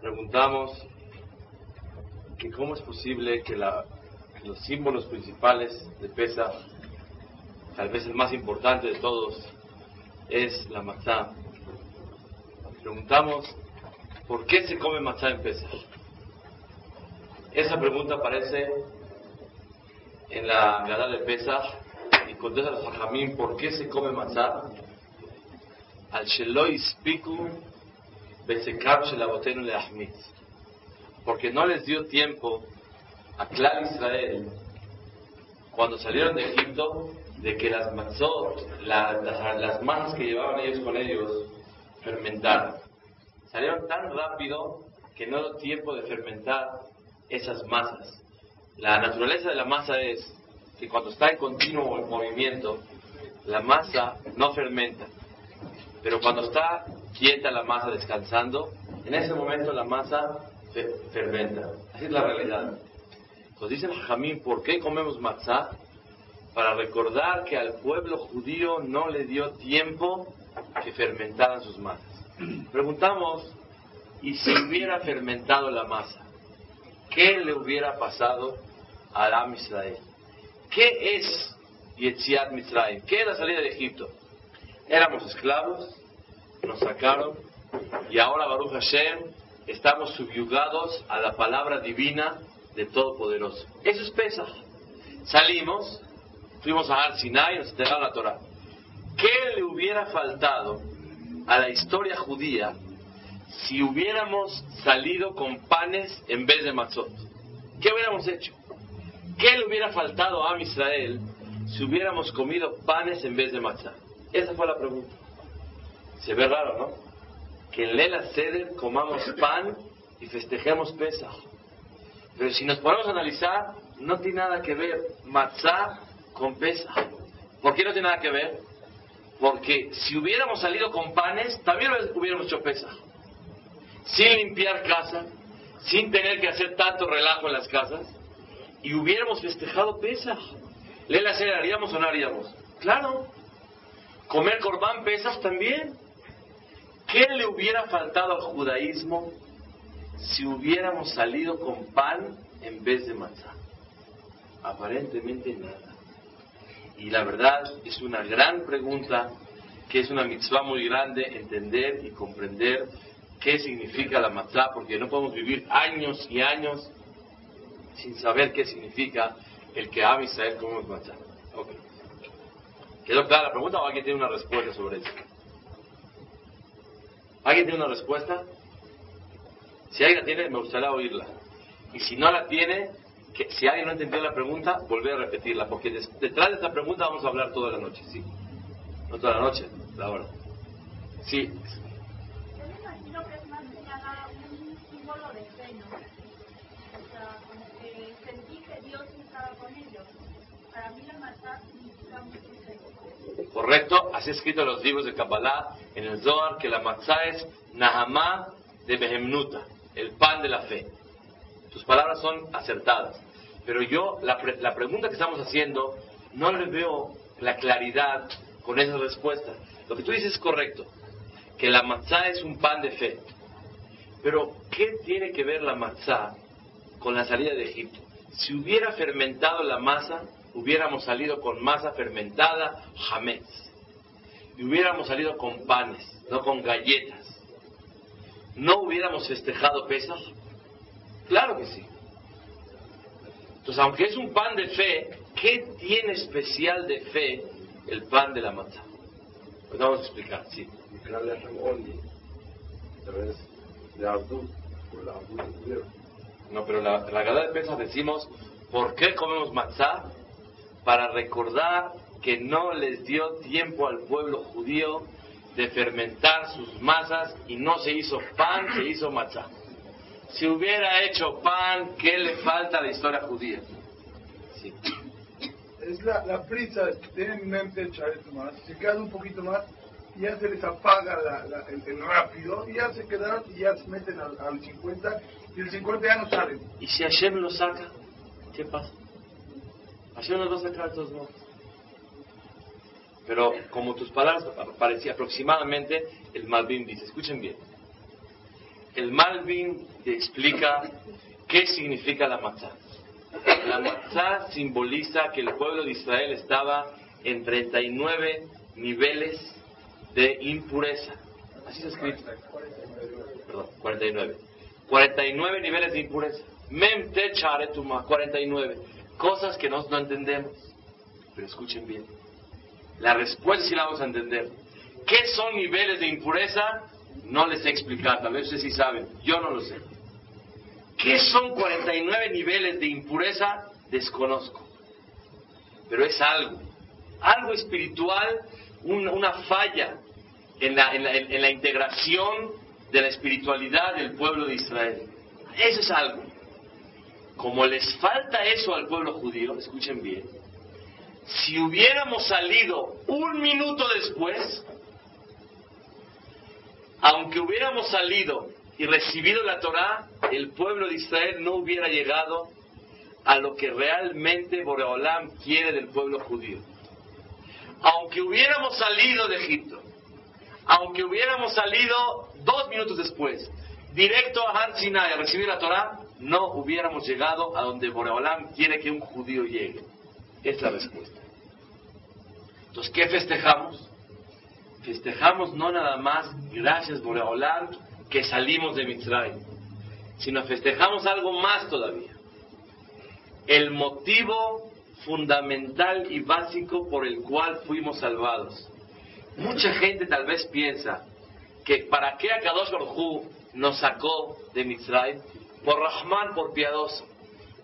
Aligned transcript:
preguntamos 0.00 0.70
que 2.38 2.50
cómo 2.50 2.74
es 2.74 2.80
posible 2.82 3.42
que, 3.42 3.56
la, 3.56 3.84
los 4.44 4.58
símbolos 4.60 5.06
principales 5.06 5.72
de 6.00 6.08
Pesa, 6.08 6.52
tal 7.76 7.88
vez 7.88 8.06
el 8.06 8.14
más 8.14 8.32
importante 8.32 8.86
de 8.88 8.98
todos, 9.00 9.44
es 10.28 10.68
la 10.70 10.82
matzá. 10.82 11.32
Preguntamos, 12.82 13.44
¿por 14.26 14.46
qué 14.46 14.66
se 14.66 14.78
come 14.78 15.00
matzá 15.00 15.30
en 15.30 15.42
Pesa? 15.42 15.66
Esa 17.52 17.78
pregunta 17.80 18.14
aparece 18.14 18.68
en 20.30 20.46
la 20.46 20.84
Gada 20.86 21.08
de 21.08 21.18
Pesa 21.18 21.60
y 22.28 22.34
contesta 22.34 22.72
a 22.72 22.76
Fajamín, 22.76 23.36
¿por 23.36 23.56
qué 23.56 23.72
se 23.72 23.88
come 23.88 24.12
matzá? 24.12 24.62
Al 26.12 26.24
Sheloy 26.24 26.78
Spiku 26.78 27.48
porque 31.24 31.52
no 31.52 31.66
les 31.66 31.84
dio 31.84 32.06
tiempo 32.06 32.64
a 33.36 33.46
Clar 33.46 33.82
Israel, 33.82 34.48
cuando 35.70 35.98
salieron 35.98 36.34
de 36.34 36.54
Egipto, 36.54 37.10
de 37.36 37.56
que 37.56 37.68
las 37.68 37.94
matzot, 37.94 38.66
las, 38.80 39.82
manos 39.82 40.14
que 40.14 40.24
llevaban 40.24 40.60
ellos 40.60 40.80
con 40.80 40.96
ellos, 40.96 41.30
fermentaran. 42.02 42.76
Salieron 43.52 43.86
tan 43.86 44.10
rápido 44.16 44.86
que 45.14 45.26
no 45.26 45.42
dio 45.42 45.56
tiempo 45.56 45.94
de 45.94 46.02
fermentar 46.02 46.66
esas 47.28 47.62
masas. 47.64 48.22
La 48.78 48.98
naturaleza 48.98 49.50
de 49.50 49.56
la 49.56 49.66
masa 49.66 50.00
es 50.00 50.34
que 50.80 50.88
cuando 50.88 51.10
está 51.10 51.28
en 51.28 51.36
continuo 51.36 52.06
movimiento, 52.06 52.78
la 53.44 53.60
masa 53.60 54.16
no 54.36 54.52
fermenta. 54.54 55.06
Pero 56.02 56.20
cuando 56.20 56.42
está 56.44 56.86
quieta 57.18 57.50
la 57.50 57.64
masa 57.64 57.90
descansando, 57.90 58.70
en 59.04 59.14
ese 59.14 59.34
momento 59.34 59.72
la 59.72 59.84
masa 59.84 60.50
fermenta. 61.12 61.72
Así 61.92 62.04
es 62.04 62.10
la 62.10 62.22
realidad. 62.22 62.78
Nos 63.60 63.70
dice 63.70 63.86
el 63.86 63.94
Jamín, 63.94 64.40
¿por 64.42 64.62
qué 64.62 64.78
comemos 64.78 65.20
matzá? 65.20 65.70
Para 66.54 66.74
recordar 66.74 67.44
que 67.44 67.56
al 67.56 67.74
pueblo 67.80 68.18
judío 68.18 68.78
no 68.80 69.08
le 69.08 69.24
dio 69.24 69.50
tiempo 69.54 70.32
que 70.82 70.92
fermentaran 70.92 71.62
sus 71.62 71.78
masas. 71.78 72.06
Preguntamos, 72.72 73.52
¿y 74.22 74.34
si 74.34 74.50
hubiera 74.50 75.00
fermentado 75.00 75.70
la 75.70 75.84
masa? 75.84 76.24
¿Qué 77.10 77.38
le 77.38 77.54
hubiera 77.54 77.98
pasado 77.98 78.56
a 79.12 79.26
Am 79.26 79.54
Israel? 79.54 79.98
¿Qué 80.70 81.16
es 81.16 81.56
Yetziat 81.96 82.52
Mitzrayim? 82.52 83.00
¿Qué 83.06 83.22
es 83.22 83.26
la 83.26 83.34
salida 83.34 83.60
de 83.60 83.68
Egipto? 83.68 84.08
Éramos 84.88 85.24
esclavos, 85.26 85.97
nos 86.66 86.78
sacaron, 86.80 87.36
y 88.10 88.18
ahora 88.18 88.46
Baruch 88.46 88.72
Hashem 88.72 89.18
estamos 89.66 90.14
subyugados 90.14 91.04
a 91.08 91.20
la 91.20 91.32
palabra 91.32 91.80
divina 91.80 92.38
de 92.74 92.86
Todopoderoso. 92.86 93.66
Eso 93.84 94.02
es 94.02 94.10
pesa. 94.10 94.46
Salimos, 95.24 96.00
fuimos 96.62 96.88
a 96.90 97.04
Ar 97.04 97.18
Sinai, 97.18 97.58
nos 97.58 97.70
entregaron 97.70 98.02
la 98.02 98.12
Torah. 98.12 98.38
¿Qué 99.16 99.56
le 99.56 99.64
hubiera 99.64 100.06
faltado 100.06 100.80
a 101.46 101.58
la 101.58 101.68
historia 101.68 102.16
judía 102.16 102.72
si 103.66 103.82
hubiéramos 103.82 104.64
salido 104.84 105.34
con 105.34 105.58
panes 105.66 106.22
en 106.28 106.46
vez 106.46 106.64
de 106.64 106.72
matzot? 106.72 107.08
¿Qué 107.80 107.92
hubiéramos 107.92 108.26
hecho? 108.26 108.54
¿Qué 109.38 109.58
le 109.58 109.66
hubiera 109.66 109.92
faltado 109.92 110.48
a 110.48 110.60
Israel 110.60 111.20
si 111.68 111.84
hubiéramos 111.84 112.32
comido 112.32 112.76
panes 112.86 113.24
en 113.24 113.36
vez 113.36 113.52
de 113.52 113.60
matzah? 113.60 113.94
Esa 114.32 114.54
fue 114.54 114.66
la 114.66 114.76
pregunta. 114.76 115.14
Se 116.20 116.34
ve 116.34 116.48
raro, 116.48 116.78
¿no? 116.78 117.08
que 117.70 117.84
en 117.84 117.96
Lela 117.96 118.22
Seder 118.32 118.74
comamos 118.76 119.22
pan 119.40 119.76
y 120.20 120.26
festejemos 120.26 120.92
Pesach. 120.92 121.34
Pero 122.36 122.50
si 122.52 122.64
nos 122.64 122.78
ponemos 122.78 123.06
a 123.06 123.10
analizar, 123.10 123.74
no 124.00 124.18
tiene 124.18 124.38
nada 124.38 124.62
que 124.62 124.74
ver 124.74 124.96
matzah 125.24 126.00
con 126.32 126.58
Pesach. 126.58 127.06
¿Por 127.62 127.74
qué 127.74 127.84
no 127.84 127.92
tiene 127.92 128.08
nada 128.08 128.20
que 128.20 128.30
ver? 128.30 128.58
Porque 129.40 129.90
si 129.92 130.16
hubiéramos 130.16 130.60
salido 130.60 130.90
con 130.90 131.14
panes, 131.14 131.62
también 131.62 131.92
hubiéramos 132.14 132.46
hecho 132.46 132.60
Pesach. 132.62 132.90
Sin 134.06 134.36
limpiar 134.36 134.82
casa, 134.82 135.26
sin 135.82 136.10
tener 136.10 136.40
que 136.40 136.48
hacer 136.48 136.74
tanto 136.76 137.06
relajo 137.06 137.46
en 137.46 137.52
las 137.52 137.68
casas, 137.68 138.06
y 138.82 138.94
hubiéramos 138.94 139.40
festejado 139.40 140.00
Pesach. 140.00 140.38
Lela 141.08 141.34
Seder, 141.34 141.54
¿haríamos 141.54 141.92
o 141.92 141.98
no 141.98 142.08
haríamos? 142.08 142.52
Claro. 142.80 143.26
Comer 144.28 144.58
corbán 144.60 145.04
Pesach 145.04 145.40
también. 145.40 145.96
¿Qué 147.08 147.26
le 147.36 147.46
hubiera 147.46 147.84
faltado 147.84 148.32
al 148.34 148.42
judaísmo 148.42 149.32
si 150.18 150.44
hubiéramos 150.44 151.10
salido 151.14 151.58
con 151.58 151.86
pan 151.86 152.36
en 152.60 152.84
vez 152.84 153.06
de 153.06 153.14
matzah? 153.14 153.54
Aparentemente 154.62 155.54
nada. 155.54 155.94
Y 156.98 157.08
la 157.08 157.24
verdad 157.24 157.62
es 157.84 158.02
una 158.02 158.22
gran 158.24 158.66
pregunta, 158.66 159.30
que 159.88 160.00
es 160.00 160.10
una 160.10 160.24
mitzvah 160.24 160.62
muy 160.64 160.86
grande 160.86 161.22
entender 161.22 162.04
y 162.04 162.10
comprender 162.10 162.88
qué 163.40 163.58
significa 163.58 164.20
la 164.20 164.28
matzah, 164.28 164.72
porque 164.74 164.98
no 164.98 165.08
podemos 165.08 165.32
vivir 165.32 165.66
años 165.70 166.26
y 166.28 166.42
años 166.42 166.90
sin 167.96 168.16
saber 168.16 168.52
qué 168.52 168.66
significa 168.66 169.34
el 169.74 169.88
que 169.88 170.04
ama 170.04 170.24
Israel 170.24 170.58
como 170.60 170.82
matzah. 170.82 171.16
Okay. 171.54 171.76
¿Quedó 173.06 173.26
clara 173.26 173.44
la 173.44 173.52
pregunta 173.52 173.78
o 173.78 173.86
alguien 173.86 174.04
tiene 174.04 174.18
una 174.18 174.28
respuesta 174.28 174.74
sobre 174.74 174.98
eso? 174.98 175.08
¿Alguien 177.48 177.66
tiene 177.66 177.82
una 177.82 177.94
respuesta? 177.94 178.42
Si 179.90 180.04
alguien 180.04 180.20
la 180.20 180.24
tiene, 180.26 180.50
me 180.50 180.58
gustaría 180.58 180.92
oírla. 180.92 181.26
Y 181.94 182.00
si 182.00 182.14
no 182.14 182.30
la 182.30 182.46
tiene, 182.46 182.90
que, 183.32 183.50
si 183.52 183.66
alguien 183.66 183.86
no 183.86 183.92
entendió 183.92 184.20
la 184.20 184.34
pregunta, 184.34 184.80
volver 184.86 185.14
a 185.14 185.16
repetirla, 185.16 185.66
porque 185.66 185.88
detrás 186.20 186.48
de 186.48 186.54
esta 186.56 186.70
pregunta 186.70 187.08
vamos 187.08 187.24
a 187.24 187.28
hablar 187.28 187.50
toda 187.54 187.72
la 187.72 187.78
noche, 187.78 188.02
¿sí? 188.12 188.22
No 189.08 189.18
toda 189.18 189.36
la 189.36 189.40
noche, 189.40 189.66
la 189.96 190.10
hora. 190.10 190.26
Sí. 191.24 191.46
Yo 191.46 192.66
me 192.66 192.80
imagino 192.80 193.24
que 193.24 193.34
es 193.36 193.48
más 193.48 193.62
que 193.62 193.80
nada 193.80 194.28
un 194.50 194.76
símbolo 194.90 195.28
de 195.32 195.40
fe, 195.40 195.72
¿no? 195.72 195.86
O 195.86 197.10
sea, 197.10 197.34
como 197.48 197.64
que 197.80 198.14
sentí 198.26 198.56
que 198.58 198.80
Dios 198.86 199.06
estaba 199.24 199.48
con 199.54 199.74
ellos. 199.74 200.06
Para 200.70 200.90
mí 200.90 201.02
la 201.10 201.18
matar 201.18 201.62
significa 201.62 202.20
mucho 202.20 202.40
fe. 202.66 203.47
Correcto, 203.58 204.12
así 204.14 204.30
escrito 204.30 204.60
en 204.60 204.68
los 204.68 204.84
libros 204.84 205.04
de 205.04 205.14
Kabbalah 205.14 205.70
en 205.96 206.04
el 206.04 206.20
Zohar 206.22 206.58
que 206.58 206.68
la 206.68 206.78
matzah 206.78 207.24
es 207.24 207.44
Nahamá 207.72 208.50
de 208.86 208.96
Behemnuta, 208.96 209.66
el 209.96 210.12
pan 210.12 210.42
de 210.42 210.48
la 210.48 210.60
fe. 210.60 210.86
Tus 211.72 211.84
palabras 211.84 212.20
son 212.20 212.54
acertadas. 212.54 213.20
Pero 213.66 213.82
yo, 213.82 214.20
la, 214.22 214.38
la 214.60 214.76
pregunta 214.76 215.08
que 215.08 215.14
estamos 215.14 215.40
haciendo, 215.40 215.96
no 216.34 216.52
le 216.52 216.66
veo 216.66 217.14
la 217.40 217.56
claridad 217.56 218.30
con 218.62 218.78
esa 218.78 218.96
respuesta. 218.96 219.52
Lo 219.88 219.96
que 219.96 220.04
tú 220.04 220.12
dices 220.12 220.34
es 220.34 220.38
correcto, 220.38 220.86
que 221.58 221.68
la 221.68 221.82
matzá 221.82 222.28
es 222.28 222.44
un 222.44 222.60
pan 222.60 222.80
de 222.80 222.92
fe. 222.92 223.18
Pero, 224.22 224.52
¿qué 224.70 224.98
tiene 225.04 225.32
que 225.32 225.42
ver 225.42 225.62
la 225.62 225.74
matzá 225.74 226.36
con 227.00 227.16
la 227.16 227.24
salida 227.24 227.54
de 227.54 227.64
Egipto? 227.64 227.98
Si 228.34 228.54
hubiera 228.54 228.92
fermentado 228.92 229.64
la 229.64 229.80
masa, 229.80 230.22
hubiéramos 230.58 231.04
salido 231.04 231.40
con 231.40 231.62
masa 231.62 231.92
fermentada, 231.92 232.84
jamés 232.96 233.44
y 234.56 234.64
hubiéramos 234.64 235.06
salido 235.06 235.36
con 235.36 235.64
panes, 235.66 236.04
no 236.30 236.40
con 236.40 236.62
galletas, 236.62 237.24
¿no 238.56 238.80
hubiéramos 238.80 239.28
festejado 239.28 239.86
pesas? 239.86 240.20
Claro 241.28 241.56
que 241.56 241.66
sí. 241.66 241.84
Entonces, 243.58 243.78
aunque 243.78 244.06
es 244.06 244.16
un 244.16 244.32
pan 244.32 244.56
de 244.56 244.68
fe, 244.68 245.10
¿qué 245.40 245.74
tiene 245.78 246.14
especial 246.14 246.88
de 246.88 247.00
fe 247.12 247.44
el 247.86 248.04
pan 248.04 248.34
de 248.34 248.40
la 248.40 248.50
mata? 248.50 248.82
Pues 249.68 249.78
vamos 249.78 250.00
a 250.00 250.02
explicar, 250.02 250.44
sí. 250.50 250.66
No, 256.50 256.64
pero 256.64 256.80
la, 256.80 257.08
la 257.10 257.22
gada 257.22 257.46
de 257.46 257.52
pesas 257.52 257.78
decimos, 257.78 258.28
¿por 258.72 258.94
qué 258.96 259.14
comemos 259.14 259.52
matzah? 259.52 260.10
Para 260.88 261.08
recordar 261.08 261.92
que 262.22 262.40
no 262.40 262.72
les 262.72 263.04
dio 263.04 263.34
tiempo 263.42 263.88
al 263.88 263.98
pueblo 264.08 264.38
judío 264.44 265.02
de 265.54 265.68
fermentar 265.68 266.48
sus 266.54 266.80
masas 266.80 267.36
y 267.46 267.56
no 267.56 267.78
se 267.80 267.92
hizo 267.92 268.18
pan, 268.38 268.72
se 268.74 268.84
hizo 268.84 269.10
matzá. 269.10 269.48
Si 270.30 270.46
hubiera 270.46 271.04
hecho 271.04 271.40
pan, 271.42 271.90
¿qué 271.98 272.16
le 272.16 272.36
falta 272.38 272.78
a 272.78 272.80
la 272.80 272.90
historia 272.90 273.20
judía? 273.20 273.60
Sí. 274.62 274.72
Es 275.82 276.02
la, 276.04 276.24
la 276.24 276.42
prisa 276.44 276.88
tienen 277.14 277.40
en 277.40 277.50
mente 277.50 277.82
echar 277.82 278.08
esto 278.08 278.32
más. 278.32 278.54
Si 278.66 278.74
quedan 278.76 279.02
un 279.02 279.10
poquito 279.10 279.42
más, 279.42 279.66
ya 280.16 280.38
se 280.38 280.48
les 280.48 280.64
apaga 280.64 281.18
la, 281.22 281.66
el, 281.68 282.00
rápido, 282.00 282.66
y 282.66 282.76
ya 282.76 282.90
se 282.94 283.06
quedaron 283.06 283.44
y 283.54 283.58
ya 283.58 283.76
se 283.76 283.86
meten 283.88 284.18
al, 284.18 284.38
al 284.40 284.58
50 284.58 285.20
y 285.54 285.60
el 285.60 285.70
50 285.70 286.06
ya 286.06 286.16
no 286.16 286.30
salen. 286.30 286.58
¿Y 286.80 286.86
si 286.86 287.02
Hashem 287.02 287.34
lo 287.34 287.50
saca? 287.50 287.92
¿Qué 288.56 288.64
pasa? 288.64 288.97
Hashem 290.18 290.38
nos 290.38 290.50
va 290.50 290.56
a 290.56 290.72
sacar 290.72 290.92
todos 290.92 291.12
modos. 291.12 291.30
Pero 293.26 293.54
como 293.70 293.94
tus 293.94 294.10
palabras 294.10 294.44
parecía 294.78 295.12
aproximadamente, 295.12 296.02
el 296.34 296.48
Malvin 296.48 296.86
dice, 296.86 297.04
escuchen 297.04 297.40
bien, 297.40 297.56
el 298.96 299.12
Malvin 299.12 299.86
te 300.02 300.14
explica 300.14 300.90
qué 301.46 301.66
significa 301.66 302.26
la 302.26 302.38
matzah. 302.38 302.72
La 303.68 303.78
matzah 303.78 304.50
simboliza 304.50 305.30
que 305.32 305.42
el 305.42 305.54
pueblo 305.54 305.84
de 305.84 305.92
Israel 305.92 306.32
estaba 306.32 306.90
en 307.22 307.44
39 307.44 308.48
niveles 308.74 309.38
de 310.14 310.38
impureza. 310.40 311.12
Así 311.66 311.82
se 311.82 311.88
escrito. 311.88 312.22
Perdón, 313.46 313.66
49. 313.82 314.36
49 314.88 315.60
niveles 315.60 315.92
de 315.92 316.00
impureza. 316.00 316.42
Mem 316.70 317.12
te 317.12 317.32
49. 317.32 318.76
Cosas 319.18 319.58
que 319.58 319.68
no, 319.68 319.86
no 319.90 319.98
entendemos. 319.98 320.52
Pero 321.34 321.46
escuchen 321.46 321.86
bien. 321.86 322.06
La 323.00 323.14
respuesta 323.14 323.68
sí 323.68 323.74
la 323.74 323.84
vamos 323.84 324.00
a 324.00 324.04
entender. 324.04 324.48
¿Qué 325.06 325.26
son 325.34 325.54
niveles 325.54 326.00
de 326.00 326.08
impureza? 326.08 326.62
No 327.24 327.46
les 327.46 327.64
he 327.66 327.70
explicado, 327.70 328.22
tal 328.22 328.32
vez 328.32 328.44
ustedes 328.44 328.62
sí 328.62 328.70
saben, 328.70 329.06
yo 329.22 329.40
no 329.40 329.50
lo 329.50 329.60
sé. 329.60 329.76
¿Qué 330.96 331.18
son 331.18 331.50
49 331.54 332.30
niveles 332.30 332.80
de 332.80 332.86
impureza? 332.86 333.66
Desconozco. 333.90 334.66
Pero 335.88 336.04
es 336.04 336.20
algo, 336.20 336.60
algo 337.20 337.52
espiritual, 337.52 338.40
una 338.82 339.32
falla 339.44 339.96
en 340.60 340.74
la, 340.74 341.50
integración 341.50 342.52
de 342.90 343.00
la 343.00 343.08
espiritualidad 343.08 343.94
del 343.94 344.12
pueblo 344.16 344.46
de 344.46 344.54
Israel. 344.54 345.02
Eso 345.56 345.80
es 345.80 345.90
algo. 345.90 346.24
Como 347.38 347.64
les 347.64 347.96
falta 347.98 348.44
eso 348.44 348.74
al 348.74 348.88
pueblo 348.88 349.14
judío, 349.14 349.56
escuchen 349.56 350.02
bien, 350.02 350.24
si 351.24 351.56
hubiéramos 351.58 352.26
salido 352.26 352.96
un 353.06 353.40
minuto 353.40 353.86
después, 353.94 354.64
aunque 357.00 357.38
hubiéramos 357.38 357.88
salido 357.90 358.48
y 358.76 358.86
recibido 358.86 359.44
la 359.44 359.60
Torá, 359.60 360.08
el 360.32 360.50
pueblo 360.50 360.88
de 360.88 360.96
Israel 360.96 361.36
no 361.44 361.54
hubiera 361.54 361.86
llegado 361.86 362.48
a 363.24 363.38
lo 363.38 363.54
que 363.54 363.70
realmente 363.70 364.64
Boreolam 364.64 365.30
quiere 365.44 365.70
del 365.70 365.88
pueblo 365.88 366.18
judío. 366.18 366.58
Aunque 367.82 368.20
hubiéramos 368.20 368.76
salido 368.76 369.28
de 369.28 369.36
Egipto, 369.36 369.80
aunque 370.66 371.04
hubiéramos 371.04 371.54
salido 371.54 372.30
dos 372.40 372.68
minutos 372.68 372.96
después, 372.96 373.48
directo 373.92 374.46
a 374.48 374.64
Han 374.64 374.76
Sinai 374.76 375.12
a 375.12 375.16
recibir 375.18 375.46
la 375.46 375.60
Torá, 375.60 376.00
no 376.20 376.52
hubiéramos 376.52 377.06
llegado 377.06 377.56
a 377.56 377.62
donde 377.62 377.90
Boreolam 377.90 378.52
quiere 378.54 378.80
que 378.80 378.90
un 378.90 379.00
judío 379.00 379.44
llegue. 379.44 379.82
Es 380.42 380.60
la 380.62 380.70
respuesta. 380.70 381.20
Entonces, 382.68 382.92
¿qué 382.92 383.08
festejamos? 383.08 383.88
Festejamos 384.82 385.54
no 385.54 385.72
nada 385.72 385.96
más, 385.96 386.26
gracias 386.52 387.02
Boreolam, 387.02 387.70
que 388.08 388.24
salimos 388.24 388.76
de 388.76 388.86
Mitzrayim, 388.86 389.38
sino 390.18 390.44
festejamos 390.44 391.06
algo 391.06 391.32
más 391.40 391.68
todavía. 391.68 392.12
El 393.46 393.70
motivo 393.70 394.70
fundamental 395.04 396.10
y 396.10 396.20
básico 396.20 396.88
por 396.88 397.06
el 397.06 397.22
cual 397.22 397.60
fuimos 397.66 397.98
salvados. 397.98 398.68
Mucha 399.36 399.72
gente 399.74 400.06
tal 400.06 400.26
vez 400.26 400.46
piensa 400.46 401.04
que 401.64 401.86
para 401.90 402.16
qué 402.16 402.32
Akadosh 402.32 402.70
Baruj 402.70 403.24
nos 403.54 403.78
sacó 403.78 404.36
de 404.54 404.64
Mitzrayim, 404.64 405.20
por 405.64 405.78
Rahman, 405.80 406.34
por 406.34 406.52
piadoso. 406.52 407.04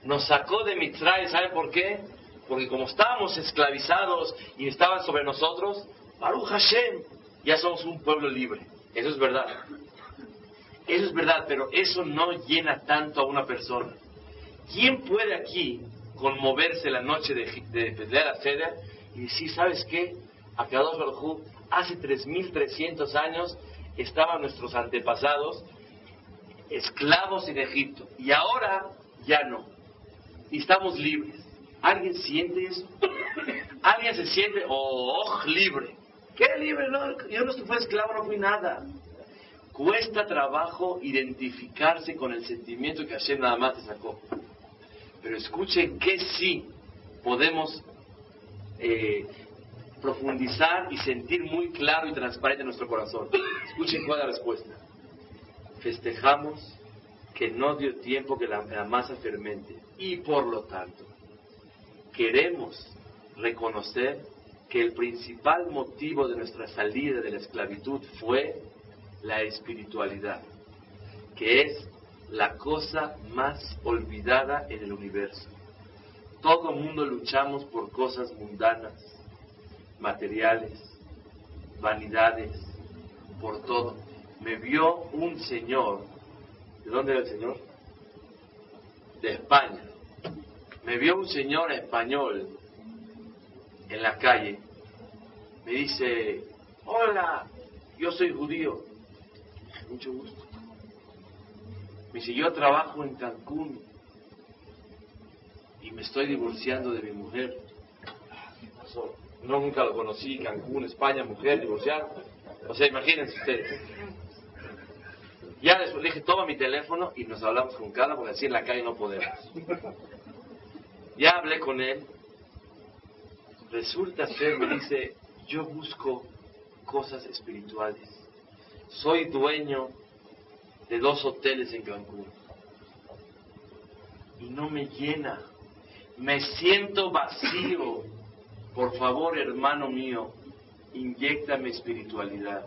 Nos 0.04 0.26
sacó 0.26 0.64
de 0.64 0.76
Mitzrayim, 0.76 1.28
¿saben 1.28 1.52
por 1.52 1.70
qué? 1.70 2.00
Porque 2.48 2.68
como 2.68 2.84
estábamos 2.84 3.36
esclavizados 3.38 4.34
y 4.58 4.68
estaban 4.68 5.02
sobre 5.04 5.24
nosotros, 5.24 5.86
Baruch 6.20 6.48
Hashem, 6.48 7.02
ya 7.44 7.56
somos 7.56 7.84
un 7.84 8.02
pueblo 8.02 8.28
libre. 8.28 8.60
Eso 8.94 9.08
es 9.08 9.18
verdad. 9.18 9.46
Eso 10.86 11.06
es 11.06 11.14
verdad, 11.14 11.46
pero 11.48 11.68
eso 11.72 12.04
no 12.04 12.32
llena 12.46 12.80
tanto 12.80 13.22
a 13.22 13.24
una 13.24 13.46
persona. 13.46 13.94
¿Quién 14.72 15.02
puede 15.02 15.34
aquí 15.34 15.80
conmoverse 16.16 16.90
la 16.90 17.02
noche 17.02 17.34
de, 17.34 17.62
de, 17.70 17.90
de 17.92 18.24
la 18.24 18.34
sede 18.36 18.64
y 19.14 19.22
decir, 19.22 19.50
¿sabes 19.50 19.84
qué? 19.86 20.14
A 20.56 20.66
Kadosh 20.66 20.98
Baruj 20.98 21.40
hace 21.70 21.98
3.300 21.98 23.14
años 23.14 23.58
estaban 23.96 24.42
nuestros 24.42 24.74
antepasados 24.74 25.64
esclavos 26.76 27.48
en 27.48 27.58
Egipto 27.58 28.08
y 28.18 28.32
ahora 28.32 28.86
ya 29.26 29.42
no. 29.44 29.66
Y 30.50 30.58
estamos 30.58 30.98
libres. 30.98 31.40
¿Alguien 31.82 32.14
siente 32.14 32.64
eso? 32.64 32.88
¿Alguien 33.82 34.14
se 34.14 34.26
siente, 34.26 34.64
oh, 34.68 35.42
libre? 35.46 35.96
¿Qué 36.36 36.46
libre? 36.58 36.88
No, 36.90 37.28
yo 37.28 37.44
no 37.44 37.52
fui 37.52 37.76
esclavo, 37.76 38.14
no 38.14 38.24
fui 38.24 38.38
nada. 38.38 38.84
Cuesta 39.72 40.26
trabajo 40.26 41.00
identificarse 41.02 42.14
con 42.16 42.32
el 42.32 42.44
sentimiento 42.46 43.06
que 43.06 43.12
Hashem 43.12 43.40
nada 43.40 43.56
más 43.56 43.74
te 43.74 43.82
sacó. 43.82 44.20
Pero 45.22 45.36
escuchen 45.36 45.98
que 45.98 46.18
sí 46.18 46.64
podemos 47.22 47.82
eh, 48.78 49.26
profundizar 50.00 50.92
y 50.92 50.98
sentir 50.98 51.42
muy 51.44 51.70
claro 51.70 52.08
y 52.08 52.12
transparente 52.12 52.62
en 52.62 52.66
nuestro 52.66 52.86
corazón. 52.86 53.28
Escuchen 53.68 54.04
cuál 54.06 54.20
es 54.20 54.26
la 54.26 54.30
respuesta. 54.32 54.83
Festejamos 55.84 56.58
que 57.34 57.50
no 57.50 57.76
dio 57.76 57.96
tiempo 57.96 58.38
que 58.38 58.48
la, 58.48 58.62
masa 58.84 59.16
fermente 59.16 59.76
y 59.98 60.16
por 60.16 60.46
lo 60.46 60.62
tanto 60.62 61.04
queremos 62.14 62.90
reconocer 63.36 64.24
que 64.70 64.80
el 64.80 64.94
principal 64.94 65.70
motivo 65.70 66.26
de 66.26 66.36
nuestra 66.36 66.68
salida 66.68 67.20
de 67.20 67.32
la 67.32 67.36
esclavitud 67.36 68.00
fue 68.18 68.62
la 69.24 69.42
espiritualidad, 69.42 70.40
que 71.36 71.60
es 71.60 71.86
la 72.30 72.56
cosa 72.56 73.18
más 73.34 73.78
olvidada 73.84 74.66
en 74.70 74.84
el 74.84 74.92
universo. 74.94 75.50
Todo 76.40 76.72
mundo 76.72 77.04
luchamos 77.04 77.62
por 77.66 77.90
cosas 77.90 78.32
mundanas, 78.32 78.94
materiales, 80.00 80.80
vanidades, 81.78 82.52
por 83.38 83.62
todo. 83.66 84.03
Me 84.44 84.56
vio 84.56 84.96
un 85.12 85.40
señor, 85.40 86.04
¿de 86.84 86.90
dónde 86.90 87.12
era 87.12 87.22
el 87.22 87.28
señor? 87.28 87.56
De 89.22 89.32
España. 89.32 89.82
Me 90.84 90.98
vio 90.98 91.16
un 91.16 91.26
señor 91.26 91.72
español 91.72 92.50
en 93.88 94.02
la 94.02 94.18
calle. 94.18 94.58
Me 95.64 95.72
dice, 95.72 96.44
hola, 96.84 97.46
yo 97.96 98.12
soy 98.12 98.34
judío. 98.34 98.84
Mucho 99.88 100.12
gusto. 100.12 100.44
Me 102.12 102.20
dice, 102.20 102.34
yo 102.34 102.52
trabajo 102.52 103.02
en 103.02 103.14
Cancún 103.14 103.80
y 105.80 105.90
me 105.90 106.02
estoy 106.02 106.26
divorciando 106.26 106.90
de 106.90 107.00
mi 107.00 107.12
mujer. 107.12 107.56
No, 109.42 109.58
nunca 109.58 109.84
lo 109.84 109.94
conocí, 109.94 110.38
Cancún, 110.38 110.84
España, 110.84 111.24
mujer, 111.24 111.62
divorciada. 111.62 112.08
O 112.68 112.74
sea, 112.74 112.86
imagínense 112.86 113.38
ustedes. 113.38 113.80
Ya 115.64 115.78
después 115.78 116.04
dije, 116.04 116.20
toma 116.20 116.44
mi 116.44 116.58
teléfono 116.58 117.14
y 117.16 117.24
nos 117.24 117.42
hablamos 117.42 117.74
con 117.76 117.90
cada, 117.90 118.14
porque 118.16 118.32
así 118.32 118.44
en 118.44 118.52
la 118.52 118.64
calle 118.64 118.82
no 118.82 118.94
podemos. 118.94 119.26
Ya 121.16 121.30
hablé 121.30 121.58
con 121.58 121.80
él. 121.80 122.04
Resulta 123.70 124.26
ser, 124.26 124.58
me 124.58 124.74
dice, 124.74 125.16
yo 125.46 125.64
busco 125.64 126.24
cosas 126.84 127.24
espirituales. 127.24 128.10
Soy 128.88 129.30
dueño 129.30 129.88
de 130.90 130.98
dos 130.98 131.24
hoteles 131.24 131.72
en 131.72 131.80
Cancún. 131.82 132.26
Y 134.40 134.50
no 134.50 134.68
me 134.68 134.84
llena. 134.84 135.40
Me 136.18 136.42
siento 136.42 137.10
vacío. 137.10 138.02
Por 138.74 138.98
favor, 138.98 139.38
hermano 139.38 139.88
mío, 139.88 140.30
inyectame 140.92 141.70
espiritualidad. 141.70 142.66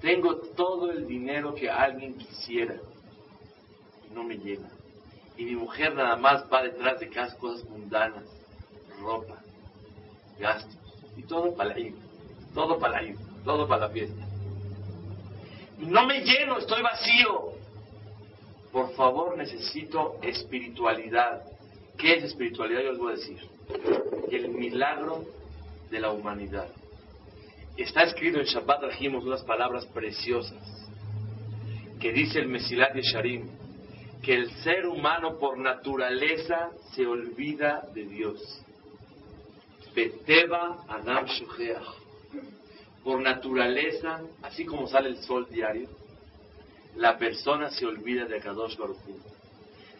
Tengo 0.00 0.36
todo 0.56 0.90
el 0.90 1.06
dinero 1.06 1.54
que 1.54 1.70
alguien 1.70 2.14
quisiera. 2.16 2.76
Y 4.08 4.14
no 4.14 4.24
me 4.24 4.36
llena. 4.36 4.68
Y 5.36 5.44
mi 5.44 5.56
mujer 5.56 5.94
nada 5.94 6.16
más 6.16 6.44
va 6.52 6.62
detrás 6.62 7.00
de 7.00 7.08
cosas 7.38 7.68
mundanas. 7.68 8.24
Ropa, 9.00 9.42
gastos. 10.38 10.76
Y 11.16 11.22
todo 11.22 11.54
para 11.54 11.78
ir. 11.78 11.94
Todo 12.54 12.78
para 12.78 13.02
ir. 13.02 13.16
Todo 13.44 13.66
para 13.68 13.86
la 13.86 13.92
fiesta. 13.92 14.26
No 15.78 16.06
me 16.06 16.20
lleno, 16.20 16.58
estoy 16.58 16.82
vacío. 16.82 17.52
Por 18.72 18.92
favor, 18.94 19.36
necesito 19.36 20.18
espiritualidad. 20.22 21.42
¿Qué 21.96 22.14
es 22.14 22.24
espiritualidad? 22.24 22.82
Yo 22.82 22.90
les 22.92 22.98
voy 22.98 23.12
a 23.12 23.16
decir. 23.16 23.40
El 24.30 24.48
milagro 24.48 25.24
de 25.90 26.00
la 26.00 26.10
humanidad. 26.10 26.68
Está 27.80 28.02
escrito 28.02 28.38
en 28.38 28.44
Shabbat 28.44 28.82
Rajimos 28.82 29.24
unas 29.24 29.42
palabras 29.42 29.86
preciosas 29.86 30.62
que 31.98 32.12
dice 32.12 32.38
el 32.38 32.46
Mesilat 32.46 32.94
Yesharim 32.94 33.48
que 34.22 34.34
el 34.34 34.50
ser 34.56 34.86
humano 34.86 35.38
por 35.38 35.56
naturaleza 35.56 36.72
se 36.92 37.06
olvida 37.06 37.88
de 37.94 38.04
Dios. 38.04 38.62
Beteba 39.94 40.84
Adam 40.88 41.24
Shucheach. 41.24 41.86
Por 43.02 43.22
naturaleza, 43.22 44.20
así 44.42 44.66
como 44.66 44.86
sale 44.86 45.08
el 45.08 45.16
sol 45.22 45.48
diario, 45.50 45.88
la 46.96 47.16
persona 47.16 47.70
se 47.70 47.86
olvida 47.86 48.26
de 48.26 48.40
Kadosh 48.40 48.76
Baruj 48.76 48.98
Hu. 49.08 49.18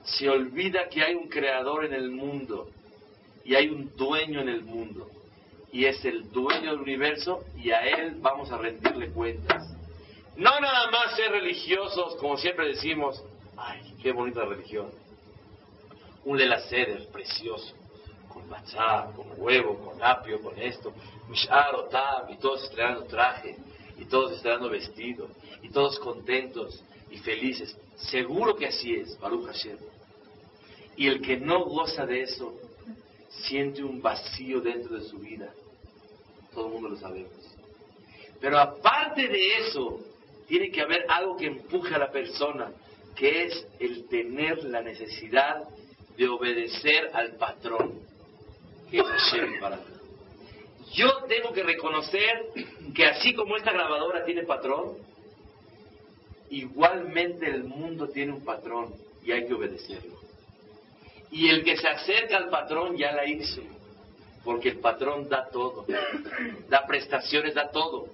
Se 0.04 0.28
olvida 0.28 0.87
que 0.90 1.02
hay 1.02 1.14
un 1.14 1.28
creador 1.28 1.87
en 1.87 1.94
el 1.94 2.10
mundo 2.10 2.68
y 3.42 3.54
hay 3.54 3.68
un 3.68 3.90
dueño 3.96 4.42
en 4.42 4.50
el 4.50 4.64
mundo. 4.64 5.08
Y 5.72 5.84
es 5.84 6.04
el 6.04 6.30
dueño 6.30 6.72
del 6.72 6.80
universo 6.80 7.44
y 7.56 7.70
a 7.70 7.80
él 7.86 8.16
vamos 8.20 8.50
a 8.50 8.58
rendirle 8.58 9.10
cuentas. 9.10 9.68
No 10.36 10.58
nada 10.58 10.90
más 10.90 11.16
ser 11.16 11.30
religiosos, 11.32 12.16
como 12.16 12.36
siempre 12.36 12.68
decimos, 12.68 13.22
ay, 13.56 13.94
qué 14.02 14.12
bonita 14.12 14.44
religión. 14.44 14.90
Un 16.24 16.38
lelacer 16.38 17.08
precioso, 17.12 17.74
con 18.28 18.48
matzá, 18.48 19.10
con 19.14 19.26
huevo, 19.36 19.78
con 19.78 20.02
apio, 20.02 20.40
con 20.40 20.58
esto, 20.58 20.92
mishar, 21.28 21.74
y 22.30 22.36
todos 22.36 22.64
estrenando 22.64 23.04
traje, 23.04 23.56
y 23.98 24.04
todos 24.06 24.32
estrenando 24.32 24.70
vestido, 24.70 25.28
y 25.62 25.68
todos 25.68 25.98
contentos 25.98 26.82
y 27.10 27.18
felices. 27.18 27.76
Seguro 27.96 28.56
que 28.56 28.66
así 28.66 28.94
es, 28.94 29.18
Baruch 29.20 29.46
Hashem. 29.46 29.76
Y 30.96 31.06
el 31.06 31.20
que 31.20 31.38
no 31.38 31.64
goza 31.64 32.06
de 32.06 32.22
eso, 32.22 32.54
siente 33.30 33.82
un 33.82 34.02
vacío 34.02 34.60
dentro 34.60 34.96
de 34.96 35.04
su 35.04 35.18
vida. 35.18 35.52
Todo 36.52 36.66
el 36.66 36.72
mundo 36.72 36.88
lo 36.90 36.96
sabemos. 36.96 37.32
Pero 38.40 38.58
aparte 38.58 39.28
de 39.28 39.56
eso, 39.58 40.00
tiene 40.49 40.70
que 40.70 40.80
haber 40.80 41.04
algo 41.08 41.37
que 41.37 41.46
empuje 41.46 41.94
a 41.94 41.99
la 41.99 42.10
persona, 42.10 42.72
que 43.14 43.44
es 43.44 43.66
el 43.78 44.08
tener 44.08 44.64
la 44.64 44.82
necesidad 44.82 45.62
de 46.16 46.28
obedecer 46.28 47.10
al 47.12 47.37
patrón, 47.37 48.00
que 48.90 48.99
es 48.99 49.04
Hashem 49.04 49.60
para 49.60 49.78
Yo 50.92 51.25
tengo 51.28 51.52
que 51.52 51.62
reconocer 51.62 52.50
que 52.94 53.06
así 53.06 53.34
como 53.34 53.56
esta 53.56 53.72
grabadora 53.72 54.25
tiene 54.25 54.42
patrón, 54.42 54.96
igualmente 56.50 57.46
el 57.46 57.64
mundo 57.64 58.08
tiene 58.08 58.32
un 58.32 58.44
patrón 58.44 58.94
y 59.22 59.32
hay 59.32 59.46
que 59.46 59.54
obedecerlo. 59.54 60.19
Y 61.30 61.49
el 61.49 61.64
que 61.64 61.76
se 61.76 61.88
acerca 61.88 62.37
al 62.37 62.49
patrón 62.49 62.96
ya 62.96 63.12
la 63.12 63.25
hizo, 63.25 63.62
porque 64.44 64.70
el 64.70 64.80
patrón 64.80 65.28
da 65.28 65.49
todo, 65.49 65.87
da 66.68 66.87
prestaciones, 66.87 67.54
da 67.54 67.70
todo. 67.70 68.08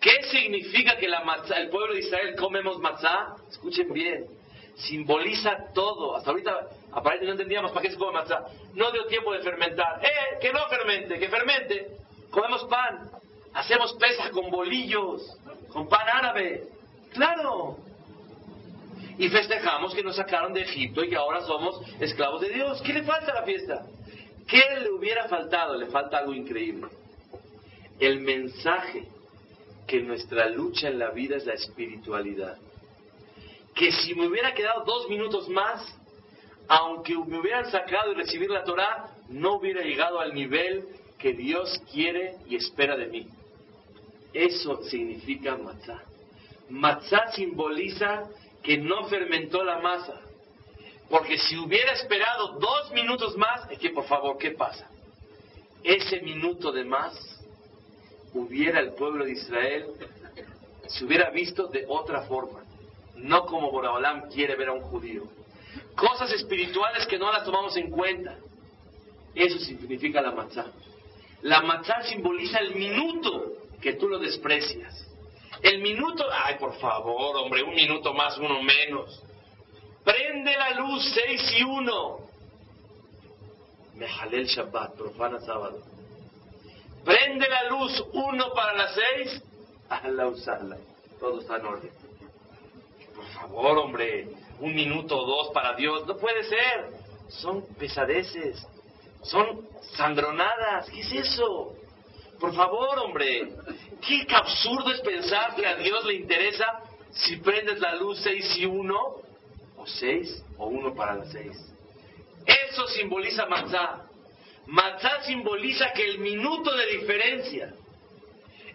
¿Qué 0.00 0.22
significa 0.30 0.96
que 0.96 1.08
la 1.08 1.24
el 1.56 1.68
pueblo 1.68 1.94
de 1.94 2.00
Israel 2.00 2.36
comemos 2.36 2.78
matzá? 2.78 3.36
Escuchen 3.50 3.92
bien, 3.92 4.26
simboliza 4.76 5.72
todo. 5.74 6.16
Hasta 6.16 6.30
ahorita 6.30 6.68
aparentemente 6.92 7.26
no 7.26 7.32
entendíamos 7.32 7.72
para 7.72 7.82
qué 7.82 7.90
se 7.90 7.98
come 7.98 8.12
matzá. 8.12 8.44
No 8.74 8.92
dio 8.92 9.06
tiempo 9.06 9.32
de 9.32 9.40
fermentar. 9.40 10.00
¡Eh! 10.04 10.38
Que 10.40 10.52
no 10.52 10.60
fermente, 10.68 11.18
que 11.18 11.28
fermente. 11.28 11.88
Comemos 12.30 12.64
pan. 12.64 13.10
Hacemos 13.54 13.94
pesas 13.94 14.30
con 14.30 14.50
bolillos, 14.50 15.22
con 15.72 15.88
pan 15.88 16.06
árabe. 16.08 16.64
Claro. 17.12 17.78
Y 19.18 19.28
festejamos 19.28 19.94
que 19.94 20.02
nos 20.02 20.16
sacaron 20.16 20.52
de 20.52 20.62
Egipto 20.62 21.02
y 21.02 21.08
que 21.08 21.16
ahora 21.16 21.40
somos 21.42 21.80
esclavos 22.00 22.40
de 22.42 22.50
Dios. 22.50 22.82
¿Qué 22.82 22.92
le 22.92 23.02
falta 23.02 23.32
a 23.32 23.36
la 23.36 23.42
fiesta? 23.44 23.86
¿Qué 24.46 24.62
le 24.80 24.90
hubiera 24.90 25.26
faltado? 25.28 25.76
Le 25.76 25.86
falta 25.86 26.18
algo 26.18 26.34
increíble. 26.34 26.88
El 27.98 28.20
mensaje 28.20 29.08
que 29.86 30.00
nuestra 30.00 30.48
lucha 30.48 30.88
en 30.88 30.98
la 30.98 31.10
vida 31.10 31.36
es 31.36 31.46
la 31.46 31.54
espiritualidad. 31.54 32.58
Que 33.74 33.90
si 33.92 34.14
me 34.14 34.26
hubiera 34.26 34.52
quedado 34.54 34.84
dos 34.84 35.08
minutos 35.08 35.48
más, 35.48 35.82
aunque 36.68 37.14
me 37.16 37.38
hubieran 37.38 37.70
sacado 37.70 38.12
y 38.12 38.16
recibir 38.16 38.50
la 38.50 38.64
Torah, 38.64 39.10
no 39.28 39.54
hubiera 39.54 39.82
llegado 39.82 40.20
al 40.20 40.34
nivel 40.34 40.86
que 41.18 41.32
Dios 41.32 41.80
quiere 41.92 42.36
y 42.48 42.56
espera 42.56 42.96
de 42.96 43.06
mí. 43.06 43.26
Eso 44.32 44.82
significa 44.84 45.56
matzah. 45.56 46.02
Matzah 46.68 47.32
simboliza 47.32 48.28
que 48.66 48.76
no 48.76 49.04
fermentó 49.04 49.62
la 49.62 49.78
masa. 49.78 50.20
Porque 51.08 51.38
si 51.38 51.56
hubiera 51.56 51.92
esperado 51.92 52.58
dos 52.58 52.90
minutos 52.90 53.36
más, 53.36 53.70
es 53.70 53.78
que 53.78 53.90
por 53.90 54.06
favor, 54.06 54.36
¿qué 54.38 54.50
pasa? 54.50 54.90
Ese 55.84 56.20
minuto 56.20 56.72
de 56.72 56.84
más 56.84 57.14
hubiera 58.34 58.80
el 58.80 58.94
pueblo 58.94 59.24
de 59.24 59.32
Israel, 59.32 59.86
se 60.88 61.04
hubiera 61.04 61.30
visto 61.30 61.68
de 61.68 61.84
otra 61.88 62.22
forma, 62.22 62.64
no 63.14 63.46
como 63.46 63.70
Boraholam 63.70 64.28
quiere 64.30 64.56
ver 64.56 64.68
a 64.68 64.72
un 64.72 64.82
judío. 64.82 65.22
Cosas 65.94 66.32
espirituales 66.32 67.06
que 67.06 67.18
no 67.18 67.30
las 67.30 67.44
tomamos 67.44 67.76
en 67.76 67.88
cuenta. 67.90 68.36
Eso 69.32 69.58
significa 69.60 70.20
la 70.20 70.32
matzah. 70.32 70.72
La 71.42 71.62
matzah 71.62 72.02
simboliza 72.02 72.58
el 72.58 72.74
minuto 72.74 73.58
que 73.80 73.92
tú 73.92 74.08
lo 74.08 74.18
desprecias. 74.18 75.05
El 75.62 75.80
minuto, 75.80 76.24
ay 76.30 76.56
por 76.58 76.74
favor, 76.78 77.36
hombre, 77.36 77.62
un 77.62 77.74
minuto 77.74 78.12
más, 78.12 78.36
uno 78.38 78.62
menos. 78.62 79.22
Prende 80.04 80.56
la 80.56 80.70
luz, 80.70 81.12
seis 81.14 81.42
y 81.58 81.62
uno. 81.62 82.18
Mejalel 83.94 84.46
Shabbat, 84.46 84.94
profana 84.94 85.40
sábado. 85.40 85.80
Prende 87.04 87.48
la 87.48 87.64
luz 87.70 88.04
uno 88.12 88.52
para 88.52 88.74
las 88.74 88.94
seis, 88.94 89.42
la 90.10 90.26
usala. 90.26 90.76
Todo 91.18 91.40
está 91.40 91.56
en 91.56 91.66
orden. 91.66 91.90
Por 93.14 93.26
favor, 93.26 93.78
hombre, 93.78 94.28
un 94.60 94.74
minuto 94.74 95.18
o 95.18 95.26
dos 95.26 95.48
para 95.52 95.74
Dios. 95.74 96.06
No 96.06 96.16
puede 96.16 96.44
ser. 96.44 96.90
Son 97.28 97.64
pesadeces. 97.78 98.66
Son 99.22 99.66
sandronadas. 99.96 100.90
¿Qué 100.90 101.00
es 101.00 101.12
eso? 101.12 101.74
Por 102.38 102.54
favor, 102.54 102.98
hombre. 102.98 103.48
Qué 104.06 104.26
absurdo 104.30 104.92
es 104.92 105.00
pensar 105.00 105.54
que 105.54 105.66
a 105.66 105.76
Dios 105.76 106.04
le 106.04 106.14
interesa 106.14 106.82
si 107.10 107.36
prendes 107.36 107.80
la 107.80 107.94
luz 107.94 108.20
seis 108.22 108.56
y 108.58 108.66
uno, 108.66 109.16
o 109.76 109.86
seis, 109.86 110.44
o 110.58 110.66
uno 110.66 110.94
para 110.94 111.14
las 111.14 111.32
seis. 111.32 111.56
Eso 112.44 112.86
simboliza 112.88 113.46
matzah. 113.46 114.06
Matzah 114.66 115.22
simboliza 115.22 115.92
que 115.92 116.04
el 116.04 116.18
minuto 116.18 116.74
de 116.74 116.86
diferencia, 116.86 117.74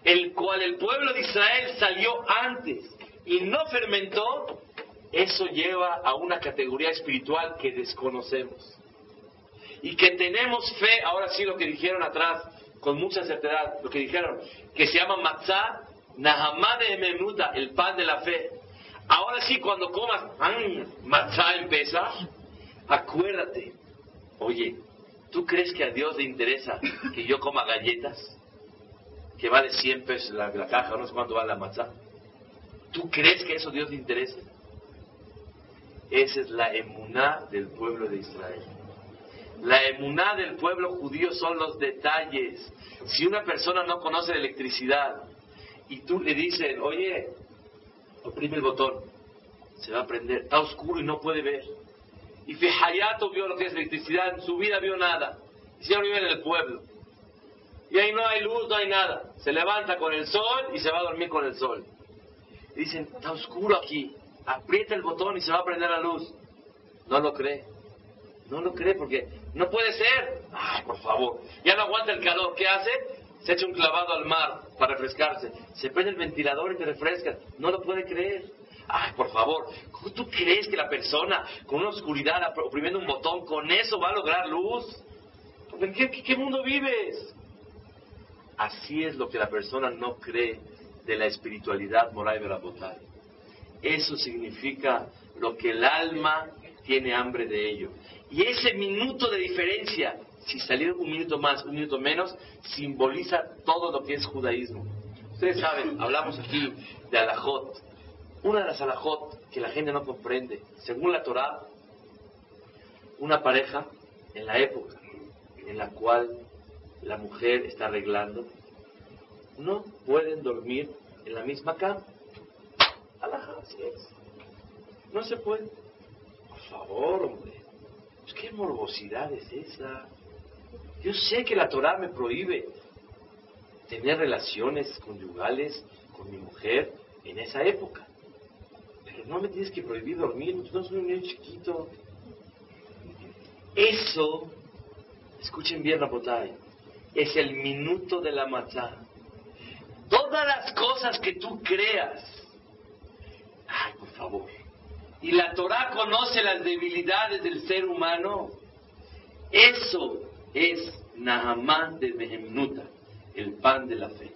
el 0.04 0.32
cual 0.32 0.62
el 0.62 0.76
pueblo 0.76 1.12
de 1.12 1.20
Israel 1.20 1.76
salió 1.78 2.24
antes 2.28 2.84
y 3.24 3.40
no 3.40 3.64
fermentó, 3.66 4.62
eso 5.12 5.46
lleva 5.46 6.00
a 6.02 6.14
una 6.14 6.40
categoría 6.40 6.90
espiritual 6.90 7.56
que 7.60 7.72
desconocemos. 7.72 8.76
Y 9.82 9.94
que 9.96 10.12
tenemos 10.12 10.72
fe, 10.78 11.02
ahora 11.04 11.28
sí 11.28 11.44
lo 11.44 11.56
que 11.56 11.66
dijeron 11.66 12.02
atrás, 12.02 12.42
con 12.82 12.98
mucha 12.98 13.24
certeza, 13.24 13.54
lo 13.82 13.88
que 13.88 14.00
dijeron, 14.00 14.38
que 14.74 14.86
se 14.86 14.98
llama 14.98 15.16
matzah, 15.16 15.80
nahamá 16.18 16.76
de 16.76 16.98
menuda, 16.98 17.52
el 17.54 17.70
pan 17.70 17.96
de 17.96 18.04
la 18.04 18.20
fe. 18.20 18.50
Ahora 19.08 19.40
sí, 19.40 19.58
cuando 19.60 19.90
comas 19.90 20.24
matzah 21.04 21.54
en 21.54 21.70
acuérdate, 22.88 23.72
oye, 24.38 24.76
¿Tú 25.32 25.46
crees 25.46 25.72
que 25.72 25.82
a 25.82 25.90
Dios 25.90 26.14
le 26.16 26.24
interesa 26.24 26.78
que 27.14 27.24
yo 27.24 27.40
coma 27.40 27.64
galletas? 27.64 28.18
Que 29.38 29.48
vale 29.48 29.70
100 29.70 30.04
pesos 30.04 30.30
la, 30.34 30.52
caja, 30.68 30.94
no 30.96 31.06
sé 31.06 31.12
cuánto 31.14 31.34
vale 31.34 31.48
la 31.48 31.56
matzá. 31.56 31.90
¿Tú 32.92 33.10
crees 33.10 33.42
que 33.42 33.54
eso 33.54 33.70
a 33.70 33.72
Dios 33.72 33.88
le 33.88 33.96
interesa? 33.96 34.38
Esa 36.10 36.40
es 36.40 36.50
la 36.50 36.74
emuná 36.74 37.46
del 37.50 37.68
pueblo 37.68 38.06
de 38.08 38.18
Israel. 38.18 38.62
La 39.62 39.80
emuná 39.86 40.34
del 40.34 40.56
pueblo 40.56 40.90
judío 40.96 41.32
son 41.32 41.56
los 41.56 41.78
detalles. 41.78 42.72
Si 43.06 43.26
una 43.26 43.44
persona 43.44 43.84
no 43.84 44.00
conoce 44.00 44.32
electricidad 44.32 45.22
y 45.88 46.00
tú 46.00 46.20
le 46.20 46.34
dices, 46.34 46.78
oye, 46.82 47.28
oprime 48.24 48.56
el 48.56 48.62
botón, 48.62 49.04
se 49.76 49.92
va 49.92 50.00
a 50.00 50.06
prender, 50.06 50.42
está 50.42 50.58
oscuro 50.60 51.00
y 51.00 51.04
no 51.04 51.20
puede 51.20 51.42
ver. 51.42 51.62
Y 52.48 52.54
Fihayato 52.54 53.30
vio 53.30 53.46
lo 53.46 53.56
que 53.56 53.66
es 53.66 53.72
electricidad, 53.72 54.34
en 54.34 54.42
su 54.42 54.56
vida 54.56 54.80
vio 54.80 54.96
nada. 54.96 55.38
Y 55.80 55.84
siempre 55.84 56.08
vive 56.08 56.26
en 56.26 56.38
el 56.38 56.42
pueblo. 56.42 56.82
Y 57.88 57.98
ahí 57.98 58.12
no 58.12 58.26
hay 58.26 58.40
luz, 58.40 58.68
no 58.68 58.74
hay 58.74 58.88
nada. 58.88 59.32
Se 59.38 59.52
levanta 59.52 59.96
con 59.96 60.12
el 60.12 60.26
sol 60.26 60.70
y 60.74 60.80
se 60.80 60.90
va 60.90 60.98
a 60.98 61.02
dormir 61.04 61.28
con 61.28 61.44
el 61.44 61.54
sol. 61.54 61.84
Dicen, 62.74 63.08
está 63.14 63.30
oscuro 63.30 63.76
aquí. 63.76 64.16
Aprieta 64.44 64.96
el 64.96 65.02
botón 65.02 65.36
y 65.36 65.40
se 65.40 65.52
va 65.52 65.58
a 65.58 65.64
prender 65.64 65.88
la 65.88 66.00
luz. 66.00 66.34
No 67.06 67.20
lo 67.20 67.32
cree. 67.32 67.64
No 68.52 68.60
lo 68.60 68.74
cree 68.74 68.94
porque 68.94 69.28
no 69.54 69.70
puede 69.70 69.94
ser. 69.94 70.42
Ay, 70.52 70.82
por 70.82 70.98
favor. 70.98 71.40
Ya 71.64 71.74
no 71.74 71.84
aguanta 71.84 72.12
el 72.12 72.22
calor. 72.22 72.54
¿Qué 72.54 72.68
hace? 72.68 72.90
Se 73.44 73.54
echa 73.54 73.64
un 73.64 73.72
clavado 73.72 74.12
al 74.12 74.26
mar 74.26 74.60
para 74.78 74.92
refrescarse. 74.92 75.50
Se 75.72 75.88
prende 75.88 76.10
el 76.10 76.18
ventilador 76.18 76.70
y 76.72 76.76
te 76.76 76.84
refresca. 76.84 77.38
No 77.56 77.70
lo 77.70 77.80
puede 77.80 78.04
creer. 78.04 78.44
Ay, 78.88 79.12
por 79.16 79.30
favor, 79.32 79.68
¿tú 80.14 80.28
crees 80.28 80.68
que 80.68 80.76
la 80.76 80.86
persona 80.86 81.46
con 81.64 81.80
una 81.80 81.88
oscuridad 81.88 82.52
oprimiendo 82.58 82.98
un 82.98 83.06
botón, 83.06 83.46
con 83.46 83.70
eso 83.70 83.98
va 83.98 84.10
a 84.10 84.16
lograr 84.16 84.46
luz? 84.48 84.84
¿En 85.80 85.94
qué, 85.94 86.36
mundo 86.36 86.62
vives? 86.62 87.34
Así 88.58 89.02
es 89.02 89.14
lo 89.14 89.30
que 89.30 89.38
la 89.38 89.48
persona 89.48 89.88
no 89.88 90.16
cree 90.16 90.60
de 91.06 91.16
la 91.16 91.24
espiritualidad 91.24 92.12
moral 92.12 92.36
y 92.36 92.42
verabotal. 92.42 92.98
Eso 93.80 94.16
significa 94.16 95.06
lo 95.38 95.56
que 95.56 95.70
el 95.70 95.82
alma 95.84 96.50
tiene 96.84 97.14
hambre 97.14 97.46
de 97.46 97.70
ello. 97.70 97.90
Y 98.32 98.42
ese 98.44 98.72
minuto 98.72 99.30
de 99.30 99.36
diferencia, 99.36 100.18
si 100.46 100.58
saliera 100.58 100.94
un 100.94 101.10
minuto 101.10 101.38
más, 101.38 101.62
un 101.66 101.74
minuto 101.74 101.98
menos, 101.98 102.34
simboliza 102.74 103.44
todo 103.66 103.92
lo 103.92 104.02
que 104.04 104.14
es 104.14 104.24
judaísmo. 104.24 104.86
Ustedes 105.34 105.60
saben, 105.60 106.00
hablamos 106.00 106.38
aquí 106.38 106.72
de 107.10 107.18
Alajot, 107.18 107.82
Una 108.42 108.60
de 108.60 108.66
las 108.68 108.80
alajot 108.80 109.50
que 109.50 109.60
la 109.60 109.68
gente 109.68 109.92
no 109.92 110.02
comprende, 110.02 110.62
según 110.78 111.12
la 111.12 111.22
Torah, 111.22 111.60
una 113.18 113.42
pareja 113.42 113.86
en 114.34 114.46
la 114.46 114.58
época 114.58 114.98
en 115.66 115.76
la 115.76 115.90
cual 115.90 116.38
la 117.02 117.18
mujer 117.18 117.66
está 117.66 117.86
arreglando, 117.86 118.46
no 119.58 119.84
pueden 120.06 120.42
dormir 120.42 120.90
en 121.26 121.34
la 121.34 121.44
misma 121.44 121.76
cama. 121.76 122.02
Alajá, 123.20 123.56
así 123.60 123.76
es. 123.82 124.08
No 125.12 125.22
se 125.22 125.36
puede. 125.36 125.68
Por 126.48 126.60
favor, 126.70 127.24
hombre. 127.24 127.61
Pues, 128.32 128.34
¿Qué 128.34 128.52
morbosidad 128.52 129.32
es 129.32 129.52
esa? 129.52 130.06
Yo 131.02 131.12
sé 131.12 131.44
que 131.44 131.56
la 131.56 131.68
Torah 131.68 131.98
me 131.98 132.08
prohíbe 132.08 132.66
tener 133.88 134.18
relaciones 134.18 134.98
conyugales 135.00 135.84
con 136.16 136.30
mi 136.30 136.38
mujer 136.38 136.92
en 137.24 137.38
esa 137.38 137.62
época. 137.62 138.06
Pero 139.04 139.24
no 139.26 139.40
me 139.40 139.48
tienes 139.48 139.70
que 139.70 139.82
prohibir 139.82 140.18
dormir, 140.18 140.56
no 140.56 140.84
soy 140.84 140.98
un 140.98 141.06
niño 141.08 141.22
chiquito. 141.22 141.88
Eso, 143.74 144.50
escuchen 145.40 145.82
bien, 145.82 146.00
Rapotay, 146.00 146.52
es 147.14 147.36
el 147.36 147.54
minuto 147.56 148.20
de 148.20 148.32
la 148.32 148.46
matzah. 148.46 148.96
Todas 150.08 150.46
las 150.46 150.72
cosas 150.72 151.18
que 151.18 151.34
tú 151.34 151.60
creas, 151.62 152.22
ay, 153.66 153.92
por 153.98 154.08
favor, 154.10 154.46
y 155.22 155.30
la 155.30 155.54
Torah 155.54 155.90
conoce 155.94 156.42
las 156.42 156.64
debilidades 156.64 157.42
del 157.42 157.62
ser 157.62 157.84
humano, 157.86 158.50
eso 159.50 160.20
es 160.52 160.92
Nahamán 161.16 162.00
de 162.00 162.12
Mehemnuta, 162.12 162.82
el 163.34 163.54
pan 163.54 163.86
de 163.86 163.94
la 163.94 164.10
fe. 164.10 164.32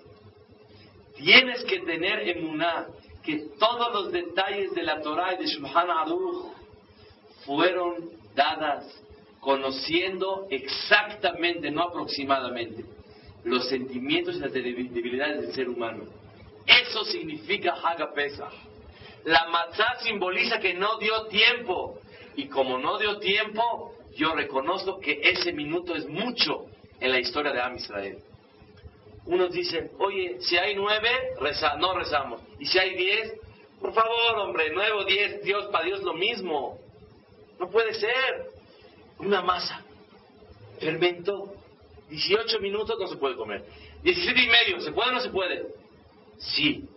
Tienes 1.16 1.64
que 1.64 1.81
tener 1.81 2.28
emuná 2.28 2.87
que 3.25 3.49
todos 3.59 3.93
los 3.93 4.12
detalles 4.12 4.73
de 4.75 4.83
la 4.85 5.00
Torah 5.02 5.35
y 5.35 5.38
de 5.38 5.47
Shulchan 5.47 5.90
Aruch 5.90 6.52
fueron 7.45 8.11
dadas 8.35 8.85
conociendo 9.40 10.47
exactamente, 10.50 11.71
no 11.71 11.83
aproximadamente, 11.83 12.85
los 13.45 13.69
sentimientos 13.69 14.37
y 14.37 14.40
las 14.40 14.52
debilidades 14.52 15.43
del 15.43 15.55
ser 15.55 15.69
humano. 15.69 16.05
Eso 16.66 17.05
significa 17.05 17.75
Haga 17.83 18.12
Pesach. 18.12 18.52
La 19.26 19.49
matzah 19.49 19.99
simboliza 20.02 20.61
que 20.61 20.75
no 20.75 20.99
dio 20.99 21.26
tiempo. 21.26 21.99
Y 22.37 22.47
como 22.47 22.78
no 22.78 22.97
dio 22.97 23.18
tiempo, 23.18 23.92
yo 24.14 24.35
reconozco 24.35 25.00
que 25.00 25.21
ese 25.21 25.52
minuto 25.52 25.97
es 25.97 26.06
mucho 26.06 26.66
en 27.00 27.11
la 27.11 27.18
historia 27.18 27.52
de 27.52 27.61
Am 27.61 27.75
Israel. 27.75 28.18
Unos 29.25 29.50
dicen, 29.50 29.90
oye, 29.99 30.37
si 30.40 30.56
hay 30.56 30.76
nueve, 30.76 31.11
no 31.78 31.95
rezamos. 31.95 32.40
Y 32.61 32.66
si 32.66 32.78
hay 32.78 32.95
diez, 32.95 33.33
por 33.80 33.92
favor, 33.92 34.38
hombre, 34.38 34.71
nueve 34.73 34.92
o 34.92 35.04
diez, 35.04 35.42
Dios, 35.42 35.66
para 35.73 35.85
Dios 35.85 36.02
lo 36.04 36.14
mismo. 36.14 36.78
No 37.59 37.68
puede 37.68 37.95
ser. 37.95 38.47
Una 39.18 39.42
masa. 39.42 39.83
Fermento. 40.78 41.52
18 42.11 42.61
minutos 42.61 42.97
no 43.00 43.09
se 43.09 43.16
puede 43.16 43.35
comer. 43.35 43.64
17 44.04 44.40
y 44.40 44.47
medio, 44.47 44.80
¿se 44.80 44.92
puede 44.92 45.11
o 45.11 45.12
no 45.14 45.21
se 45.21 45.30
puede? 45.30 45.66
Sí. 46.38 46.88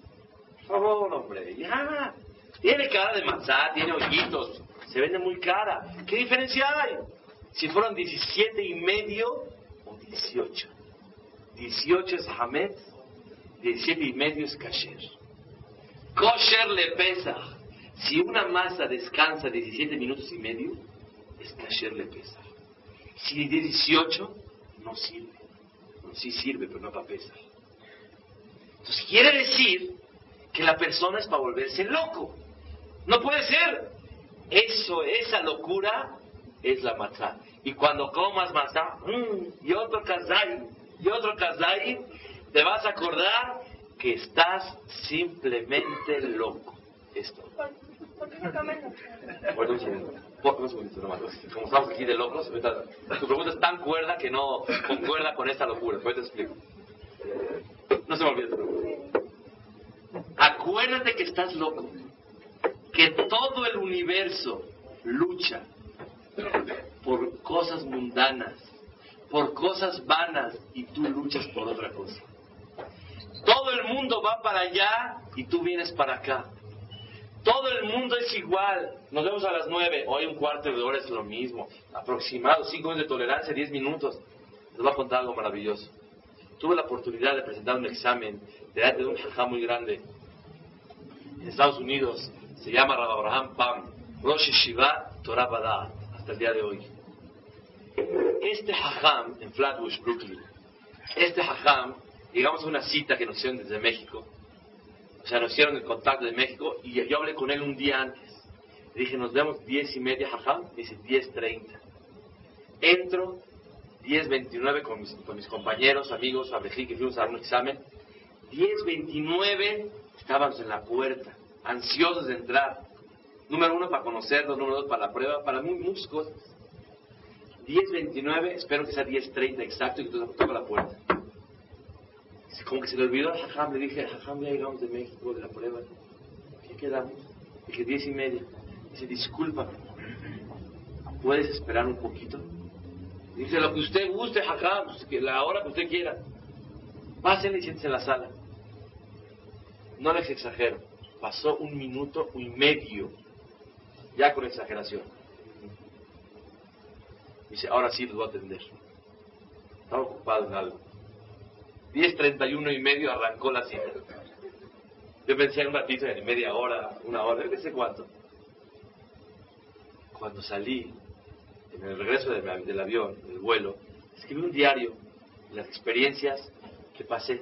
Favor, 0.69 1.11
hombre, 1.11 1.55
ya. 1.55 2.13
Tiene 2.61 2.87
cara 2.89 3.15
de 3.15 3.25
matzá, 3.25 3.71
tiene 3.73 3.91
hoyitos, 3.91 4.61
se 4.87 5.01
vende 5.01 5.17
muy 5.17 5.39
cara. 5.39 5.81
¿Qué 6.05 6.17
diferencia 6.17 6.65
hay? 6.79 6.97
Si 7.53 7.67
fueron 7.69 7.95
17 7.95 8.63
y 8.63 8.75
medio 8.75 9.45
o 9.85 9.97
18. 9.97 10.67
18 11.55 12.15
es 12.15 12.27
Hamed, 12.27 12.71
17 13.63 14.03
y 14.05 14.13
medio 14.13 14.45
es 14.45 14.55
Kasher. 14.57 14.99
Kosher 16.15 16.69
le 16.69 16.91
pesa. 16.91 17.35
Si 17.95 18.19
una 18.19 18.47
masa 18.47 18.85
descansa 18.85 19.49
17 19.49 19.97
minutos 19.97 20.31
y 20.31 20.37
medio, 20.37 20.73
es 21.39 21.51
Kasher 21.53 21.93
le 21.93 22.05
pesa. 22.05 22.39
Si 23.15 23.47
de 23.47 23.59
18, 23.59 24.35
no 24.83 24.95
sirve. 24.95 25.33
Sí 26.13 26.31
sirve, 26.31 26.67
pero 26.67 26.79
no 26.79 26.91
para 26.91 27.07
pesar. 27.07 27.37
Entonces 28.79 29.05
quiere 29.09 29.37
decir 29.39 29.98
que 30.53 30.63
la 30.63 30.75
persona 30.77 31.19
es 31.19 31.27
para 31.27 31.41
volverse 31.41 31.83
loco. 31.83 32.35
No 33.05 33.19
puede 33.21 33.43
ser. 33.43 33.89
Eso, 34.49 35.03
esa 35.03 35.41
locura 35.43 36.17
es 36.63 36.81
la 36.83 36.95
matzah. 36.95 37.37
Y 37.63 37.73
cuando 37.73 38.11
comas 38.11 38.53
matzah, 38.53 38.95
mm, 39.05 39.67
y 39.67 39.73
otro 39.73 40.01
kazay, 40.03 40.63
y 40.99 41.07
otro 41.09 41.35
kazay, 41.35 41.99
te 42.51 42.63
vas 42.63 42.85
a 42.85 42.89
acordar 42.89 43.61
que 43.97 44.13
estás 44.13 44.77
simplemente 45.07 46.21
loco. 46.21 46.73
Esto. 47.13 47.43
¿Por 48.17 48.29
qué 48.29 49.85
no? 49.87 50.11
Bueno, 50.43 50.63
un 50.63 50.69
segundito 50.69 51.01
nomás. 51.01 51.19
Como 51.53 51.65
estamos 51.65 51.89
aquí 51.89 52.05
de 52.05 52.13
locos, 52.15 52.47
ahorita- 52.47 52.83
tu 53.19 53.27
pregunta 53.27 53.51
es 53.51 53.59
tan 53.59 53.77
cuerda 53.77 54.17
que 54.17 54.29
no 54.29 54.63
concuerda 54.87 55.33
con 55.35 55.49
esta 55.49 55.65
locura. 55.65 55.97
Después 55.97 56.15
te 56.15 56.21
explico. 56.21 56.53
No 58.07 58.15
se 58.15 58.23
me 58.23 58.29
olvide 58.29 58.47
tu 58.47 58.55
pregunta. 58.55 58.88
Acuérdate 60.39 61.15
que 61.15 61.23
estás 61.23 61.53
loco. 61.53 61.89
Que 62.93 63.11
todo 63.11 63.65
el 63.65 63.77
universo 63.77 64.63
lucha 65.03 65.63
por 67.03 67.41
cosas 67.41 67.83
mundanas, 67.83 68.53
por 69.29 69.53
cosas 69.53 70.05
vanas, 70.05 70.57
y 70.73 70.85
tú 70.85 71.03
luchas 71.03 71.45
por 71.47 71.67
otra 71.67 71.91
cosa. 71.91 72.21
Todo 73.45 73.71
el 73.71 73.83
mundo 73.93 74.21
va 74.21 74.41
para 74.41 74.61
allá 74.61 75.17
y 75.35 75.43
tú 75.43 75.61
vienes 75.61 75.91
para 75.91 76.15
acá. 76.15 76.45
Todo 77.43 77.67
el 77.67 77.83
mundo 77.83 78.15
es 78.17 78.33
igual. 78.35 78.95
Nos 79.11 79.25
vemos 79.25 79.43
a 79.43 79.51
las 79.51 79.67
nueve. 79.67 80.05
Hoy 80.07 80.25
un 80.25 80.35
cuarto 80.35 80.71
de 80.71 80.81
hora 80.81 80.99
es 80.99 81.09
lo 81.09 81.23
mismo. 81.23 81.67
Aproximado, 81.93 82.63
cinco 82.65 82.95
de 82.95 83.03
tolerancia, 83.05 83.53
diez 83.53 83.71
minutos. 83.71 84.17
Les 84.71 84.81
voy 84.81 84.91
a 84.91 84.95
contar 84.95 85.19
algo 85.21 85.35
maravilloso. 85.35 85.89
Tuve 86.59 86.75
la 86.75 86.83
oportunidad 86.83 87.35
de 87.35 87.41
presentar 87.43 87.77
un 87.77 87.85
examen 87.85 88.41
delante 88.73 89.03
de 89.03 89.07
un 89.07 89.17
jajá 89.17 89.45
muy 89.45 89.61
grande 89.61 90.01
en 91.41 91.47
Estados 91.47 91.79
Unidos 91.79 92.31
se 92.63 92.71
llama 92.71 92.95
Rav 92.95 93.11
Abraham 93.11 93.55
Pam, 93.55 93.85
Rosh 94.21 94.47
Yeshiva 94.47 95.11
Torah 95.23 95.47
Badá, 95.47 95.91
hasta 96.13 96.33
el 96.33 96.39
día 96.39 96.51
de 96.51 96.61
hoy. 96.61 96.79
Este 98.41 98.73
hajam 98.73 99.35
en 99.39 99.51
Flatbush, 99.51 99.99
Brooklyn, 100.01 100.39
este 101.15 101.41
hajam, 101.41 101.95
llegamos 102.33 102.63
a 102.63 102.67
una 102.67 102.81
cita 102.81 103.17
que 103.17 103.25
nos 103.25 103.37
hicieron 103.37 103.57
desde 103.57 103.79
México, 103.79 104.25
o 105.23 105.27
sea, 105.27 105.39
nos 105.39 105.51
hicieron 105.51 105.75
el 105.75 105.83
contacto 105.83 106.25
de 106.25 106.31
México 106.31 106.77
y 106.83 107.05
yo 107.07 107.17
hablé 107.17 107.35
con 107.35 107.51
él 107.51 107.61
un 107.61 107.75
día 107.75 108.01
antes. 108.01 108.29
Le 108.95 109.01
dije, 109.01 109.17
nos 109.17 109.31
vemos 109.31 109.63
10 109.65 109.95
y 109.95 109.99
media, 109.99 110.27
hajam, 110.33 110.63
dice 110.75 110.97
10.30. 111.03 111.61
Entro 112.81 113.39
10.29 114.03 114.81
con 114.81 115.01
mis, 115.01 115.11
con 115.25 115.35
mis 115.35 115.47
compañeros, 115.47 116.11
amigos, 116.11 116.51
a 116.53 116.59
México, 116.59 116.89
que 116.89 116.95
fuimos 116.95 117.17
a 117.17 117.21
dar 117.21 117.29
un 117.29 117.37
examen. 117.37 117.77
10.29 118.51 119.91
estábamos 120.19 120.59
en 120.59 120.69
la 120.69 120.83
puerta, 120.83 121.35
ansiosos 121.63 122.27
de 122.27 122.35
entrar. 122.35 122.81
Número 123.49 123.75
uno, 123.75 123.89
para 123.89 124.03
conocerlos, 124.03 124.57
número 124.57 124.81
dos, 124.81 124.89
para 124.89 125.07
la 125.07 125.13
prueba, 125.13 125.43
para 125.43 125.61
muy, 125.61 125.75
muchas 125.75 126.07
cosas. 126.07 126.33
10.29, 127.67 128.55
espero 128.55 128.85
que 128.85 128.93
sea 128.93 129.05
10.30 129.05 129.61
exacto, 129.61 130.01
y 130.01 130.05
que 130.05 130.11
toco 130.11 130.53
la 130.53 130.65
puerta. 130.65 130.97
Como 132.67 132.81
que 132.81 132.87
se 132.87 132.97
le 132.97 133.03
olvidó 133.03 133.29
a 133.29 133.37
Jajam, 133.37 133.73
le 133.73 133.79
dije, 133.79 134.07
Jajam, 134.07 134.41
ya 134.41 134.51
llegamos 134.51 134.81
de 134.81 134.87
México, 134.87 135.33
de 135.33 135.41
la 135.41 135.47
prueba. 135.47 135.79
¿Qué 136.67 136.75
quedamos? 136.75 137.13
Dije, 137.67 137.85
10 137.85 138.07
y 138.07 138.11
media. 138.11 138.41
Dice, 138.91 139.07
discúlpame, 139.07 139.71
¿puedes 141.21 141.49
esperar 141.49 141.87
un 141.87 141.97
poquito? 141.97 142.39
Dice, 143.35 143.59
lo 143.59 143.73
que 143.73 143.79
usted 143.79 144.11
guste, 144.11 144.41
Jajam, 144.41 144.87
la 145.21 145.43
hora 145.43 145.63
que 145.63 145.69
usted 145.69 145.87
quiera. 145.87 146.17
Pásenle 147.21 147.59
y 147.59 147.61
siéntese 147.61 147.87
en 147.87 147.93
la 147.93 147.99
sala. 147.99 148.29
No 149.99 150.13
les 150.13 150.29
exagero, 150.29 150.79
pasó 151.19 151.57
un 151.57 151.77
minuto 151.77 152.29
y 152.33 152.47
medio, 152.49 153.11
ya 154.17 154.33
con 154.33 154.45
exageración. 154.45 155.01
Dice, 157.49 157.67
ahora 157.67 157.91
sí 157.91 158.05
los 158.05 158.15
voy 158.15 158.25
a 158.25 158.29
atender. 158.29 158.61
Estaba 159.83 160.03
ocupado 160.03 160.47
en 160.47 160.53
algo. 160.53 160.79
10.31 161.93 162.75
y 162.75 162.79
medio 162.79 163.11
arrancó 163.11 163.51
la 163.51 163.63
cita. 163.65 163.83
Yo 165.27 165.35
pensé 165.35 165.61
en 165.61 165.67
un 165.67 165.73
ratito, 165.73 166.05
en 166.05 166.25
media 166.25 166.53
hora, 166.53 166.97
una 167.03 167.23
hora, 167.23 167.49
qué 167.49 167.57
sé 167.57 167.71
cuánto. 167.71 168.07
Cuando 170.13 170.41
salí, 170.41 170.93
en 171.73 171.83
el 171.83 171.97
regreso 171.97 172.31
del 172.31 172.79
avión, 172.79 173.15
del 173.27 173.39
vuelo, 173.39 173.75
escribí 174.17 174.41
un 174.41 174.51
diario 174.51 174.93
las 175.51 175.67
experiencias 175.67 176.51
que 176.95 177.03
pasé. 177.03 177.41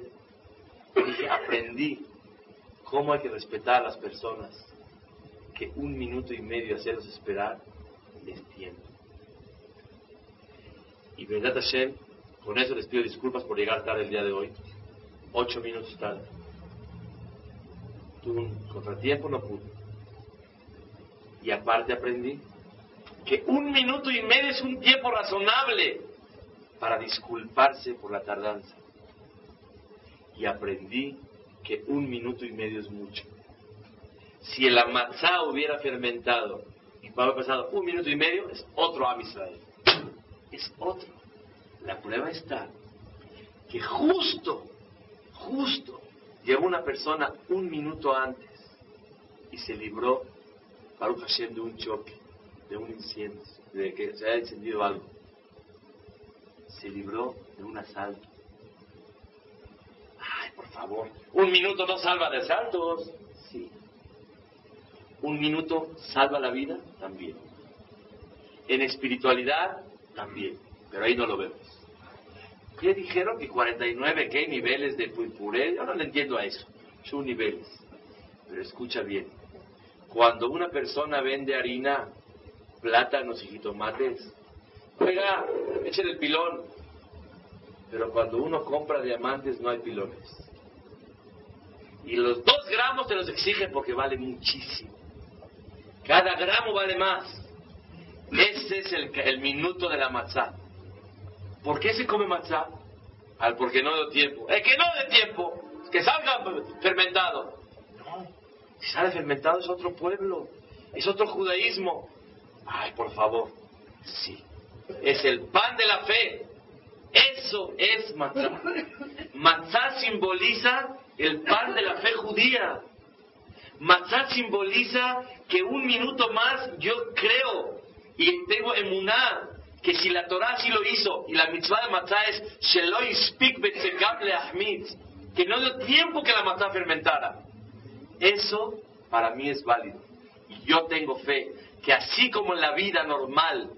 Y 0.96 1.02
dije, 1.02 1.28
aprendí 1.28 2.06
cómo 2.90 3.12
hay 3.12 3.20
que 3.20 3.28
respetar 3.28 3.82
a 3.82 3.84
las 3.84 3.96
personas, 3.96 4.50
que 5.54 5.70
un 5.76 5.96
minuto 5.96 6.32
y 6.32 6.40
medio 6.40 6.76
hacerlos 6.76 7.06
esperar 7.06 7.58
es 8.26 8.42
tiempo. 8.50 8.82
Y 11.16 11.26
verdad 11.26 11.54
Hashem, 11.54 11.94
con 12.44 12.58
eso 12.58 12.74
les 12.74 12.86
pido 12.86 13.02
disculpas 13.02 13.42
por 13.44 13.58
llegar 13.58 13.84
tarde 13.84 14.02
el 14.02 14.10
día 14.10 14.22
de 14.22 14.32
hoy. 14.32 14.50
Ocho 15.32 15.60
minutos 15.60 15.96
tarde. 15.98 16.22
tuve 18.22 18.40
un 18.40 18.68
contratiempo, 18.68 19.28
no 19.28 19.40
pude. 19.40 19.62
Y 21.42 21.50
aparte 21.50 21.92
aprendí 21.92 22.38
que 23.24 23.44
un 23.46 23.70
minuto 23.70 24.10
y 24.10 24.22
medio 24.22 24.50
es 24.50 24.62
un 24.62 24.80
tiempo 24.80 25.10
razonable 25.10 26.00
para 26.78 26.98
disculparse 26.98 27.94
por 27.94 28.12
la 28.12 28.22
tardanza. 28.22 28.74
Y 30.36 30.46
aprendí 30.46 31.18
que 31.68 31.84
un 31.86 32.08
minuto 32.08 32.46
y 32.46 32.52
medio 32.52 32.80
es 32.80 32.90
mucho. 32.90 33.24
Si 34.40 34.66
el 34.66 34.78
amatzá 34.78 35.42
hubiera 35.42 35.78
fermentado 35.80 36.62
y 37.02 37.10
hubiera 37.10 37.34
pasado 37.34 37.68
un 37.72 37.84
minuto 37.84 38.08
y 38.08 38.16
medio, 38.16 38.48
es 38.48 38.64
otro 38.74 39.06
Am 39.06 39.20
Israel. 39.20 39.58
Es 40.50 40.72
otro. 40.78 41.08
La 41.84 42.00
prueba 42.00 42.30
está 42.30 42.68
que 43.68 43.80
justo, 43.80 44.64
justo, 45.34 46.00
llegó 46.42 46.66
una 46.66 46.82
persona 46.82 47.34
un 47.50 47.68
minuto 47.68 48.16
antes 48.16 48.48
y 49.52 49.58
se 49.58 49.74
libró, 49.74 50.22
Baruch 50.98 51.20
Hashem, 51.20 51.54
de 51.54 51.60
un 51.60 51.76
choque, 51.76 52.14
de 52.70 52.78
un 52.78 52.90
incendio, 52.90 53.42
de 53.74 53.92
que 53.92 54.16
se 54.16 54.24
haya 54.24 54.38
encendido 54.38 54.82
algo. 54.82 55.04
Se 56.80 56.88
libró 56.88 57.34
de 57.58 57.64
un 57.64 57.76
asalto. 57.76 58.26
Favor, 60.78 61.08
un 61.32 61.50
minuto 61.50 61.84
no 61.88 61.98
salva 61.98 62.30
de 62.30 62.36
asaltos. 62.36 63.10
Sí. 63.50 63.68
Un 65.22 65.40
minuto 65.40 65.88
salva 66.12 66.38
la 66.38 66.50
vida 66.50 66.78
también. 67.00 67.36
En 68.68 68.82
espiritualidad 68.82 69.82
también, 70.14 70.56
pero 70.88 71.04
ahí 71.04 71.16
no 71.16 71.26
lo 71.26 71.36
vemos. 71.36 71.58
¿Qué 72.78 72.94
dijeron? 72.94 73.40
Que 73.40 73.48
49, 73.48 74.28
¿qué 74.28 74.46
niveles 74.46 74.96
de 74.96 75.08
puré? 75.08 75.74
Yo 75.74 75.84
no 75.84 75.94
le 75.94 76.04
entiendo 76.04 76.38
a 76.38 76.44
eso. 76.44 76.64
Son 77.02 77.26
niveles. 77.26 77.66
Pero 78.48 78.62
escucha 78.62 79.02
bien. 79.02 79.26
Cuando 80.08 80.48
una 80.48 80.68
persona 80.68 81.20
vende 81.20 81.56
harina, 81.56 82.06
plátanos 82.80 83.42
y 83.42 83.48
jitomates, 83.48 84.32
oiga, 85.00 85.44
echen 85.84 86.06
el 86.06 86.18
pilón. 86.18 86.62
Pero 87.90 88.12
cuando 88.12 88.40
uno 88.40 88.64
compra 88.64 89.02
diamantes 89.02 89.60
no 89.60 89.70
hay 89.70 89.78
pilones. 89.80 90.47
Y 92.04 92.16
los 92.16 92.44
dos 92.44 92.66
gramos 92.70 93.06
te 93.06 93.14
los 93.14 93.28
exigen 93.28 93.70
porque 93.72 93.92
vale 93.92 94.16
muchísimo. 94.16 94.92
Cada 96.06 96.34
gramo 96.36 96.72
vale 96.72 96.96
más. 96.96 97.24
Ese 98.32 98.78
es 98.78 98.92
el, 98.92 99.18
el 99.18 99.40
minuto 99.40 99.88
de 99.88 99.98
la 99.98 100.08
matzá. 100.08 100.54
¿Por 101.62 101.80
qué 101.80 101.92
se 101.94 102.06
come 102.06 102.26
matzá? 102.26 102.66
Al 103.38 103.56
porque 103.56 103.82
no 103.82 103.94
dio 103.94 104.08
tiempo. 104.08 104.48
El 104.48 104.62
que 104.62 104.76
no 104.76 104.84
dé 104.98 105.16
tiempo, 105.16 105.62
que 105.90 106.02
salga 106.02 106.44
fermentado. 106.80 107.58
No, 107.98 108.26
si 108.80 108.90
sale 108.90 109.12
fermentado 109.12 109.60
es 109.60 109.68
otro 109.68 109.94
pueblo, 109.94 110.48
es 110.92 111.06
otro 111.06 111.26
judaísmo. 111.26 112.08
Ay, 112.66 112.92
por 112.92 113.12
favor, 113.12 113.50
sí. 114.02 114.42
Es 115.02 115.24
el 115.24 115.42
pan 115.48 115.76
de 115.76 115.86
la 115.86 115.98
fe. 116.00 116.46
Eso 117.12 117.72
es 117.78 118.14
matzá. 118.16 118.60
Matzá 119.34 120.00
simboliza 120.00 120.96
el 121.18 121.42
pan 121.42 121.74
de 121.74 121.82
la 121.82 121.96
fe 121.96 122.12
judía. 122.12 122.80
Matzá 123.80 124.28
simboliza 124.30 125.22
que 125.48 125.62
un 125.62 125.86
minuto 125.86 126.32
más 126.32 126.78
yo 126.78 127.12
creo 127.14 127.80
y 128.16 128.46
tengo 128.46 128.74
emuná 128.74 129.50
que 129.82 129.94
si 129.94 130.10
la 130.10 130.26
Torah 130.26 130.58
sí 130.58 130.68
lo 130.70 130.82
hizo 130.84 131.26
y 131.28 131.34
la 131.34 131.46
mitzvah 131.50 131.86
de 131.86 131.92
matzah 131.92 132.24
es 132.24 132.58
Sheloy 132.60 133.14
speak 133.14 133.58
que 135.36 135.46
no 135.46 135.60
dio 135.60 135.78
tiempo 135.78 136.22
que 136.22 136.32
la 136.32 136.42
matzah 136.42 136.70
fermentara. 136.70 137.40
Eso 138.18 138.80
para 139.10 139.30
mí 139.30 139.48
es 139.48 139.62
válido. 139.62 140.00
Y 140.48 140.66
yo 140.66 140.86
tengo 140.86 141.16
fe 141.20 141.52
que 141.82 141.92
así 141.92 142.30
como 142.30 142.54
en 142.54 142.60
la 142.60 142.72
vida 142.72 143.04
normal, 143.04 143.70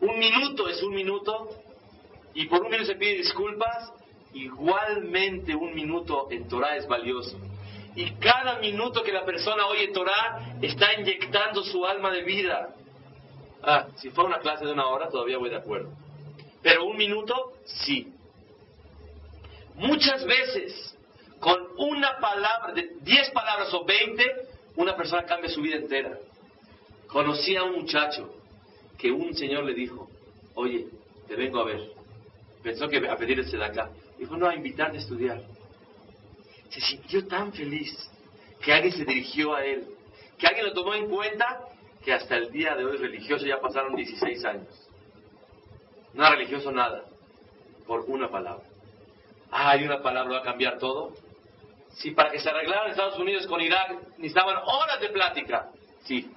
un 0.00 0.18
minuto 0.18 0.68
es 0.68 0.82
un 0.82 0.94
minuto 0.94 1.50
y 2.34 2.46
por 2.46 2.62
un 2.62 2.70
minuto 2.70 2.86
se 2.86 2.96
pide 2.96 3.18
disculpas, 3.18 3.92
igualmente 4.34 5.54
un 5.54 5.74
minuto 5.74 6.28
en 6.30 6.48
Torah 6.48 6.76
es 6.76 6.86
valioso. 6.86 7.38
Y 7.96 8.10
cada 8.14 8.58
minuto 8.58 9.02
que 9.02 9.12
la 9.12 9.24
persona 9.24 9.66
oye 9.66 9.88
Torah 9.88 10.56
está 10.60 10.94
inyectando 11.00 11.62
su 11.62 11.84
alma 11.86 12.10
de 12.10 12.22
vida. 12.22 12.74
Ah, 13.62 13.86
si 13.96 14.10
fuera 14.10 14.28
una 14.28 14.40
clase 14.40 14.66
de 14.66 14.72
una 14.72 14.86
hora 14.88 15.08
todavía 15.08 15.38
voy 15.38 15.50
de 15.50 15.56
acuerdo. 15.56 15.90
Pero 16.62 16.86
un 16.86 16.96
minuto, 16.96 17.52
sí. 17.64 18.12
Muchas 19.76 20.24
veces, 20.24 20.96
con 21.40 21.58
una 21.76 22.18
palabra, 22.20 22.72
de 22.72 22.90
10 23.02 23.30
palabras 23.30 23.72
o 23.74 23.84
20, 23.84 24.24
una 24.76 24.96
persona 24.96 25.24
cambia 25.24 25.50
su 25.50 25.60
vida 25.60 25.76
entera. 25.76 26.18
Conocí 27.06 27.54
a 27.54 27.64
un 27.64 27.72
muchacho 27.72 28.34
que 28.98 29.10
un 29.10 29.34
señor 29.34 29.64
le 29.64 29.74
dijo, 29.74 30.08
oye, 30.54 30.86
te 31.28 31.36
vengo 31.36 31.60
a 31.60 31.64
ver. 31.64 31.80
Pensó 32.62 32.88
que 32.88 32.96
a 33.08 33.16
pedirse 33.16 33.56
de 33.56 33.64
acá. 33.64 33.90
Dijo, 34.18 34.36
no, 34.36 34.48
a 34.48 34.54
invitarte 34.54 34.98
a 34.98 35.00
estudiar. 35.00 35.40
Se 36.70 36.80
sintió 36.80 37.26
tan 37.26 37.52
feliz 37.52 37.92
que 38.60 38.72
alguien 38.72 38.92
se 38.92 39.04
dirigió 39.04 39.54
a 39.54 39.64
él, 39.64 39.86
que 40.38 40.46
alguien 40.46 40.66
lo 40.66 40.72
tomó 40.72 40.94
en 40.94 41.08
cuenta 41.08 41.60
que 42.04 42.12
hasta 42.12 42.36
el 42.36 42.50
día 42.50 42.74
de 42.74 42.84
hoy 42.84 42.96
religioso 42.96 43.46
ya 43.46 43.60
pasaron 43.60 43.94
16 43.94 44.44
años. 44.44 44.68
No 46.12 46.30
religioso 46.30 46.70
nada, 46.70 47.04
por 47.86 48.00
una 48.02 48.30
palabra. 48.30 48.64
Ah, 49.50 49.70
hay 49.70 49.84
una 49.84 50.02
palabra 50.02 50.34
va 50.34 50.40
a 50.40 50.44
cambiar 50.44 50.78
todo. 50.78 51.12
Si 51.90 52.10
para 52.10 52.30
que 52.30 52.40
se 52.40 52.50
arreglaran 52.50 52.90
Estados 52.90 53.18
Unidos 53.18 53.46
con 53.46 53.60
Irak 53.60 53.92
necesitaban 54.18 54.56
horas 54.64 55.00
de 55.00 55.08
plática, 55.10 55.70
sí. 56.04 56.30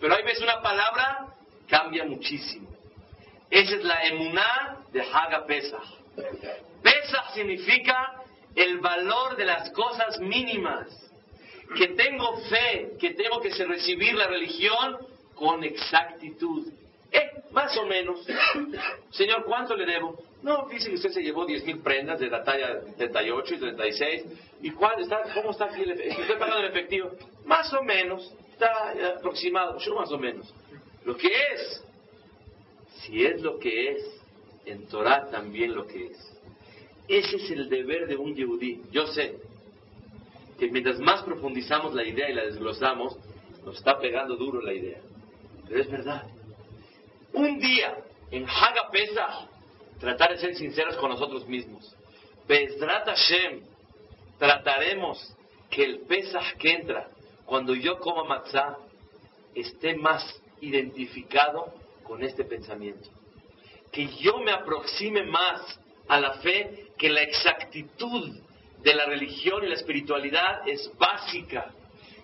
Pero 0.00 0.14
hay 0.14 0.24
veces 0.24 0.42
una 0.42 0.60
palabra 0.60 1.28
cambia 1.68 2.04
muchísimo. 2.04 2.68
Esa 3.50 3.76
es 3.76 3.84
la 3.84 4.02
emuná 4.06 4.78
de 4.92 5.02
Haga 5.02 5.46
Pesach. 5.46 5.84
Pesach 6.82 7.34
significa 7.34 8.22
el 8.54 8.78
valor 8.78 9.36
de 9.36 9.44
las 9.44 9.70
cosas 9.70 10.18
mínimas 10.20 10.88
que 11.76 11.88
tengo 11.88 12.36
fe, 12.48 12.92
que 12.98 13.14
tengo 13.14 13.40
que 13.40 13.50
recibir 13.64 14.14
la 14.14 14.26
religión 14.26 14.98
con 15.34 15.62
exactitud. 15.64 16.68
Eh, 17.12 17.30
más 17.52 17.76
o 17.76 17.86
menos. 17.86 18.26
Señor, 19.10 19.44
¿cuánto 19.44 19.74
le 19.76 19.86
debo? 19.86 20.16
No, 20.42 20.66
dice 20.68 20.88
que 20.88 20.96
usted 20.96 21.10
se 21.10 21.22
llevó 21.22 21.44
10 21.44 21.64
mil 21.64 21.78
prendas 21.80 22.20
de 22.20 22.28
la 22.28 22.42
talla 22.44 22.80
38 22.96 23.54
y 23.54 23.58
36. 23.58 24.24
¿Y 24.62 24.70
cuál 24.70 25.00
está, 25.00 25.22
cómo 25.34 25.50
está 25.50 25.66
aquí 25.66 25.82
el? 25.82 26.00
¿Estoy 26.00 26.36
pagando 26.36 26.60
en 26.60 26.66
efectivo? 26.66 27.10
Más 27.44 27.72
o 27.72 27.82
menos. 27.82 28.32
Está 28.52 28.94
aproximado. 29.18 29.78
Yo 29.78 29.94
más 29.94 30.10
o 30.12 30.18
menos. 30.18 30.52
Lo 31.04 31.16
que 31.16 31.28
es. 31.28 31.84
Si 33.00 33.24
es 33.24 33.42
lo 33.42 33.58
que 33.58 33.90
es, 33.92 34.15
en 34.66 34.86
Torah 34.88 35.30
también 35.30 35.74
lo 35.74 35.86
que 35.86 36.08
es. 36.08 36.32
Ese 37.08 37.36
es 37.36 37.50
el 37.52 37.68
deber 37.68 38.06
de 38.06 38.16
un 38.16 38.34
yehudí. 38.34 38.82
Yo 38.90 39.06
sé, 39.06 39.36
que 40.58 40.70
mientras 40.70 40.98
más 40.98 41.22
profundizamos 41.22 41.94
la 41.94 42.04
idea 42.04 42.28
y 42.28 42.34
la 42.34 42.44
desglosamos, 42.44 43.16
nos 43.64 43.76
está 43.76 43.98
pegando 43.98 44.36
duro 44.36 44.60
la 44.60 44.74
idea. 44.74 45.00
Pero 45.68 45.80
es 45.80 45.90
verdad. 45.90 46.24
Un 47.32 47.58
día, 47.58 47.96
en 48.30 48.44
Haga 48.44 48.90
Pesach, 48.90 49.48
tratar 50.00 50.30
de 50.30 50.38
ser 50.38 50.56
sinceros 50.56 50.96
con 50.96 51.10
nosotros 51.10 51.46
mismos. 51.46 51.94
Pesdrat 52.46 53.06
Hashem, 53.06 53.60
trataremos 54.38 55.34
que 55.70 55.84
el 55.84 56.00
Pesach 56.00 56.56
que 56.58 56.72
entra, 56.72 57.08
cuando 57.44 57.74
yo 57.74 57.98
coma 57.98 58.24
matzah, 58.24 58.78
esté 59.54 59.94
más 59.96 60.40
identificado 60.60 61.72
con 62.02 62.22
este 62.22 62.44
pensamiento. 62.44 63.08
Que 63.96 64.08
yo 64.18 64.40
me 64.40 64.52
aproxime 64.52 65.22
más 65.22 65.80
a 66.06 66.20
la 66.20 66.34
fe 66.34 66.88
que 66.98 67.08
la 67.08 67.22
exactitud 67.22 68.30
de 68.82 68.94
la 68.94 69.06
religión 69.06 69.64
y 69.64 69.68
la 69.68 69.74
espiritualidad 69.74 70.68
es 70.68 70.90
básica. 70.98 71.72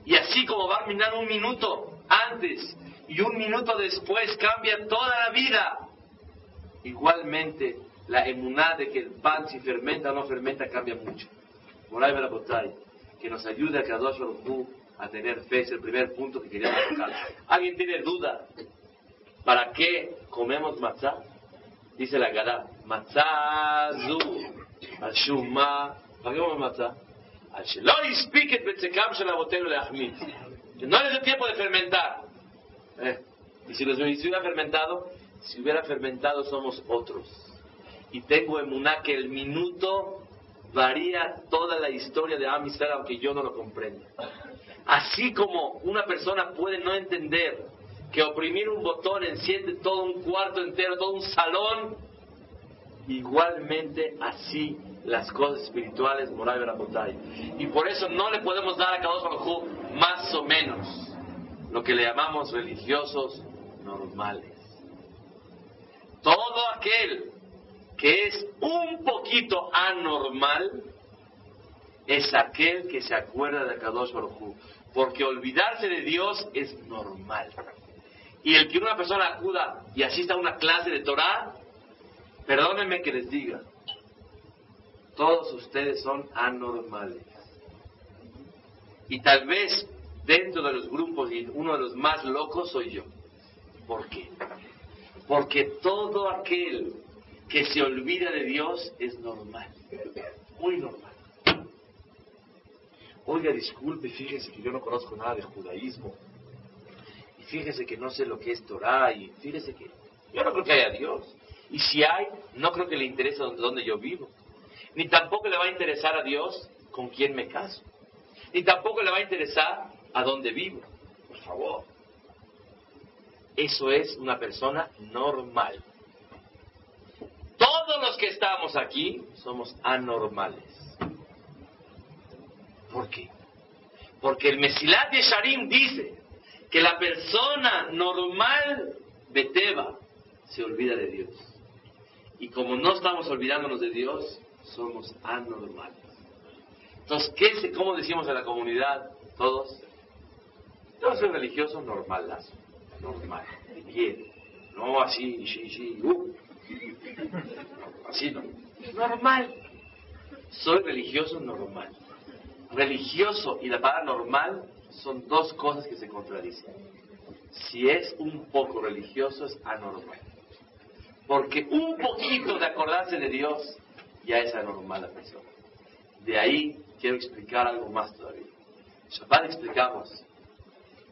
Y 0.04 0.14
así 0.14 0.44
como 0.44 0.68
va 0.68 0.76
a 0.76 0.78
terminar 0.80 1.14
un 1.14 1.26
minuto 1.26 1.98
antes 2.10 2.76
y 3.08 3.18
un 3.22 3.38
minuto 3.38 3.78
después 3.78 4.36
cambia 4.36 4.86
toda 4.86 5.08
la 5.18 5.30
vida, 5.30 5.78
igualmente 6.84 7.78
la 8.06 8.28
emuná 8.28 8.74
de 8.76 8.90
que 8.90 8.98
el 8.98 9.12
pan 9.22 9.48
si 9.48 9.58
fermenta 9.60 10.12
o 10.12 10.14
no 10.14 10.26
fermenta 10.26 10.68
cambia 10.68 10.94
mucho. 10.94 11.26
Moray 11.90 12.12
Barabotay, 12.12 12.74
que 13.18 13.30
nos 13.30 13.46
ayude 13.46 13.78
a 13.78 13.82
Kadosh 13.82 14.18
Baruj 14.18 14.68
a 14.98 15.08
tener 15.08 15.40
fe, 15.44 15.60
es 15.60 15.70
el 15.70 15.80
primer 15.80 16.14
punto 16.14 16.42
que 16.42 16.50
queríamos 16.50 16.86
tocar. 16.90 17.12
¿Alguien 17.46 17.78
tiene 17.78 18.02
duda? 18.02 18.46
¿Para 19.42 19.72
qué 19.72 20.18
comemos 20.28 20.78
matzah? 20.78 21.31
Dice 21.96 22.18
la 22.18 22.30
Gadá, 22.30 22.66
matzah 22.84 23.90
zu, 24.06 24.18
al 25.00 25.12
shumma 25.12 25.96
¿Para 26.22 26.34
qué 26.34 26.40
vamos 26.40 26.56
a 26.56 26.60
matar? 26.60 26.94
Que 30.78 30.86
no 30.86 31.02
les 31.02 31.10
dio 31.10 31.20
tiempo 31.20 31.46
de 31.46 31.54
fermentar. 31.54 32.22
Eh, 33.00 33.18
y 33.68 33.74
si, 33.74 33.84
los, 33.84 33.96
si 33.96 34.28
hubiera 34.28 34.40
fermentado, 34.40 35.08
si 35.40 35.60
hubiera 35.60 35.82
fermentado 35.82 36.44
somos 36.44 36.82
otros. 36.88 37.28
Y 38.12 38.22
tengo 38.22 38.60
emuná 38.60 39.02
que 39.02 39.14
el 39.14 39.28
minuto 39.28 40.22
varía 40.72 41.34
toda 41.50 41.78
la 41.80 41.90
historia 41.90 42.38
de 42.38 42.46
Amistar, 42.46 42.92
aunque 42.92 43.18
yo 43.18 43.34
no 43.34 43.42
lo 43.42 43.54
comprenda. 43.54 44.06
Así 44.86 45.32
como 45.32 45.80
una 45.84 46.04
persona 46.04 46.50
puede 46.52 46.78
no 46.78 46.94
entender 46.94 47.66
que 48.12 48.22
oprimir 48.22 48.68
un 48.68 48.82
botón 48.82 49.24
enciende 49.24 49.76
todo 49.76 50.04
un 50.04 50.22
cuarto 50.22 50.60
entero, 50.62 50.98
todo 50.98 51.12
un 51.12 51.22
salón, 51.22 51.96
igualmente 53.08 54.16
así 54.20 54.76
las 55.04 55.32
cosas 55.32 55.62
espirituales, 55.62 56.30
moral 56.30 56.62
y 57.58 57.64
Y 57.64 57.66
por 57.68 57.88
eso 57.88 58.08
no 58.08 58.30
le 58.30 58.40
podemos 58.40 58.76
dar 58.76 58.94
a 58.94 59.00
Kadosh 59.00 59.22
Baruj 59.22 59.64
más 59.94 60.32
o 60.34 60.44
menos 60.44 60.86
lo 61.72 61.82
que 61.82 61.94
le 61.94 62.04
llamamos 62.04 62.52
religiosos 62.52 63.42
normales. 63.82 64.52
Todo 66.22 66.68
aquel 66.76 67.32
que 67.96 68.26
es 68.28 68.46
un 68.60 69.04
poquito 69.04 69.70
anormal 69.74 70.82
es 72.06 72.32
aquel 72.34 72.88
que 72.88 73.00
se 73.00 73.14
acuerda 73.14 73.64
de 73.64 73.78
Kadosh 73.78 74.12
Baruj 74.12 74.54
porque 74.94 75.24
olvidarse 75.24 75.88
de 75.88 76.02
Dios 76.02 76.46
es 76.52 76.78
normal. 76.86 77.50
Y 78.44 78.54
el 78.54 78.68
que 78.68 78.78
una 78.78 78.96
persona 78.96 79.34
acuda 79.34 79.84
y 79.94 80.02
asista 80.02 80.34
a 80.34 80.36
una 80.36 80.56
clase 80.56 80.90
de 80.90 81.00
Torah, 81.00 81.54
perdónenme 82.46 83.02
que 83.02 83.12
les 83.12 83.30
diga, 83.30 83.60
todos 85.16 85.52
ustedes 85.52 86.02
son 86.02 86.28
anormales. 86.34 87.22
Y 89.08 89.20
tal 89.20 89.46
vez 89.46 89.86
dentro 90.24 90.62
de 90.62 90.72
los 90.72 90.88
grupos 90.88 91.30
y 91.30 91.46
uno 91.52 91.74
de 91.74 91.80
los 91.80 91.94
más 91.94 92.24
locos 92.24 92.70
soy 92.70 92.90
yo. 92.90 93.04
¿Por 93.86 94.08
qué? 94.08 94.30
Porque 95.28 95.64
todo 95.82 96.30
aquel 96.30 96.94
que 97.48 97.64
se 97.66 97.82
olvida 97.82 98.30
de 98.30 98.44
Dios 98.44 98.92
es 98.98 99.18
normal, 99.20 99.68
muy 100.58 100.78
normal. 100.78 101.12
Oiga, 103.26 103.52
disculpe, 103.52 104.08
fíjese 104.08 104.50
que 104.50 104.62
yo 104.62 104.72
no 104.72 104.80
conozco 104.80 105.16
nada 105.16 105.36
de 105.36 105.42
judaísmo. 105.42 106.14
Fíjese 107.52 107.84
que 107.84 107.98
no 107.98 108.08
sé 108.08 108.24
lo 108.24 108.38
que 108.38 108.52
es 108.52 108.64
Torah. 108.64 109.12
Y 109.12 109.28
fíjese 109.42 109.74
que 109.74 109.90
yo 110.32 110.42
no 110.42 110.52
creo 110.52 110.64
que 110.64 110.72
haya 110.72 110.88
Dios. 110.88 111.22
Y 111.70 111.78
si 111.78 112.02
hay, 112.02 112.26
no 112.54 112.72
creo 112.72 112.88
que 112.88 112.96
le 112.96 113.04
interese 113.04 113.42
donde 113.42 113.84
yo 113.84 113.98
vivo. 113.98 114.30
Ni 114.94 115.06
tampoco 115.06 115.48
le 115.48 115.58
va 115.58 115.64
a 115.64 115.70
interesar 115.70 116.16
a 116.16 116.22
Dios 116.22 116.70
con 116.90 117.10
quién 117.10 117.34
me 117.34 117.48
caso. 117.48 117.82
Ni 118.54 118.62
tampoco 118.62 119.02
le 119.02 119.10
va 119.10 119.18
a 119.18 119.20
interesar 119.20 119.90
a 120.14 120.22
dónde 120.22 120.50
vivo. 120.50 120.80
Por 121.28 121.36
favor. 121.40 121.84
Eso 123.54 123.90
es 123.90 124.16
una 124.16 124.38
persona 124.38 124.88
normal. 125.12 125.78
Todos 127.58 128.00
los 128.00 128.16
que 128.16 128.28
estamos 128.28 128.76
aquí 128.76 129.22
somos 129.34 129.76
anormales. 129.82 130.64
¿Por 132.90 133.10
qué? 133.10 133.28
Porque 134.22 134.48
el 134.48 134.58
Mesilat 134.58 135.10
de 135.10 135.20
Sharim 135.20 135.68
dice 135.68 136.21
que 136.72 136.80
la 136.80 136.98
persona 136.98 137.90
normal 137.92 138.94
de 139.28 139.44
Teba 139.44 139.98
se 140.46 140.64
olvida 140.64 140.96
de 140.96 141.06
Dios. 141.06 141.28
Y 142.38 142.48
como 142.48 142.76
no 142.76 142.94
estamos 142.94 143.28
olvidándonos 143.28 143.78
de 143.78 143.90
Dios, 143.90 144.40
somos 144.62 145.14
anormales. 145.22 145.98
Entonces, 147.00 147.30
¿qué 147.36 147.72
¿cómo 147.72 147.94
decimos 147.94 148.26
en 148.26 148.34
la 148.34 148.42
comunidad 148.42 149.10
todos? 149.36 149.82
Yo 151.02 151.14
soy 151.16 151.28
religioso 151.28 151.82
normal, 151.82 152.38
normal, 153.00 153.44
bien, 153.86 154.32
no 154.74 155.02
así, 155.02 155.46
sí, 155.46 155.68
sí, 155.68 156.00
uh. 156.02 156.32
así 158.08 158.30
no, 158.30 158.44
normal. 158.94 159.54
Soy 160.50 160.82
religioso 160.82 161.38
normal. 161.38 161.90
Religioso 162.70 163.58
y 163.60 163.68
la 163.68 163.80
palabra 163.80 164.04
normal 164.04 164.64
son 164.92 165.26
dos 165.28 165.52
cosas 165.54 165.86
que 165.86 165.96
se 165.96 166.08
contradicen. 166.08 166.74
Si 167.50 167.88
es 167.88 168.14
un 168.18 168.46
poco 168.46 168.80
religioso 168.80 169.46
es 169.46 169.58
anormal. 169.64 170.18
Porque 171.26 171.66
un 171.70 171.96
poquito 171.96 172.58
de 172.58 172.66
acordarse 172.66 173.16
de 173.18 173.28
Dios 173.28 173.76
ya 174.24 174.38
es 174.38 174.54
anormal 174.54 175.02
la 175.02 175.08
persona. 175.08 175.48
De 176.24 176.38
ahí 176.38 176.82
quiero 177.00 177.16
explicar 177.16 177.66
algo 177.66 177.88
más 177.88 178.14
todavía. 178.14 178.46
Shabbat 179.10 179.46
explicamos 179.46 180.24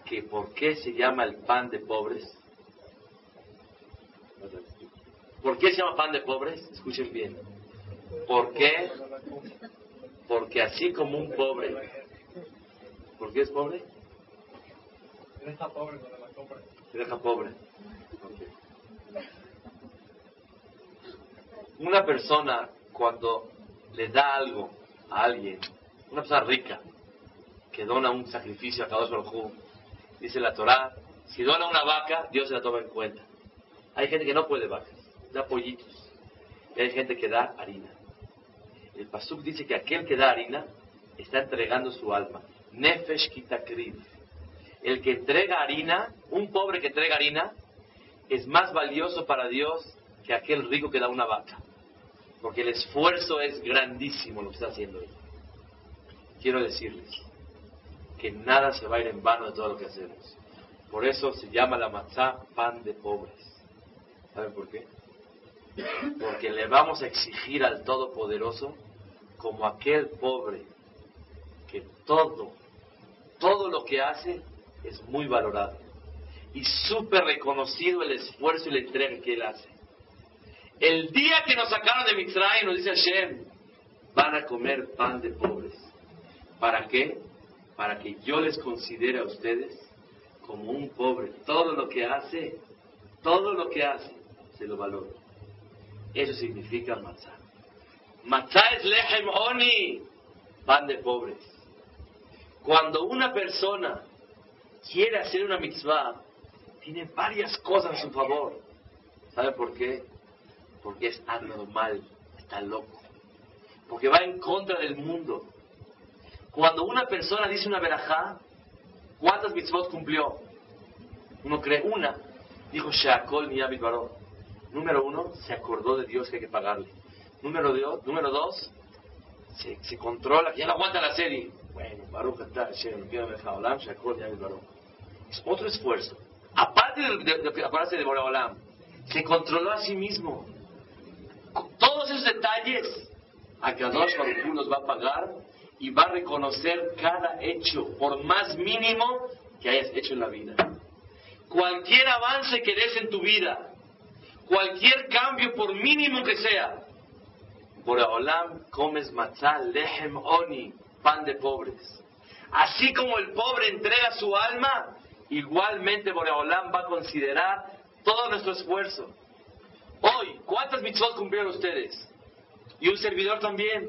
que 0.04 0.22
por 0.22 0.52
qué 0.54 0.76
se 0.76 0.92
llama 0.92 1.24
el 1.24 1.36
pan 1.36 1.68
de 1.68 1.80
pobres. 1.80 2.24
¿Por 5.42 5.58
qué 5.58 5.70
se 5.70 5.78
llama 5.78 5.96
pan 5.96 6.12
de 6.12 6.20
pobres? 6.20 6.60
Escuchen 6.72 7.12
bien. 7.12 7.36
¿Por 8.26 8.52
qué? 8.52 8.90
Porque 10.26 10.62
así 10.62 10.92
como 10.92 11.18
un 11.18 11.32
pobre. 11.32 11.99
¿Por 13.20 13.34
qué 13.34 13.42
es 13.42 13.50
pobre? 13.50 13.82
Deja 15.44 15.68
pobre 15.68 15.98
cuando 15.98 16.18
la 16.18 16.28
compra. 16.28 16.56
Deja 16.92 17.18
pobre. 17.18 17.50
Una 21.78 22.04
persona 22.04 22.70
cuando 22.94 23.48
le 23.92 24.08
da 24.08 24.36
algo 24.36 24.70
a 25.10 25.24
alguien, 25.24 25.60
una 26.10 26.22
persona 26.22 26.44
rica, 26.44 26.80
que 27.70 27.84
dona 27.84 28.10
un 28.10 28.26
sacrificio 28.26 28.84
a 28.84 28.88
Kadosh 28.88 29.10
Baruj 29.10 29.52
dice 30.18 30.40
la 30.40 30.54
Torah, 30.54 30.94
si 31.26 31.42
dona 31.42 31.68
una 31.68 31.84
vaca, 31.84 32.26
Dios 32.32 32.48
se 32.48 32.54
la 32.54 32.62
toma 32.62 32.78
en 32.78 32.88
cuenta. 32.88 33.22
Hay 33.94 34.08
gente 34.08 34.24
que 34.24 34.34
no 34.34 34.48
puede 34.48 34.66
vacas, 34.66 34.94
da 35.32 35.46
pollitos. 35.46 36.10
Y 36.74 36.80
hay 36.80 36.90
gente 36.90 37.16
que 37.18 37.28
da 37.28 37.54
harina. 37.58 37.90
El 38.94 39.08
Pasuk 39.08 39.42
dice 39.42 39.66
que 39.66 39.74
aquel 39.74 40.06
que 40.06 40.16
da 40.16 40.30
harina 40.30 40.64
está 41.18 41.40
entregando 41.40 41.90
su 41.90 42.14
alma. 42.14 42.40
Nefesh 42.72 43.30
kitakriv. 43.30 43.96
El 44.82 45.02
que 45.02 45.12
entrega 45.12 45.60
harina, 45.60 46.14
un 46.30 46.50
pobre 46.50 46.80
que 46.80 46.88
entrega 46.88 47.16
harina, 47.16 47.52
es 48.28 48.46
más 48.46 48.72
valioso 48.72 49.26
para 49.26 49.48
Dios 49.48 49.84
que 50.24 50.32
aquel 50.32 50.68
rico 50.70 50.90
que 50.90 51.00
da 51.00 51.08
una 51.08 51.26
vaca. 51.26 51.58
Porque 52.40 52.62
el 52.62 52.68
esfuerzo 52.68 53.40
es 53.40 53.60
grandísimo 53.62 54.42
lo 54.42 54.50
que 54.50 54.54
está 54.54 54.68
haciendo 54.68 55.00
él. 55.00 55.08
Quiero 56.40 56.62
decirles 56.62 57.10
que 58.18 58.30
nada 58.30 58.72
se 58.72 58.86
va 58.86 58.96
a 58.96 59.00
ir 59.00 59.08
en 59.08 59.22
vano 59.22 59.46
de 59.46 59.52
todo 59.52 59.68
lo 59.68 59.76
que 59.76 59.86
hacemos. 59.86 60.36
Por 60.90 61.04
eso 61.04 61.32
se 61.32 61.50
llama 61.50 61.76
la 61.76 61.88
matzá 61.88 62.38
pan 62.54 62.82
de 62.82 62.94
pobres. 62.94 63.34
¿Saben 64.34 64.52
por 64.52 64.68
qué? 64.68 64.86
Porque 66.18 66.50
le 66.50 66.66
vamos 66.66 67.02
a 67.02 67.06
exigir 67.06 67.64
al 67.64 67.84
Todopoderoso 67.84 68.74
como 69.36 69.66
aquel 69.66 70.08
pobre 70.08 70.62
que 71.70 71.82
todo, 72.04 72.52
todo 73.40 73.68
lo 73.68 73.84
que 73.84 74.00
hace 74.00 74.40
es 74.84 75.02
muy 75.08 75.26
valorado 75.26 75.76
y 76.54 76.64
súper 76.64 77.24
reconocido 77.24 78.02
el 78.02 78.12
esfuerzo 78.12 78.68
y 78.68 78.72
la 78.72 78.78
entrega 78.78 79.20
que 79.20 79.34
él 79.34 79.42
hace. 79.42 79.68
El 80.78 81.10
día 81.10 81.42
que 81.46 81.56
nos 81.56 81.68
sacaron 81.68 82.06
de 82.06 82.14
Mitzrayim, 82.14 82.66
nos 82.66 82.76
dice 82.76 82.90
Hashem, 82.90 83.44
van 84.14 84.34
a 84.34 84.46
comer 84.46 84.94
pan 84.96 85.20
de 85.20 85.30
pobres. 85.30 85.74
¿Para 86.58 86.86
qué? 86.88 87.18
Para 87.76 87.98
que 87.98 88.16
yo 88.24 88.40
les 88.40 88.58
considere 88.58 89.18
a 89.18 89.24
ustedes 89.24 89.78
como 90.46 90.72
un 90.72 90.88
pobre. 90.90 91.32
Todo 91.46 91.72
lo 91.72 91.88
que 91.88 92.04
hace, 92.04 92.58
todo 93.22 93.52
lo 93.52 93.68
que 93.70 93.84
hace, 93.84 94.14
se 94.58 94.66
lo 94.66 94.76
valoro. 94.76 95.14
Eso 96.14 96.34
significa 96.34 96.96
matzah. 96.96 97.36
Matzah 98.24 98.74
es 98.76 98.84
lehem 98.84 99.28
oni, 99.28 100.02
pan 100.66 100.86
de 100.86 100.98
pobres. 100.98 101.38
Cuando 102.64 103.04
una 103.04 103.32
persona 103.32 104.02
quiere 104.90 105.18
hacer 105.18 105.44
una 105.44 105.58
mitzvah, 105.58 106.20
tiene 106.82 107.04
varias 107.14 107.56
cosas 107.58 107.92
a 107.92 108.02
su 108.02 108.10
favor. 108.10 108.58
¿Sabe 109.34 109.52
por 109.52 109.72
qué? 109.74 110.04
porque 110.82 111.08
es 111.08 111.22
anormal, 111.26 112.02
está 112.38 112.60
loco, 112.60 113.00
porque 113.88 114.08
va 114.08 114.18
en 114.18 114.38
contra 114.38 114.78
del 114.78 114.96
mundo. 114.96 115.44
Cuando 116.50 116.84
una 116.84 117.06
persona 117.06 117.48
dice 117.48 117.68
una 117.68 117.80
verajá, 117.80 118.38
¿cuántas 119.18 119.54
mitzvot 119.54 119.90
cumplió? 119.90 120.38
Uno 121.44 121.60
cree 121.60 121.82
una. 121.82 122.16
Dijo 122.72 122.90
Shakol 122.90 123.48
Miyabit 123.48 123.80
Barón. 123.80 124.08
Número 124.72 125.04
uno, 125.04 125.32
se 125.46 125.52
acordó 125.52 125.96
de 125.96 126.06
Dios 126.06 126.28
que 126.28 126.36
hay 126.36 126.42
que 126.42 126.48
pagarle. 126.48 126.88
Número, 127.42 127.72
dos, 127.72 128.06
número 128.06 128.30
dos, 128.30 128.70
se, 129.56 129.78
se 129.82 129.98
controla, 129.98 130.54
ya 130.54 130.66
no 130.66 130.72
aguanta 130.72 131.00
la 131.00 131.14
serie. 131.14 131.50
Bueno, 131.72 132.04
Baruch 132.10 132.40
está. 132.40 132.70
Es 132.70 132.86
otro 135.44 135.66
esfuerzo. 135.66 136.16
Aparte 136.54 137.00
de, 137.00 137.38
de 137.38 137.64
acordarse 137.64 137.96
de 137.96 138.04
se 139.06 139.24
controló 139.24 139.72
a 139.72 139.78
sí 139.78 139.94
mismo. 139.94 140.46
Todos 141.78 142.10
esos 142.10 142.24
detalles, 142.24 143.08
a 143.60 143.74
Kadosh 143.74 144.16
Baruj 144.16 144.54
nos 144.54 144.70
va 144.70 144.76
a 144.76 144.86
pagar 144.86 145.30
y 145.78 145.90
va 145.90 146.04
a 146.04 146.12
reconocer 146.12 146.94
cada 147.00 147.38
hecho, 147.40 147.96
por 147.98 148.22
más 148.22 148.56
mínimo 148.56 149.28
que 149.60 149.70
hayas 149.70 149.90
hecho 149.94 150.14
en 150.14 150.20
la 150.20 150.28
vida. 150.28 150.54
Cualquier 151.48 152.06
avance 152.06 152.62
que 152.62 152.74
des 152.74 152.96
en 152.96 153.10
tu 153.10 153.20
vida, 153.20 153.72
cualquier 154.46 155.08
cambio, 155.08 155.54
por 155.54 155.74
mínimo 155.74 156.22
que 156.22 156.36
sea, 156.36 156.84
por 157.84 157.98
Olam 157.98 158.64
comes 158.70 159.10
matzah, 159.12 159.58
lehem 159.58 160.16
oni, 160.16 160.72
pan 161.02 161.24
de 161.24 161.34
pobres. 161.34 162.00
Así 162.52 162.92
como 162.92 163.18
el 163.18 163.32
pobre 163.32 163.68
entrega 163.68 164.12
su 164.12 164.34
alma, 164.34 164.96
igualmente 165.28 166.12
Boreolam 166.12 166.72
va 166.74 166.80
a 166.80 166.86
considerar 166.86 167.64
todo 168.04 168.28
nuestro 168.30 168.52
esfuerzo. 168.52 169.08
Hoy, 170.00 170.40
¿cuántas 170.44 170.82
mitzvot 170.82 171.16
cumplieron 171.16 171.50
ustedes? 171.50 172.08
Y 172.80 172.88
un 172.88 172.96
servidor 172.96 173.38
también. 173.38 173.88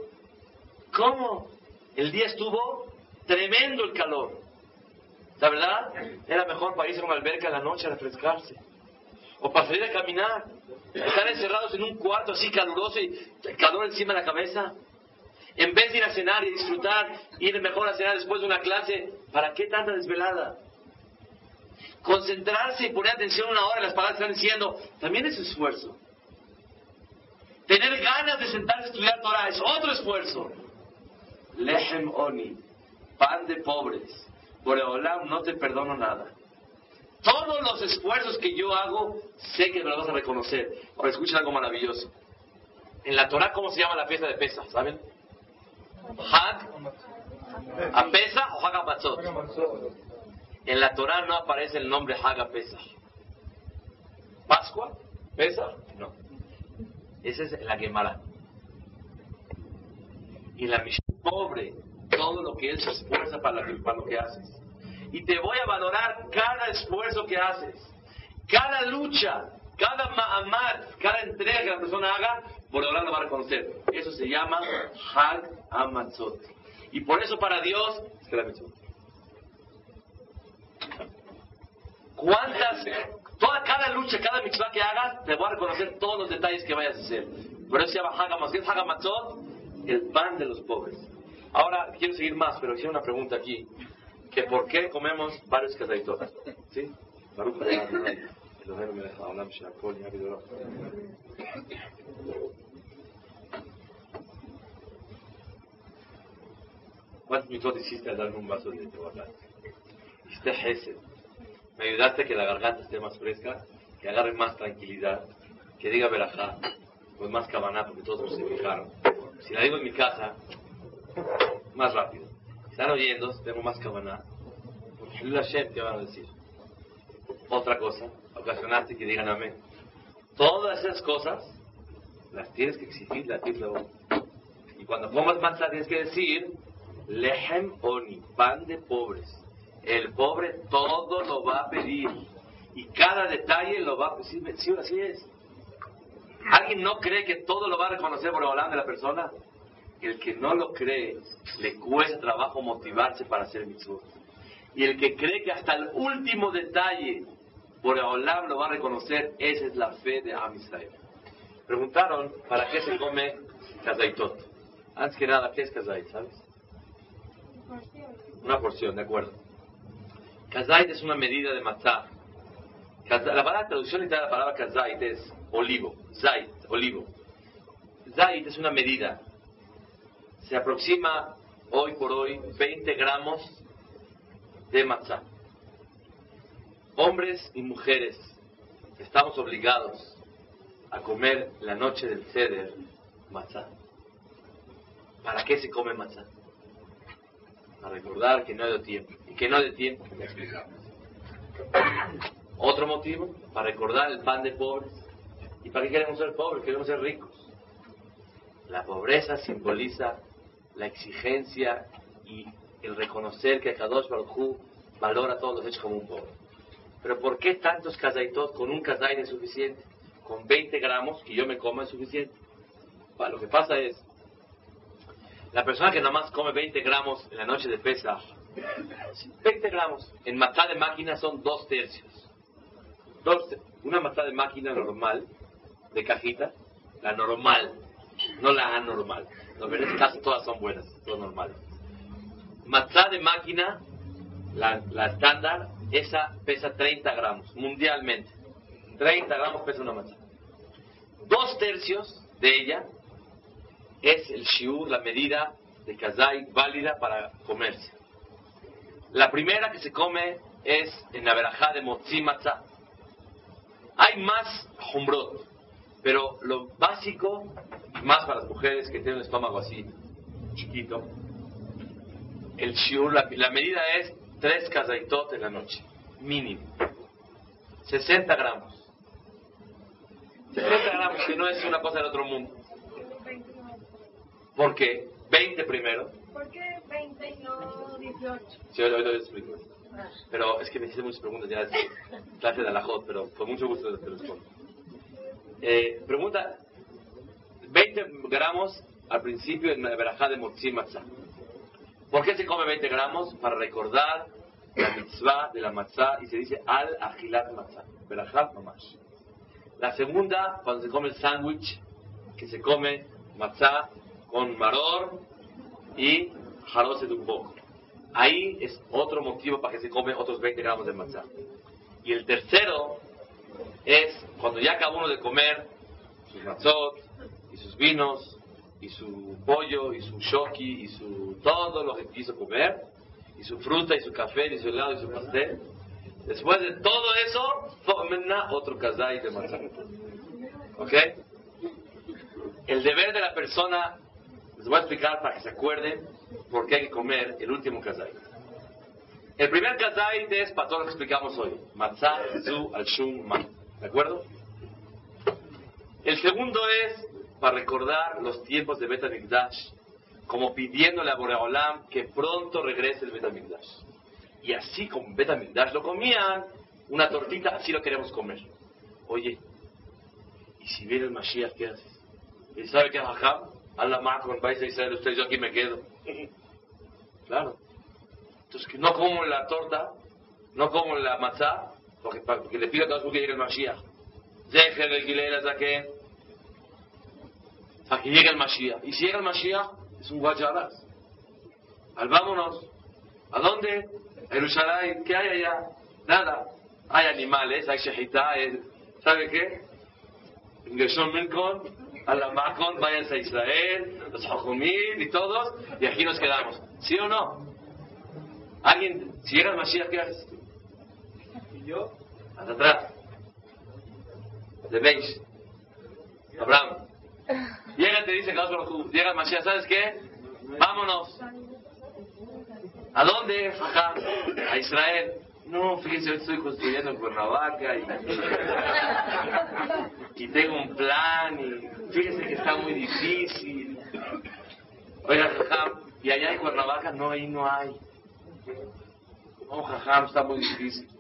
¿Cómo? 0.94 1.48
El 1.96 2.12
día 2.12 2.28
estuvo 2.28 2.88
tremendo 3.26 3.86
el 3.86 3.94
calor. 3.94 4.40
La 5.40 5.50
verdad, 5.50 5.94
era 6.28 6.46
mejor 6.46 6.76
para 6.76 6.90
irse 6.90 7.02
a 7.02 7.06
una 7.06 7.16
alberca 7.16 7.48
en 7.48 7.54
la 7.54 7.62
noche 7.62 7.88
a 7.88 7.92
refrescarse. 7.92 8.56
O 9.42 9.52
para 9.52 9.68
salir 9.68 9.84
a 9.84 9.92
caminar. 9.92 10.46
Estar 10.94 11.28
encerrados 11.28 11.74
en 11.74 11.84
un 11.84 11.98
cuarto 11.98 12.34
así 12.34 12.52
caluroso 12.52 13.00
y 13.00 13.18
calor 13.58 13.86
encima 13.86 14.14
de 14.14 14.20
la 14.20 14.26
cabeza. 14.26 14.74
En 15.56 15.74
vez 15.74 15.92
de 15.92 15.98
ir 15.98 16.04
a 16.04 16.14
cenar 16.14 16.44
y 16.44 16.52
disfrutar, 16.52 17.12
ir 17.40 17.62
mejor 17.62 17.88
a 17.90 17.94
cenar 17.96 18.16
después 18.16 18.42
de 18.42 18.48
una 18.48 18.60
clase, 18.60 19.14
¿para 19.32 19.54
qué 19.54 19.68
tanta 19.68 19.92
desvelada? 19.92 20.58
Concentrarse 22.02 22.88
y 22.88 22.94
poner 22.94 23.14
atención 23.14 23.50
una 23.50 23.66
hora 23.66 23.78
en 23.78 23.84
las 23.84 23.94
palabras 23.94 24.18
que 24.18 24.24
están 24.24 24.42
diciendo, 24.42 24.82
también 25.00 25.26
es 25.26 25.38
esfuerzo. 25.38 25.98
Tener 27.68 28.02
ganas 28.02 28.40
de 28.40 28.48
sentarse 28.48 28.84
a 28.84 28.88
estudiar 28.88 29.22
Torah 29.22 29.48
es 29.50 29.62
otro 29.62 29.92
esfuerzo. 29.92 30.52
Lehem 31.58 32.12
Oni, 32.14 32.58
pan 33.18 33.46
de 33.46 33.58
pobres. 33.58 34.10
Boreolam, 34.64 35.28
no 35.28 35.42
te 35.42 35.54
perdono 35.54 35.96
nada. 35.98 36.28
Todos 37.24 37.62
los 37.62 37.82
esfuerzos 37.84 38.38
que 38.40 38.56
yo 38.56 38.74
hago, 38.74 39.18
sé 39.56 39.72
que 39.72 39.84
me 39.84 39.90
los 39.90 40.00
vas 40.00 40.10
a 40.10 40.14
reconocer. 40.14 40.70
Ahora 40.98 41.12
escuchen 41.12 41.38
algo 41.38 41.52
maravilloso. 41.52 42.12
En 43.04 43.16
la 43.16 43.30
Torah, 43.30 43.52
¿cómo 43.54 43.70
se 43.72 43.80
llama 43.80 43.96
la 43.96 44.08
fiesta 44.08 44.28
de 44.28 44.36
Pesa? 44.36 44.64
¿Saben? 44.70 45.00
Hag 46.32 46.68
a 47.94 48.06
Pesa 48.12 48.48
o 48.56 48.66
Hag 48.66 48.76
a. 48.76 48.98
En 50.66 50.80
la 50.80 50.94
Torah 50.96 51.26
no 51.26 51.36
aparece 51.36 51.78
el 51.78 51.90
nombre 51.90 52.16
Hag 52.16 52.52
Pesa. 52.52 52.78
¿Pascua? 54.48 54.98
¿Pesa? 55.36 55.76
No. 55.98 56.12
Esa 57.24 57.44
es 57.44 57.62
la 57.62 57.78
Gemara. 57.78 58.20
Y 60.58 60.68
la 60.68 60.80
Mishnah, 60.80 61.22
pobre, 61.24 61.74
todo 62.10 62.42
lo 62.42 62.56
que 62.56 62.70
él 62.70 62.80
se 62.80 62.92
esfuerza 62.92 63.40
para 63.42 63.62
lo 63.62 64.06
que 64.06 64.18
haces. 64.18 64.62
Y 65.12 65.26
te 65.26 65.40
voy 65.40 65.58
a 65.62 65.66
valorar 65.66 66.26
cada 66.32 66.68
esfuerzo 66.68 67.26
que 67.26 67.38
haces, 67.38 67.76
cada 68.48 68.84
lucha, 68.84 69.44
cada 69.78 70.10
ma'amar, 70.10 70.88
cada 71.02 71.22
entrega 71.22 71.60
que 71.60 71.70
la 71.70 71.80
persona 71.80 72.14
haga, 72.16 72.44
por 72.72 72.84
lo 72.84 73.12
va 73.12 73.18
a 73.18 73.24
reconocer. 73.24 73.68
Eso 73.92 74.12
se 74.12 74.28
llama 74.28 74.62
Hag 75.14 75.50
Amatzot. 75.70 76.40
Y 76.92 77.02
por 77.02 77.22
eso 77.22 77.38
para 77.38 77.62
Dios, 77.62 78.02
espérame 78.22 78.50
un 78.50 78.56
segundo. 78.56 78.78
¿Cuántas, 82.16 82.86
toda, 83.40 83.64
cada 83.64 83.90
lucha, 83.90 84.20
cada 84.20 84.44
mitzvah 84.44 84.72
que 84.72 84.82
hagas, 84.82 85.26
te 85.26 85.36
voy 85.36 85.48
a 85.48 85.50
reconocer 85.52 85.98
todos 86.00 86.20
los 86.20 86.30
detalles 86.30 86.64
que 86.64 86.76
vayas 86.76 86.98
a 86.98 87.00
hacer. 87.02 87.26
Por 87.70 87.82
eso 87.82 87.92
se 87.92 87.98
llama 87.98 88.16
Hag 88.16 88.32
Amatzot. 88.32 88.52
¿Qué 88.52 88.60
es 88.60 88.70
Hag 88.70 88.80
Amatzot? 88.80 89.40
El 89.88 90.02
pan 90.12 90.38
de 90.38 90.46
los 90.46 90.62
pobres. 90.62 90.98
Ahora, 91.54 91.92
quiero 91.98 92.14
seguir 92.14 92.36
más, 92.36 92.60
pero 92.62 92.76
hice 92.76 92.88
una 92.88 93.02
pregunta 93.02 93.38
aquí 93.38 93.68
que 94.32 94.44
por 94.44 94.66
qué 94.68 94.90
comemos 94.90 95.34
varios 95.48 95.76
cazaitotas. 95.76 96.34
¿Sí? 96.70 96.92
¿Cuántos 107.28 107.50
mitos 107.50 107.78
hiciste 107.80 108.10
al 108.10 108.18
darme 108.18 108.38
un 108.38 108.48
vaso 108.48 108.72
de 108.72 108.88
tehuacán? 108.88 109.28
Hiciste 110.30 110.52
Hesed. 110.52 110.96
Me 111.78 111.90
ayudaste 111.90 112.24
a 112.24 112.26
que 112.26 112.36
la 112.36 112.46
garganta 112.46 112.82
esté 112.82 113.00
más 113.00 113.18
fresca, 113.18 113.66
que 114.02 114.10
agarre 114.10 114.34
más 114.34 114.56
tranquilidad, 114.58 115.26
que 115.80 115.90
diga 115.90 116.10
verajá, 116.10 116.58
con 117.18 117.32
más 117.32 117.48
cabaná, 117.48 117.86
porque 117.88 118.04
todos 118.04 118.36
se 118.36 118.44
fijaron. 118.44 118.90
Si 119.42 119.54
la 119.54 119.62
digo 119.62 119.78
en 119.78 119.84
mi 119.84 119.92
casa, 119.92 120.36
más 121.74 121.94
rápido. 121.94 122.31
Si 122.72 122.76
están 122.76 122.92
oyendo, 122.92 123.38
tengo 123.44 123.62
más 123.62 123.78
Hilul 123.80 125.36
Hashem, 125.36 125.74
¿qué 125.74 125.82
van 125.82 125.96
a 125.96 125.98
decir? 125.98 126.26
Otra 127.50 127.78
cosa, 127.78 128.06
ocasionaste 128.34 128.96
que 128.96 129.04
digan 129.04 129.28
amén. 129.28 129.56
Todas 130.38 130.80
esas 130.80 131.02
cosas 131.02 131.44
las 132.32 132.52
tienes 132.54 132.78
que 132.78 132.86
exigir, 132.86 133.28
la 133.28 133.40
tienes 133.40 133.62
Y 134.80 134.86
cuando 134.86 135.12
comas 135.12 135.42
matzah 135.42 135.70
tienes 135.70 135.86
que 135.90 136.06
decir, 136.06 136.48
lehem 137.10 137.74
oni, 137.82 138.22
pan 138.38 138.66
de 138.66 138.78
pobres. 138.78 139.28
El 139.84 140.14
pobre 140.14 140.62
todo 140.70 141.26
lo 141.26 141.44
va 141.44 141.64
a 141.64 141.70
pedir. 141.70 142.10
Y 142.74 142.86
cada 142.86 143.28
detalle 143.28 143.80
lo 143.82 143.98
va 143.98 144.08
a 144.08 144.16
pedir. 144.16 144.58
Sí, 144.58 144.74
así 144.80 144.98
es. 144.98 145.28
¿Alguien 146.50 146.82
no 146.82 147.00
cree 147.00 147.26
que 147.26 147.44
todo 147.44 147.68
lo 147.68 147.78
va 147.78 147.88
a 147.88 147.90
reconocer 147.90 148.32
por 148.32 148.46
hablar 148.46 148.70
de 148.70 148.78
la 148.78 148.86
persona? 148.86 149.30
El 150.02 150.20
que 150.20 150.34
no 150.34 150.56
lo 150.56 150.74
cree, 150.74 151.18
le 151.60 151.76
cuesta 151.76 152.20
trabajo 152.20 152.62
motivarse 152.62 153.26
para 153.26 153.44
hacer 153.44 153.68
mitzvot. 153.68 154.02
Y 154.76 154.84
el 154.84 154.98
que 154.98 155.16
cree 155.16 155.44
que 155.44 155.52
hasta 155.52 155.74
el 155.74 155.90
último 155.94 156.52
detalle 156.52 157.26
por 157.82 158.00
Olam 158.00 158.48
lo 158.48 158.58
va 158.58 158.68
a 158.68 158.70
reconocer, 158.70 159.34
esa 159.40 159.66
es 159.66 159.76
la 159.76 159.92
fe 159.94 160.22
de 160.22 160.34
Am. 160.34 160.56
Preguntaron, 161.68 162.32
¿para 162.48 162.70
qué 162.70 162.82
se 162.82 162.98
come 162.98 163.36
kazaitot? 163.84 164.40
Antes 164.96 165.18
que 165.18 165.28
nada, 165.28 165.52
¿qué 165.52 165.64
es 165.64 165.72
kazait, 165.72 166.08
sabes? 166.10 166.34
Una 168.44 168.60
porción, 168.60 168.96
de 168.96 169.02
acuerdo. 169.02 169.32
Kazait 170.50 170.90
es 170.90 171.02
una 171.02 171.16
medida 171.16 171.54
de 171.54 171.62
matzah. 171.62 172.08
La 173.10 173.44
palabra 173.44 173.68
traducción 173.68 174.02
literal 174.02 174.26
de 174.26 174.26
la 174.26 174.32
palabra 174.32 174.56
kazait 174.56 175.02
es 175.02 175.34
olivo, 175.52 175.96
zait, 176.14 176.50
olivo. 176.70 177.06
Zait 178.16 178.46
es 178.46 178.58
una 178.58 178.72
medida. 178.72 179.22
Se 180.52 180.58
aproxima 180.58 181.34
hoy 181.70 181.94
por 181.94 182.12
hoy 182.12 182.38
20 182.60 182.94
gramos 182.96 183.42
de 184.70 184.84
matzah. 184.84 185.24
Hombres 186.98 187.50
y 187.54 187.62
mujeres 187.62 188.20
estamos 189.00 189.38
obligados 189.38 190.18
a 190.90 191.00
comer 191.00 191.52
la 191.62 191.74
noche 191.76 192.06
del 192.06 192.26
ceder 192.34 192.74
matzah. 193.30 193.70
¿Para 195.24 195.46
qué 195.46 195.58
se 195.58 195.70
come 195.70 195.94
matzah? 195.94 196.26
Para 197.80 197.96
recordar 197.96 198.44
que 198.44 198.54
no 198.54 198.66
hay 198.66 198.74
de 198.74 198.80
tiempo. 198.80 199.14
¿Y 199.30 199.36
que 199.36 199.48
no 199.48 199.56
hay 199.56 199.70
de 199.70 199.78
tiempo? 199.78 200.04
Otro 202.58 202.88
motivo, 202.88 203.34
para 203.54 203.68
recordar 203.68 204.12
el 204.12 204.20
pan 204.20 204.44
de 204.44 204.52
pobres. 204.52 204.92
¿Y 205.64 205.70
para 205.70 205.86
qué 205.86 205.94
queremos 205.94 206.18
ser 206.20 206.36
pobres? 206.36 206.66
Queremos 206.66 206.88
ser 206.88 207.00
ricos. 207.00 207.32
La 208.68 208.84
pobreza 208.84 209.38
simboliza 209.38 210.20
la 210.76 210.88
exigencia 210.88 211.86
y 212.26 212.46
el 212.82 212.96
reconocer 212.96 213.62
que 213.62 213.74
Kadosh 213.74 214.08
Baruj 214.10 214.58
valora 215.00 215.38
todos 215.38 215.58
los 215.58 215.68
hechos 215.68 215.82
como 215.82 215.98
un 215.98 216.08
pobre. 216.08 216.32
Pero 217.02 217.20
¿por 217.20 217.38
qué 217.38 217.56
tantos 217.56 217.98
kazaitot? 217.98 218.54
Con 218.56 218.70
un 218.70 218.82
kazait 218.82 219.20
es 219.20 219.30
suficiente. 219.30 219.84
Con 220.24 220.48
20 220.48 220.80
gramos 220.80 221.24
que 221.24 221.34
yo 221.34 221.46
me 221.46 221.58
coma 221.58 221.84
es 221.84 221.90
suficiente. 221.90 222.34
Bueno, 223.18 223.36
lo 223.36 223.40
que 223.40 223.48
pasa 223.48 223.78
es, 223.78 224.02
la 225.52 225.66
persona 225.66 225.92
que 225.92 226.00
nada 226.00 226.12
más 226.12 226.32
come 226.32 226.52
20 226.52 226.80
gramos 226.82 227.28
en 227.32 227.38
la 227.38 227.46
noche 227.46 227.68
de 227.68 227.78
Pesach, 227.78 228.22
20 229.44 229.70
gramos, 229.70 230.14
en 230.26 230.38
matá 230.38 230.68
de 230.68 230.76
máquina 230.76 231.16
son 231.18 231.42
dos 231.42 231.68
tercios. 231.68 232.30
Dos 233.24 233.56
una 233.84 234.00
matá 234.00 234.24
de 234.24 234.34
máquina 234.34 234.74
normal, 234.74 235.26
de 235.94 236.04
cajita, 236.04 236.52
la 237.02 237.14
normal, 237.14 237.74
no 238.42 238.52
la 238.52 238.76
anormal. 238.76 239.28
En 239.60 239.84
este 239.84 239.98
caso 239.98 240.20
todas 240.20 240.44
son 240.46 240.60
buenas, 240.60 240.86
todas 241.06 241.20
normales. 241.20 241.56
Matzá 242.66 243.10
de 243.10 243.20
máquina, 243.20 243.80
la, 244.56 244.82
la 244.92 245.08
estándar, 245.08 245.70
esa 245.92 246.36
pesa 246.46 246.76
30 246.76 247.14
gramos, 247.16 247.56
mundialmente. 247.56 248.30
30 248.98 249.36
gramos 249.36 249.62
pesa 249.62 249.82
una 249.82 249.94
matzá. 249.94 250.16
Dos 251.28 251.58
tercios 251.58 252.24
de 252.40 252.56
ella 252.56 252.84
es 254.02 254.30
el 254.30 254.44
shiur, 254.44 254.90
la 254.90 255.00
medida 255.00 255.54
de 255.86 255.96
kazai 255.96 256.46
válida 256.52 256.98
para 257.00 257.32
comerse. 257.46 257.92
La 259.14 259.30
primera 259.30 259.72
que 259.72 259.80
se 259.80 259.92
come 259.92 260.38
es 260.64 260.90
en 261.14 261.26
la 261.26 261.34
verajá 261.34 261.74
de 261.74 261.82
motzi 261.82 262.22
matzá. 262.22 262.64
Hay 263.98 264.22
más 264.22 264.68
humbrot, 264.94 265.46
pero 266.04 266.38
lo 266.42 266.68
básico, 266.78 267.54
más 268.04 268.26
para 268.26 268.42
las 268.42 268.50
mujeres 268.50 268.88
que 268.88 269.00
tienen 269.00 269.16
un 269.16 269.22
estómago 269.22 269.60
así 269.60 269.86
chiquito, 270.56 271.04
el 272.58 272.74
shiur, 272.74 273.14
la, 273.14 273.28
la 273.32 273.50
medida 273.50 273.82
es 274.00 274.14
tres 274.40 274.70
kazaitot 274.70 275.34
en 275.34 275.42
la 275.42 275.50
noche, 275.50 275.84
mínimo. 276.20 276.62
60 277.86 278.36
gramos. 278.36 278.74
60 280.54 280.92
gramos, 280.92 281.26
que 281.26 281.36
no 281.36 281.48
es 281.48 281.64
una 281.66 281.82
cosa 281.82 282.00
del 282.00 282.08
otro 282.08 282.26
mundo. 282.26 282.52
¿Por 284.56 284.76
qué? 284.76 285.10
20 285.30 285.64
primero. 285.64 286.12
¿Por 286.34 286.50
qué 286.52 286.82
20 286.88 287.30
y 287.30 287.44
no 287.44 287.98
18? 287.98 288.44
Sí, 288.72 288.82
ahorita 288.82 289.10
les 289.10 289.22
explico. 289.24 289.54
Pero 290.30 290.62
es 290.62 290.70
que 290.70 290.80
me 290.80 290.86
hiciste 290.86 291.04
muchas 291.04 291.20
preguntas, 291.20 291.50
ya 291.50 291.62
es 291.62 291.72
clase 292.40 292.62
de 292.62 292.68
alajot, 292.68 293.06
pero 293.06 293.30
con 293.32 293.50
mucho 293.50 293.68
gusto 293.68 293.98
te 293.98 294.10
respondo. 294.10 294.44
Eh, 295.64 296.02
pregunta, 296.08 296.58
20 297.70 298.06
gramos 298.30 298.84
al 299.10 299.22
principio 299.22 299.72
en 299.72 299.84
la 299.84 299.96
verajá 299.96 300.28
de 300.28 300.38
Motzim 300.38 300.74
Matzah. 300.74 301.04
¿Por 302.10 302.26
qué 302.26 302.36
se 302.36 302.48
come 302.48 302.66
20 302.66 302.90
gramos? 302.90 303.36
Para 303.36 303.56
recordar 303.56 304.26
la 304.76 304.96
mitzvah 304.96 305.52
de 305.54 305.62
la 305.62 305.72
matzah 305.72 306.18
y 306.24 306.26
se 306.26 306.38
dice 306.38 306.62
al 306.66 306.98
agilat 307.00 307.52
matzah. 307.54 307.84
Verajá 308.10 308.52
mamash. 308.56 308.96
La 309.80 309.96
segunda, 309.96 310.62
cuando 310.64 310.82
se 310.82 310.90
come 310.90 311.10
el 311.10 311.16
sándwich, 311.16 311.80
que 312.38 312.48
se 312.48 312.60
come 312.60 313.06
matzah 313.38 313.90
con 314.32 314.58
maror 314.58 315.22
y 315.96 316.32
jarose 316.66 317.06
de 317.06 317.14
un 317.14 317.26
poco. 317.26 317.54
Ahí 318.14 318.58
es 318.62 318.82
otro 318.90 319.22
motivo 319.22 319.62
para 319.62 319.74
que 319.74 319.82
se 319.82 319.90
come 319.90 320.16
otros 320.16 320.42
20 320.42 320.60
gramos 320.64 320.88
de 320.88 320.94
matzah. 320.94 321.24
Y 322.04 322.14
el 322.14 322.26
tercero 322.26 323.00
es 323.86 324.26
cuando 324.40 324.60
ya 324.60 324.74
acaba 324.74 324.98
uno 324.98 325.08
de 325.08 325.20
comer 325.20 325.68
sus 326.32 326.44
matzot 326.44 326.98
y 327.52 327.58
sus 327.58 327.76
vinos 327.78 328.38
y 328.80 328.90
su 328.90 329.38
pollo 329.46 329.94
y 329.94 330.02
su 330.02 330.20
shoki 330.20 330.84
y 330.84 330.88
su 330.88 331.40
todo 331.44 331.84
lo 331.84 331.96
que 331.96 332.08
quiso 332.08 332.36
comer 332.36 332.82
y 333.38 333.44
su 333.44 333.60
fruta 333.60 333.96
y 333.96 334.02
su 334.02 334.12
café 334.12 334.54
y 334.54 334.60
su 334.60 334.70
helado 334.70 334.94
y 334.94 335.00
su 335.00 335.10
pastel. 335.10 335.60
Después 336.26 336.62
de 336.62 336.74
todo 336.82 337.16
eso, 337.26 337.44
fomena 337.84 338.52
otro 338.52 338.78
kazai 338.78 339.20
de 339.22 339.32
matzah. 339.32 339.60
¿Ok? 340.78 340.94
El 342.68 342.84
deber 342.84 343.14
de 343.14 343.20
la 343.20 343.34
persona, 343.34 343.98
les 344.58 344.68
voy 344.68 344.76
a 344.76 344.80
explicar 344.80 345.22
para 345.22 345.36
que 345.36 345.42
se 345.42 345.50
acuerden 345.50 346.08
por 346.52 346.68
qué 346.68 346.76
hay 346.76 346.82
que 346.84 346.92
comer 346.92 347.38
el 347.40 347.52
último 347.52 347.82
kazai. 347.82 348.12
El 349.38 349.50
primer 349.50 349.76
kazai 349.78 350.28
es 350.30 350.52
para 350.52 350.68
todo 350.68 350.80
lo 350.80 350.86
que 350.86 350.92
explicamos 350.92 351.36
hoy. 351.40 351.60
Matzah, 351.74 352.42
zu, 352.44 352.72
al 352.76 352.86
shum. 352.86 353.28
¿De 353.82 353.88
acuerdo? 353.88 354.24
El 356.04 356.22
segundo 356.22 356.60
es 356.86 357.08
para 357.40 357.56
recordar 357.56 358.22
los 358.22 358.44
tiempos 358.44 358.78
de 358.80 358.86
Bet 358.86 359.04
HaMikdash, 359.04 359.72
como 360.28 360.54
pidiéndole 360.54 361.10
a 361.10 361.16
Boreolam 361.16 361.88
que 361.90 362.04
pronto 362.04 362.62
regrese 362.62 363.06
el 363.06 363.12
Bet 363.12 363.26
HaMikdash. 363.26 363.68
Y 364.44 364.54
así 364.54 364.88
como 364.88 365.16
Bet 365.16 365.32
HaMikdash 365.32 365.74
lo 365.74 365.82
comían, 365.82 366.46
una 366.90 367.10
tortita, 367.10 367.56
así 367.56 367.72
lo 367.72 367.82
queremos 367.82 368.12
comer. 368.12 368.40
Oye, 369.08 369.40
¿y 370.60 370.68
si 370.68 370.86
viene 370.86 371.06
el 371.06 371.12
Mashiach, 371.12 371.54
qué 371.54 371.68
haces? 371.70 372.02
¿Y 372.56 372.68
sabe 372.68 372.92
qué 372.92 373.00
Jajam? 373.00 373.50
Allah 373.78 374.00
Makon, 374.00 374.40
vais 374.42 374.62
a 374.62 374.66
Israel, 374.66 374.94
usted 374.94 375.14
yo 375.14 375.24
aquí 375.24 375.40
me 375.40 375.52
quedo. 375.52 375.80
Claro. 377.26 377.58
Entonces, 378.46 378.68
que 378.70 378.78
no 378.78 378.94
como 378.94 379.26
la 379.26 379.48
torta, 379.48 379.92
no 380.54 380.70
como 380.70 380.96
la 380.98 381.18
matzá, 381.18 381.72
porque, 382.04 382.58
le 382.58 382.68
pido 382.68 382.86
a 382.86 382.88
todos 382.88 383.12
que 383.12 383.20
llegue 383.20 383.34
el 383.34 383.38
Mashiach. 383.38 383.78
Deje 384.52 384.84
el 384.84 385.04
Gilel 385.04 385.42
Zaken, 385.44 385.86
para 387.90 388.02
que 388.02 388.10
llegue 388.10 388.30
el 388.30 388.38
Mashiach. 388.38 388.84
Y 388.84 388.92
si 388.94 389.06
llega 389.06 389.18
el 389.20 389.24
Mashiach, 389.24 389.68
es 390.00 390.12
un 390.12 390.20
guacharaz. 390.20 390.74
Al 391.96 392.10
vámonos. 392.10 392.66
¿A 393.32 393.40
dónde? 393.40 393.86
A 394.30 394.34
Jerusalén. 394.34 395.04
¿Qué 395.06 395.16
hay 395.16 395.40
allá? 395.40 395.68
Nada. 396.08 396.46
Hay 396.90 397.06
animales, 397.08 397.70
hay 397.70 397.78
shejitá, 397.78 398.32
hay- 398.32 398.60
¿sabe 399.04 399.30
qué? 399.30 399.62
Ingresó 400.66 401.06
Milcon, 401.08 401.64
a 402.06 402.16
la 402.16 402.32
Macon, 402.32 402.80
váyanse 402.80 403.16
a 403.16 403.18
Israel, 403.18 404.04
los 404.12 404.26
Jajumil 404.26 405.02
y 405.02 405.10
todos, 405.10 405.54
y 405.80 405.86
aquí 405.86 406.04
nos 406.04 406.20
quedamos. 406.20 406.60
¿Sí 406.82 406.98
o 407.00 407.08
no? 407.08 407.46
Alguien, 408.64 409.12
si 409.24 409.38
llega 409.38 409.52
el 409.52 409.58
Mashiach, 409.58 409.90
¿qué 409.90 410.02
haces? 410.02 410.28
¿Y 411.62 411.66
yo? 411.66 411.92
Hasta 412.38 412.52
atrás. 412.54 412.94
De 414.70 414.80
Beis. 414.80 415.22
Abraham. 416.40 416.88
Llega 417.78 418.04
te 418.06 418.12
dice, 418.12 418.34
llega 418.92 419.14
Mashiach, 419.14 419.44
¿sabes 419.44 419.66
qué? 419.68 420.02
Vámonos. 420.58 421.20
¿A 422.94 423.06
dónde, 423.06 423.52
Jajam? 423.52 423.96
A 424.50 424.58
Israel. 424.58 425.14
No, 425.46 425.78
fíjense, 425.80 426.12
hoy 426.12 426.18
estoy 426.18 426.38
construyendo 426.40 426.92
en 426.92 426.98
Cuernavaca 426.98 427.76
y, 427.76 427.84
y 430.24 430.28
tengo 430.30 430.62
un 430.62 430.76
plan 430.76 431.40
y 431.40 431.92
fíjense 431.92 432.24
que 432.24 432.34
está 432.34 432.56
muy 432.56 432.74
difícil. 432.74 433.78
Oiga, 435.04 435.30
Jajam, 435.30 435.72
y 436.04 436.12
allá 436.12 436.34
en 436.34 436.40
Cuernavaca 436.40 436.92
no, 436.92 437.12
ahí 437.12 437.28
no 437.28 437.50
hay. 437.50 437.76
No, 439.50 439.64
Jajam, 439.64 440.06
está 440.06 440.24
muy 440.24 440.40
difícil. 440.40 440.91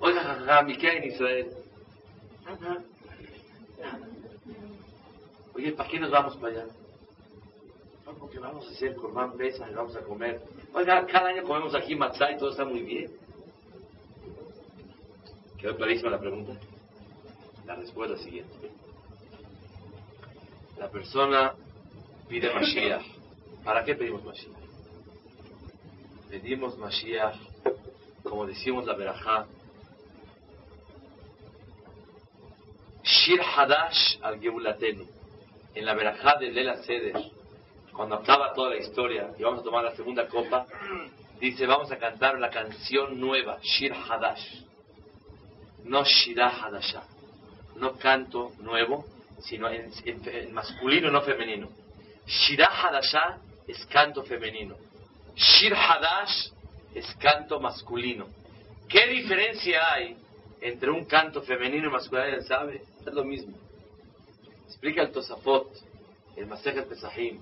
Oiga, 0.00 0.22
Jajam, 0.22 0.70
¿y 0.70 0.76
qué 0.76 0.88
en 0.88 1.04
Israel? 1.04 1.50
Oye, 5.54 5.72
¿para 5.72 5.88
qué 5.88 5.98
nos 5.98 6.10
vamos 6.10 6.36
para 6.36 6.52
allá? 6.52 6.66
No, 8.04 8.12
porque 8.14 8.38
vamos 8.38 8.68
a 8.68 8.70
hacer 8.70 8.94
Corban 8.96 9.36
Pesa 9.36 9.68
y 9.70 9.74
vamos 9.74 9.96
a 9.96 10.02
comer. 10.02 10.42
Oiga, 10.74 11.06
cada 11.06 11.30
año 11.30 11.42
comemos 11.44 11.74
aquí 11.74 11.96
matzá 11.96 12.30
y 12.32 12.38
todo 12.38 12.50
está 12.50 12.64
muy 12.64 12.82
bien. 12.82 13.10
¿Quedó 15.58 15.76
clarísima 15.76 16.10
la 16.10 16.20
pregunta? 16.20 16.52
La 17.64 17.74
respuesta 17.74 18.14
es 18.14 18.20
la 18.20 18.24
siguiente. 18.24 18.70
La 20.78 20.90
persona 20.90 21.54
pide 22.28 22.52
Mashiach. 22.54 23.02
¿Para 23.64 23.82
qué 23.82 23.94
pedimos 23.94 24.22
Mashiach? 24.24 24.65
Pedimos 26.30 26.76
Mashiach, 26.78 27.36
como 28.22 28.46
decimos 28.46 28.84
la 28.86 28.94
Berajá, 28.94 29.46
Shir 33.04 33.40
Hadash 33.40 34.18
al 34.22 34.40
Geulatenu. 34.40 35.06
En 35.74 35.84
la 35.84 35.94
Berajá 35.94 36.36
de 36.38 36.50
Lela 36.50 36.82
Seder, 36.82 37.14
cuando 37.92 38.16
acaba 38.16 38.54
toda 38.54 38.70
la 38.70 38.76
historia 38.78 39.30
y 39.38 39.42
vamos 39.42 39.60
a 39.60 39.62
tomar 39.62 39.84
la 39.84 39.94
segunda 39.94 40.26
copa, 40.26 40.66
dice: 41.40 41.66
Vamos 41.66 41.90
a 41.92 41.98
cantar 41.98 42.38
la 42.38 42.50
canción 42.50 43.20
nueva, 43.20 43.58
Shir 43.62 43.92
Hadash. 43.92 44.62
No 45.84 46.02
Shirah 46.04 46.48
Hadashah. 46.48 47.04
No 47.76 47.92
canto 47.96 48.52
nuevo, 48.58 49.04
sino 49.40 49.68
en, 49.68 49.92
en- 50.04 50.22
en 50.28 50.52
masculino, 50.52 51.10
no 51.12 51.20
femenino. 51.22 51.68
Shirah 52.26 52.66
Hadashah 52.88 53.38
es 53.68 53.86
canto 53.86 54.24
femenino. 54.24 54.74
Shir 55.36 55.74
Hadash 55.74 56.50
es 56.94 57.14
canto 57.16 57.60
masculino. 57.60 58.26
¿Qué 58.88 59.06
diferencia 59.08 59.92
hay 59.92 60.16
entre 60.62 60.90
un 60.90 61.04
canto 61.04 61.42
femenino 61.42 61.88
y 61.88 61.92
masculino? 61.92 62.24
¿Alguien 62.24 62.44
sabe? 62.44 62.82
Es 63.06 63.12
lo 63.12 63.22
mismo. 63.22 63.54
Explica 64.66 65.02
el 65.02 65.12
Tosafot, 65.12 65.70
el 66.36 66.46
Masejet 66.46 66.88
Pesahim, 66.88 67.40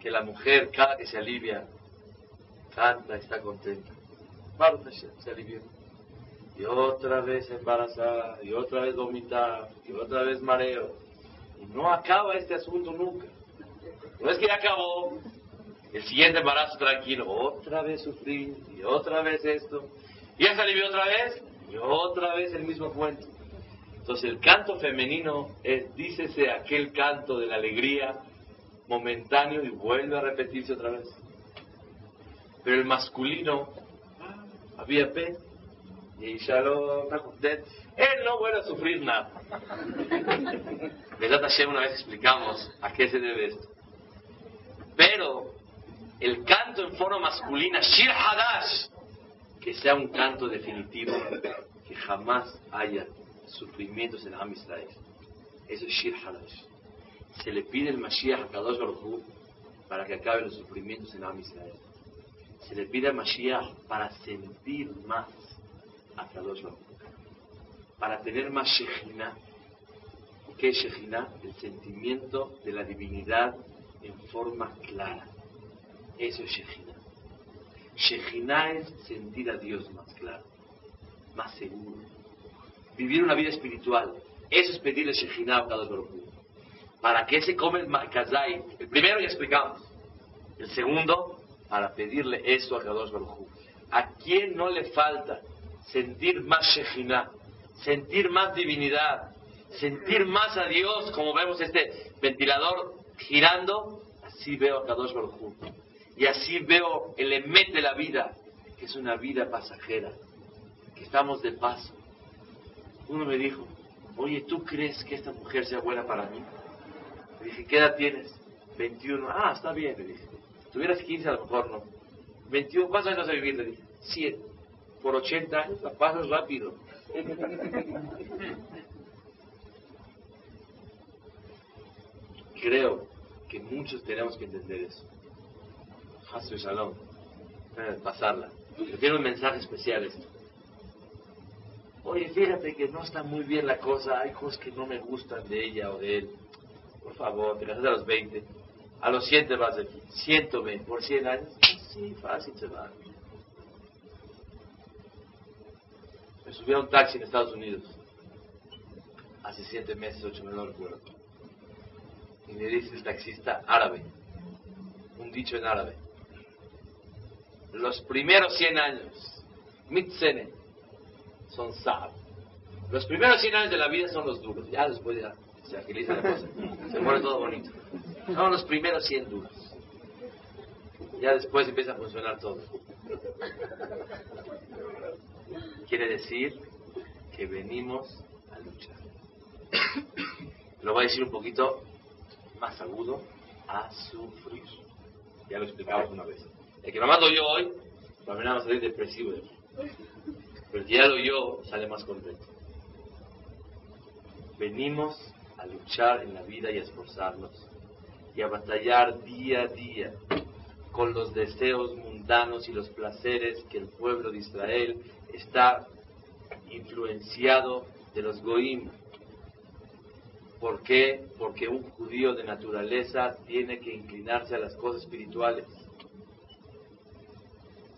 que 0.00 0.10
la 0.10 0.22
mujer 0.22 0.70
cada 0.70 0.96
que 0.96 1.06
se 1.06 1.16
alivia, 1.16 1.64
canta, 2.74 3.16
está 3.16 3.40
contenta. 3.40 3.90
Se 5.18 5.30
alivió. 5.30 5.60
Y 6.56 6.64
otra 6.64 7.20
vez 7.20 7.50
embarazada, 7.50 8.38
y 8.42 8.52
otra 8.52 8.82
vez 8.82 8.94
vomitar, 8.94 9.70
y 9.86 9.92
otra 9.92 10.22
vez 10.22 10.40
mareo. 10.40 10.94
Y 11.60 11.66
no 11.66 11.92
acaba 11.92 12.34
este 12.34 12.54
asunto 12.54 12.92
nunca. 12.92 13.26
No 14.20 14.30
es 14.30 14.38
que 14.38 14.46
ya 14.46 14.54
acabó, 14.54 15.18
el 15.94 16.02
siguiente 16.02 16.40
embarazo 16.40 16.76
tranquilo, 16.76 17.30
otra 17.30 17.82
vez 17.82 18.02
sufrir, 18.02 18.56
y 18.76 18.82
otra 18.82 19.22
vez 19.22 19.44
esto, 19.44 19.88
y 20.36 20.42
ya 20.42 20.56
se 20.56 20.60
alivió 20.60 20.88
otra 20.88 21.04
vez, 21.04 21.40
y 21.70 21.76
otra 21.76 22.34
vez 22.34 22.52
el 22.52 22.64
mismo 22.64 22.92
cuento. 22.92 23.24
Entonces 23.94 24.28
el 24.28 24.40
canto 24.40 24.76
femenino 24.80 25.50
es, 25.62 25.94
dícese, 25.94 26.50
aquel 26.50 26.92
canto 26.92 27.38
de 27.38 27.46
la 27.46 27.54
alegría 27.54 28.16
momentáneo 28.88 29.62
y 29.62 29.68
vuelve 29.68 30.18
a 30.18 30.20
repetirse 30.20 30.72
otra 30.72 30.90
vez. 30.90 31.08
Pero 32.64 32.76
el 32.76 32.84
masculino, 32.84 33.68
ah, 34.20 34.44
había 34.78 35.12
pe, 35.12 35.36
y 36.20 36.38
ya 36.38 36.60
lo 36.60 37.04
está 37.04 37.20
contento. 37.20 37.66
Él 37.96 38.24
no 38.24 38.38
vuelve 38.40 38.58
a 38.58 38.64
sufrir 38.64 39.00
nada. 39.00 39.30
Besat 41.20 41.40
Hashem 41.40 41.70
una 41.70 41.80
vez 41.80 41.92
explicamos 41.92 42.68
a 42.82 42.92
qué 42.92 43.08
se 43.08 43.20
debe 43.20 43.46
esto. 43.46 43.68
Pero 44.96 45.53
el 46.24 46.44
canto 46.44 46.82
en 46.82 46.96
forma 46.96 47.18
masculina, 47.18 47.80
Shir 47.80 48.10
Hadash, 48.10 48.88
que 49.60 49.74
sea 49.74 49.94
un 49.94 50.08
canto 50.08 50.48
definitivo, 50.48 51.12
que 51.86 51.94
jamás 51.94 52.58
haya 52.72 53.06
sufrimientos 53.46 54.24
en 54.26 54.34
Am 54.34 54.52
Israel. 54.52 54.88
Eso 55.68 55.84
es 55.86 55.92
Shir 55.92 56.14
Hadash. 56.16 56.62
Se 57.42 57.52
le 57.52 57.62
pide 57.62 57.90
el 57.90 57.98
Mashiach 57.98 58.40
a 58.40 58.48
Kadosh 58.48 58.78
Baruj 58.78 59.22
para 59.88 60.06
que 60.06 60.14
acaben 60.14 60.44
los 60.44 60.54
sufrimientos 60.54 61.14
en 61.14 61.24
Am 61.24 61.38
Israel. 61.38 61.74
Se 62.68 62.74
le 62.74 62.86
pide 62.86 63.08
al 63.08 63.14
Mashiach 63.14 63.74
para 63.88 64.10
sentir 64.24 64.90
más 65.06 65.28
a 66.16 66.26
Kadosh 66.28 66.62
Baruj 66.62 66.84
para 67.98 68.20
tener 68.20 68.50
más 68.50 68.68
Shekhinah. 68.68 69.34
¿Qué 70.58 70.68
es 70.68 70.76
Shejina? 70.76 71.28
El 71.42 71.54
sentimiento 71.54 72.58
de 72.64 72.72
la 72.72 72.84
divinidad 72.84 73.56
en 74.02 74.14
forma 74.28 74.72
clara. 74.82 75.26
Eso 76.18 76.42
es 76.42 76.50
Shejina. 76.50 76.94
Shejina 77.96 78.72
es 78.72 78.88
sentir 79.06 79.50
a 79.50 79.56
Dios 79.56 79.90
más 79.92 80.12
claro, 80.14 80.44
más 81.34 81.54
seguro. 81.54 81.98
Vivir 82.96 83.22
una 83.22 83.34
vida 83.34 83.50
espiritual. 83.50 84.14
Eso 84.50 84.72
es 84.72 84.78
pedirle 84.78 85.12
Shejina 85.12 85.58
a 85.58 85.68
cada 85.68 85.88
¿Para 87.00 87.26
qué 87.26 87.42
se 87.42 87.54
come 87.56 87.80
el? 87.80 87.88
El 88.78 88.88
primero 88.88 89.20
ya 89.20 89.26
explicamos. 89.26 89.82
El 90.58 90.70
segundo, 90.70 91.38
para 91.68 91.94
pedirle 91.94 92.40
eso 92.44 92.76
a 92.76 92.82
Kadosh 92.82 93.10
Baruj 93.10 93.46
¿A 93.90 94.10
quién 94.14 94.56
no 94.56 94.70
le 94.70 94.84
falta 94.92 95.40
sentir 95.86 96.40
más 96.42 96.64
Shejina? 96.74 97.30
Sentir 97.82 98.30
más 98.30 98.54
divinidad, 98.54 99.34
sentir 99.80 100.24
más 100.26 100.56
a 100.56 100.66
Dios, 100.66 101.10
como 101.10 101.34
vemos 101.34 101.60
este 101.60 102.12
ventilador 102.22 102.94
girando, 103.18 104.00
así 104.22 104.56
veo 104.56 104.78
a 104.78 104.86
Kadosh 104.86 105.12
Baruj 105.12 105.34
Y 106.16 106.26
así 106.26 106.60
veo 106.60 107.14
el 107.16 107.32
emet 107.32 107.72
de 107.72 107.82
la 107.82 107.94
vida, 107.94 108.36
que 108.78 108.84
es 108.84 108.94
una 108.96 109.16
vida 109.16 109.50
pasajera, 109.50 110.12
que 110.94 111.04
estamos 111.04 111.42
de 111.42 111.52
paso. 111.52 111.92
Uno 113.08 113.24
me 113.24 113.36
dijo, 113.36 113.66
oye, 114.16 114.42
¿tú 114.42 114.64
crees 114.64 115.02
que 115.04 115.16
esta 115.16 115.32
mujer 115.32 115.66
sea 115.66 115.80
buena 115.80 116.06
para 116.06 116.30
mí? 116.30 116.40
Le 117.40 117.46
dije, 117.46 117.64
¿qué 117.66 117.78
edad 117.78 117.96
tienes? 117.96 118.32
21. 118.78 119.28
Ah, 119.28 119.52
está 119.56 119.72
bien, 119.72 119.96
le 119.98 120.04
dije. 120.04 120.24
Tuvieras 120.72 121.02
15 121.02 121.28
a 121.28 121.32
lo 121.32 121.42
mejor 121.42 121.70
no. 121.70 121.82
21, 122.50 122.88
¿cuántos 122.88 123.12
años 123.12 123.26
vas 123.26 123.30
a 123.30 123.32
vivir? 123.32 123.56
Le 123.56 123.64
dije, 123.66 123.82
100. 124.00 124.36
Por 125.02 125.16
80 125.16 125.60
años 125.60 125.82
la 125.82 125.90
pasas 125.92 126.28
rápido. 126.28 126.74
Creo 132.62 133.06
que 133.48 133.60
muchos 133.60 134.02
tenemos 134.04 134.36
que 134.38 134.44
entender 134.46 134.82
eso. 134.84 135.04
Hasu 136.34 136.56
Shalom. 136.56 136.94
Pasarla. 138.02 138.48
tiene 138.98 139.16
un 139.16 139.22
mensaje 139.22 139.58
especial 139.58 140.04
esto. 140.04 140.26
Oye, 142.02 142.28
fíjate 142.30 142.74
que 142.74 142.88
no 142.88 143.02
está 143.02 143.22
muy 143.22 143.44
bien 143.44 143.66
la 143.66 143.78
cosa, 143.78 144.20
hay 144.20 144.32
cosas 144.32 144.58
que 144.58 144.72
no 144.72 144.86
me 144.86 144.98
gustan 144.98 145.48
de 145.48 145.64
ella 145.64 145.90
o 145.92 145.98
de 145.98 146.18
él. 146.18 146.30
Por 147.02 147.14
favor, 147.14 147.58
te 147.58 147.66
casas 147.66 147.84
a 147.84 147.90
los 147.90 148.06
20. 148.06 148.42
A 149.00 149.10
los 149.10 149.26
100 149.26 149.48
te 149.48 149.56
vas 149.56 149.76
de 149.76 149.82
aquí. 149.82 150.00
120 150.24 150.84
por 150.84 151.02
100 151.02 151.26
años. 151.26 151.48
Sí, 151.92 152.14
fácil 152.20 152.54
se 152.58 152.66
va. 152.66 152.90
Me 156.44 156.52
subí 156.52 156.72
a 156.72 156.80
un 156.80 156.88
taxi 156.88 157.18
en 157.18 157.24
Estados 157.24 157.54
Unidos. 157.54 157.82
Hace 159.44 159.64
7 159.64 159.94
meses, 159.94 160.22
8 160.24 160.42
meses, 160.42 160.56
no 160.56 160.66
recuerdo. 160.66 161.00
Y 162.48 162.52
me 162.54 162.66
dice 162.66 162.94
el 162.94 163.04
taxista 163.04 163.62
árabe. 163.66 164.02
Un 165.18 165.30
dicho 165.30 165.56
en 165.56 165.64
árabe. 165.64 166.03
Los 167.74 168.00
primeros 168.02 168.56
100 168.56 168.78
años, 168.78 169.42
mitzene, 169.90 170.48
son 171.50 171.72
sab. 171.74 172.10
Los 172.90 173.04
primeros 173.06 173.40
100 173.40 173.54
años 173.54 173.70
de 173.70 173.76
la 173.76 173.88
vida 173.88 174.08
son 174.08 174.26
los 174.26 174.40
duros. 174.40 174.70
Ya 174.70 174.88
después 174.88 175.20
ya 175.20 175.34
se 175.64 175.76
agiliza 175.78 176.14
la 176.14 176.22
cosa, 176.22 176.46
se 176.90 177.00
pone 177.00 177.20
todo 177.20 177.40
bonito. 177.40 177.70
Son 178.26 178.50
los 178.50 178.64
primeros 178.64 179.04
100 179.06 179.28
duros. 179.28 179.52
Ya 181.20 181.34
después 181.34 181.68
empieza 181.68 181.92
a 181.92 181.96
funcionar 181.96 182.38
todo. 182.38 182.60
Quiere 185.88 186.08
decir 186.08 186.58
que 187.36 187.46
venimos 187.46 188.22
a 188.52 188.58
luchar. 188.60 188.96
Lo 190.82 190.92
voy 190.92 191.04
a 191.04 191.08
decir 191.08 191.24
un 191.24 191.30
poquito 191.30 191.82
más 192.60 192.80
agudo, 192.80 193.22
a 193.66 193.90
sufrir. 193.90 194.62
Ya 195.48 195.58
lo 195.58 195.64
explicamos 195.64 196.10
una 196.10 196.24
vez. 196.24 196.44
El 196.84 196.92
que 196.92 197.00
nomás 197.00 197.18
lo 197.18 197.26
oyó 197.26 197.46
hoy, 197.46 197.64
mí 197.64 198.44
nada 198.44 198.56
más 198.56 198.64
salir 198.64 198.82
depresivo. 198.82 199.32
Pero 200.70 200.82
el 200.82 200.86
que 200.86 200.94
ya 200.94 201.70
sale 201.70 201.86
más 201.86 202.04
contento. 202.04 202.44
Venimos 204.58 205.18
a 205.56 205.66
luchar 205.66 206.22
en 206.22 206.34
la 206.34 206.42
vida 206.42 206.70
y 206.70 206.78
a 206.78 206.82
esforzarnos 206.82 207.50
y 208.36 208.42
a 208.42 208.48
batallar 208.48 209.22
día 209.24 209.62
a 209.62 209.66
día 209.68 210.12
con 210.92 211.14
los 211.14 211.32
deseos 211.32 211.96
mundanos 211.96 212.68
y 212.68 212.72
los 212.72 212.88
placeres 212.90 213.64
que 213.70 213.78
el 213.78 213.88
pueblo 213.88 214.30
de 214.30 214.38
Israel 214.38 215.02
está 215.32 215.86
influenciado 216.70 217.86
de 218.14 218.22
los 218.22 218.42
goim. 218.42 218.90
¿Por 220.60 220.82
qué? 220.82 221.26
Porque 221.38 221.66
un 221.66 221.82
judío 221.90 222.34
de 222.34 222.44
naturaleza 222.44 223.36
tiene 223.46 223.80
que 223.80 223.94
inclinarse 223.94 224.54
a 224.54 224.58
las 224.58 224.76
cosas 224.76 225.02
espirituales. 225.02 225.66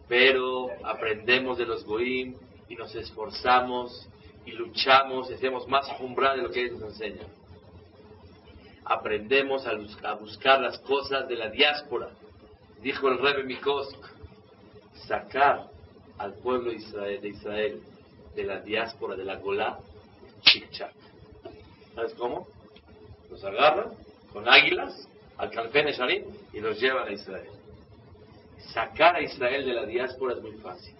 Pero 0.08 0.68
aprendemos 0.84 1.58
de 1.58 1.66
los 1.66 1.84
goim 1.84 2.34
y 2.68 2.76
nos 2.76 2.94
esforzamos 2.94 4.08
y 4.44 4.52
luchamos 4.52 5.30
y 5.30 5.34
hacemos 5.34 5.66
más 5.68 5.86
umbral 6.00 6.36
de 6.36 6.42
lo 6.44 6.50
que 6.50 6.62
ellos 6.62 6.78
nos 6.78 6.92
enseñan 6.92 7.26
aprendemos 8.86 9.66
a, 9.66 10.14
buscar 10.14 10.60
las 10.60 10.78
cosas 10.78 11.28
de 11.28 11.34
la 11.36 11.50
diáspora. 11.50 12.08
Dijo 12.82 13.08
el 13.08 13.18
Rebbe 13.18 13.42
Mikosk, 13.42 13.96
sacar 15.08 15.66
al 16.18 16.34
pueblo 16.34 16.70
de 16.70 17.28
Israel, 17.28 17.82
de 18.34 18.44
la 18.44 18.60
diáspora 18.60 19.16
de 19.16 19.24
la 19.24 19.36
Golá, 19.36 19.78
chic 20.42 20.70
¿Sabes 21.94 22.14
cómo? 22.14 22.46
Los 23.28 23.42
agarran 23.44 23.92
con 24.32 24.48
águilas 24.48 25.08
al 25.36 25.50
Calfen 25.50 25.88
y 26.52 26.60
los 26.60 26.80
llevan 26.80 27.08
a 27.08 27.12
Israel. 27.12 27.50
Sacar 28.72 29.16
a 29.16 29.22
Israel 29.22 29.64
de 29.64 29.72
la 29.72 29.86
diáspora 29.86 30.34
es 30.34 30.42
muy 30.42 30.56
fácil. 30.58 30.94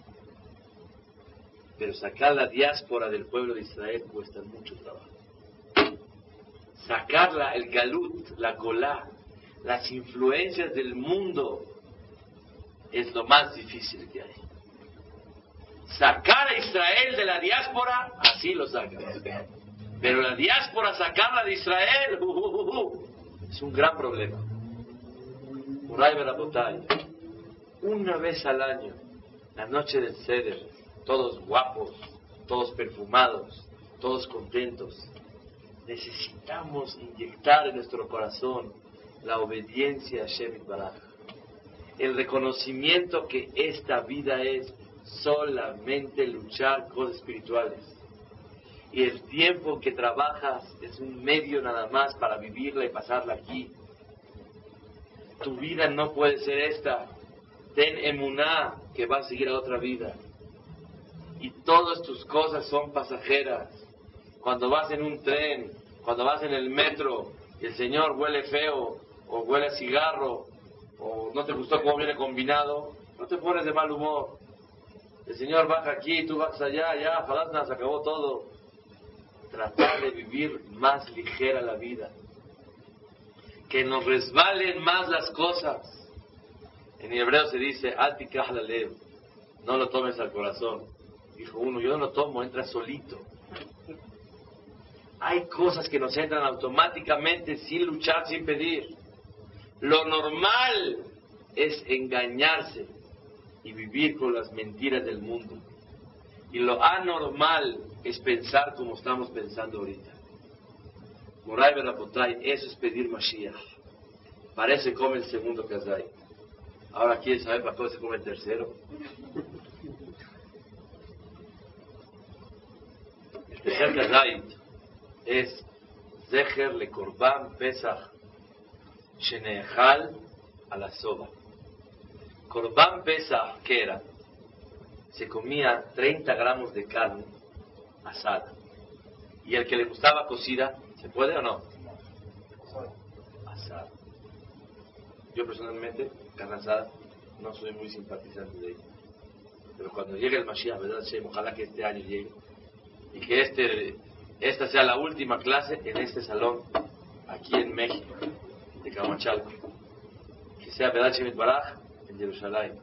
Pero 1.77 1.93
sacar 1.93 2.35
la 2.35 2.47
diáspora 2.47 3.09
del 3.09 3.25
pueblo 3.25 3.53
de 3.53 3.61
Israel 3.61 4.03
cuesta 4.11 4.41
mucho 4.41 4.75
trabajo 4.75 5.17
sacarla, 6.87 7.51
el 7.51 7.69
galut, 7.69 8.29
la 8.37 8.53
golá, 8.53 9.05
las 9.63 9.91
influencias 9.91 10.73
del 10.73 10.95
mundo, 10.95 11.63
es 12.91 13.13
lo 13.13 13.25
más 13.27 13.53
difícil 13.53 14.09
que 14.11 14.21
hay. 14.21 14.33
Sacar 15.97 16.47
a 16.47 16.57
Israel 16.57 17.15
de 17.15 17.25
la 17.25 17.39
diáspora, 17.39 18.13
así 18.19 18.53
lo 18.53 18.67
sacan. 18.67 19.03
Pero 20.01 20.21
la 20.21 20.35
diáspora, 20.35 20.93
sacarla 20.95 21.43
de 21.43 21.53
Israel, 21.53 22.19
uh, 22.21 22.25
uh, 22.25 22.79
uh, 22.79 23.07
es 23.49 23.61
un 23.61 23.73
gran 23.73 23.97
problema. 23.97 24.37
Botella. 26.37 27.06
Una 27.87 28.17
vez 28.17 28.45
al 28.45 28.61
año, 28.61 28.93
la 29.55 29.65
noche 29.65 30.01
del 30.01 30.13
ceder, 30.25 30.59
todos 31.05 31.39
guapos, 31.45 31.93
todos 32.45 32.71
perfumados, 32.71 33.65
todos 34.01 34.27
contentos, 34.27 35.09
necesitamos 35.87 36.99
inyectar 36.99 37.65
en 37.65 37.77
nuestro 37.77 38.05
corazón 38.09 38.73
la 39.23 39.39
obediencia 39.39 40.25
a 40.25 40.27
Shemit 40.27 40.65
Baraj. 40.65 40.95
El 41.97 42.17
reconocimiento 42.17 43.25
que 43.25 43.51
esta 43.55 44.01
vida 44.01 44.41
es 44.41 44.73
solamente 45.05 46.27
luchar 46.27 46.89
cosas 46.89 47.15
espirituales. 47.15 47.79
Y 48.91 49.03
el 49.03 49.21
tiempo 49.29 49.79
que 49.79 49.93
trabajas 49.93 50.65
es 50.81 50.99
un 50.99 51.23
medio 51.23 51.61
nada 51.61 51.87
más 51.87 52.13
para 52.15 52.37
vivirla 52.37 52.83
y 52.83 52.89
pasarla 52.89 53.35
aquí. 53.35 53.71
Tu 55.41 55.55
vida 55.55 55.89
no 55.89 56.11
puede 56.11 56.39
ser 56.39 56.57
esta. 56.57 57.13
Ten 57.77 57.93
emuná 58.03 58.73
que 58.95 59.05
va 59.05 59.17
a 59.17 59.23
seguir 59.29 59.49
a 59.49 59.59
otra 59.59 59.77
vida. 59.77 60.15
Y 61.39 61.51
todas 61.63 62.01
tus 62.01 62.25
cosas 62.25 62.65
son 62.65 62.91
pasajeras 62.91 63.69
cuando 64.41 64.67
vas 64.67 64.89
en 64.89 65.03
un 65.03 65.21
tren, 65.21 65.69
cuando 66.03 66.25
vas 66.25 66.41
en 66.41 66.55
el 66.55 66.71
metro 66.71 67.33
y 67.61 67.67
el 67.67 67.75
señor 67.75 68.13
huele 68.13 68.41
feo 68.45 68.97
o 69.27 69.39
huele 69.41 69.69
cigarro 69.77 70.45
o 70.97 71.29
no 71.35 71.45
te 71.45 71.53
gustó 71.53 71.83
cómo 71.83 71.97
viene 71.97 72.15
combinado, 72.15 72.93
no 73.19 73.27
te 73.27 73.37
pones 73.37 73.63
de 73.63 73.73
mal 73.73 73.91
humor. 73.91 74.39
El 75.27 75.35
señor 75.35 75.67
baja 75.67 75.91
aquí, 75.91 76.25
tú 76.25 76.37
vas 76.37 76.59
allá, 76.59 76.95
ya, 76.95 77.21
falasna, 77.27 77.63
se 77.67 77.73
acabó 77.73 78.01
todo. 78.01 78.45
Tratar 79.51 80.01
de 80.01 80.09
vivir 80.09 80.61
más 80.71 81.07
ligera 81.11 81.61
la 81.61 81.75
vida. 81.75 82.09
Que 83.69 83.83
nos 83.83 84.03
resbalen 84.03 84.81
más 84.81 85.07
las 85.09 85.29
cosas. 85.29 86.06
En 86.99 87.13
hebreo 87.13 87.47
se 87.49 87.57
dice, 87.57 87.93
atikah 87.97 88.51
la 88.51 88.63
no 89.65 89.77
lo 89.77 89.89
tomes 89.89 90.19
al 90.19 90.31
corazón. 90.31 90.83
Dijo 91.35 91.59
uno, 91.59 91.79
yo 91.79 91.89
no 91.89 91.97
lo 91.97 92.11
tomo, 92.11 92.41
entra 92.41 92.63
solito. 92.63 93.19
Hay 95.19 95.47
cosas 95.47 95.89
que 95.89 95.99
nos 95.99 96.15
entran 96.17 96.43
automáticamente 96.43 97.57
sin 97.57 97.85
luchar, 97.85 98.27
sin 98.27 98.45
pedir. 98.45 98.95
Lo 99.81 100.05
normal 100.05 100.97
es 101.55 101.83
engañarse 101.87 102.85
y 103.63 103.73
vivir 103.73 104.17
con 104.17 104.33
las 104.33 104.51
mentiras 104.53 105.03
del 105.05 105.19
mundo. 105.19 105.57
Y 106.51 106.59
lo 106.59 106.81
anormal 106.81 107.77
es 108.03 108.19
pensar 108.19 108.73
como 108.75 108.95
estamos 108.95 109.29
pensando 109.31 109.79
ahorita. 109.79 110.11
Moray 111.45 111.73
Berapotay, 111.73 112.39
eso 112.43 112.67
es 112.67 112.75
pedir 112.75 113.09
Mashiach. 113.09 113.55
Se 114.81 114.93
come 114.93 115.17
el 115.17 115.25
segundo 115.25 115.67
Kazay. 115.67 116.05
Ahora 116.93 117.19
quiere 117.19 117.39
saber 117.41 117.63
para 117.63 117.75
qué 117.75 117.89
se 117.89 117.99
come 117.99 118.17
el 118.17 118.23
tercero. 118.23 118.73
El 123.51 123.61
tercer 123.61 123.95
Kazay 123.95 124.43
es 125.25 125.65
Zecher 126.29 126.73
le 126.73 126.89
Korban 126.89 127.55
Pesach 127.57 128.11
Shenehal 129.19 130.15
a 130.69 130.77
la 130.77 130.91
soba. 130.91 131.27
Korban 132.47 133.03
Pesach, 133.03 133.61
¿qué 133.63 133.83
era? 133.83 134.01
Se 135.11 135.27
comía 135.27 135.83
30 135.95 136.33
gramos 136.35 136.73
de 136.73 136.85
carne 136.85 137.25
asada. 138.03 138.53
Y 139.45 139.55
el 139.55 139.65
que 139.65 139.75
le 139.75 139.85
gustaba 139.85 140.27
cocida, 140.27 140.77
¿se 141.01 141.09
puede 141.09 141.37
o 141.37 141.41
no? 141.41 141.61
Asada. 143.45 143.87
Yo 145.37 145.45
personalmente, 145.45 146.09
carne 146.35 146.55
asada, 146.55 146.87
no 147.39 147.53
soy 147.53 147.71
muy 147.71 147.89
simpatizante 147.89 148.57
de 148.57 148.71
ella. 148.71 148.83
Pero 149.77 149.91
cuando 149.91 150.17
llegue 150.17 150.37
el 150.37 150.45
Mashiach, 150.45 150.79
¿verdad? 150.79 151.03
Ojalá 151.25 151.53
que 151.53 151.61
este 151.61 151.85
año 151.85 151.99
llegue. 151.99 152.31
Y 153.13 153.19
que 153.19 153.41
este, 153.41 153.95
esta 154.39 154.67
sea 154.67 154.81
la 154.81 154.97
última 154.97 155.37
clase 155.37 155.79
en 155.85 155.97
este 155.97 156.21
salón, 156.23 156.63
aquí 157.27 157.53
en 157.53 157.71
México, 157.75 158.15
de 158.83 158.89
Camachalco. 158.89 159.51
Que 160.59 160.71
sea 160.71 160.89
¿verdad? 160.89 161.13
Shemit 161.13 161.35
Baraj 161.35 161.75
en 162.09 162.17
Jerusalén. 162.17 162.79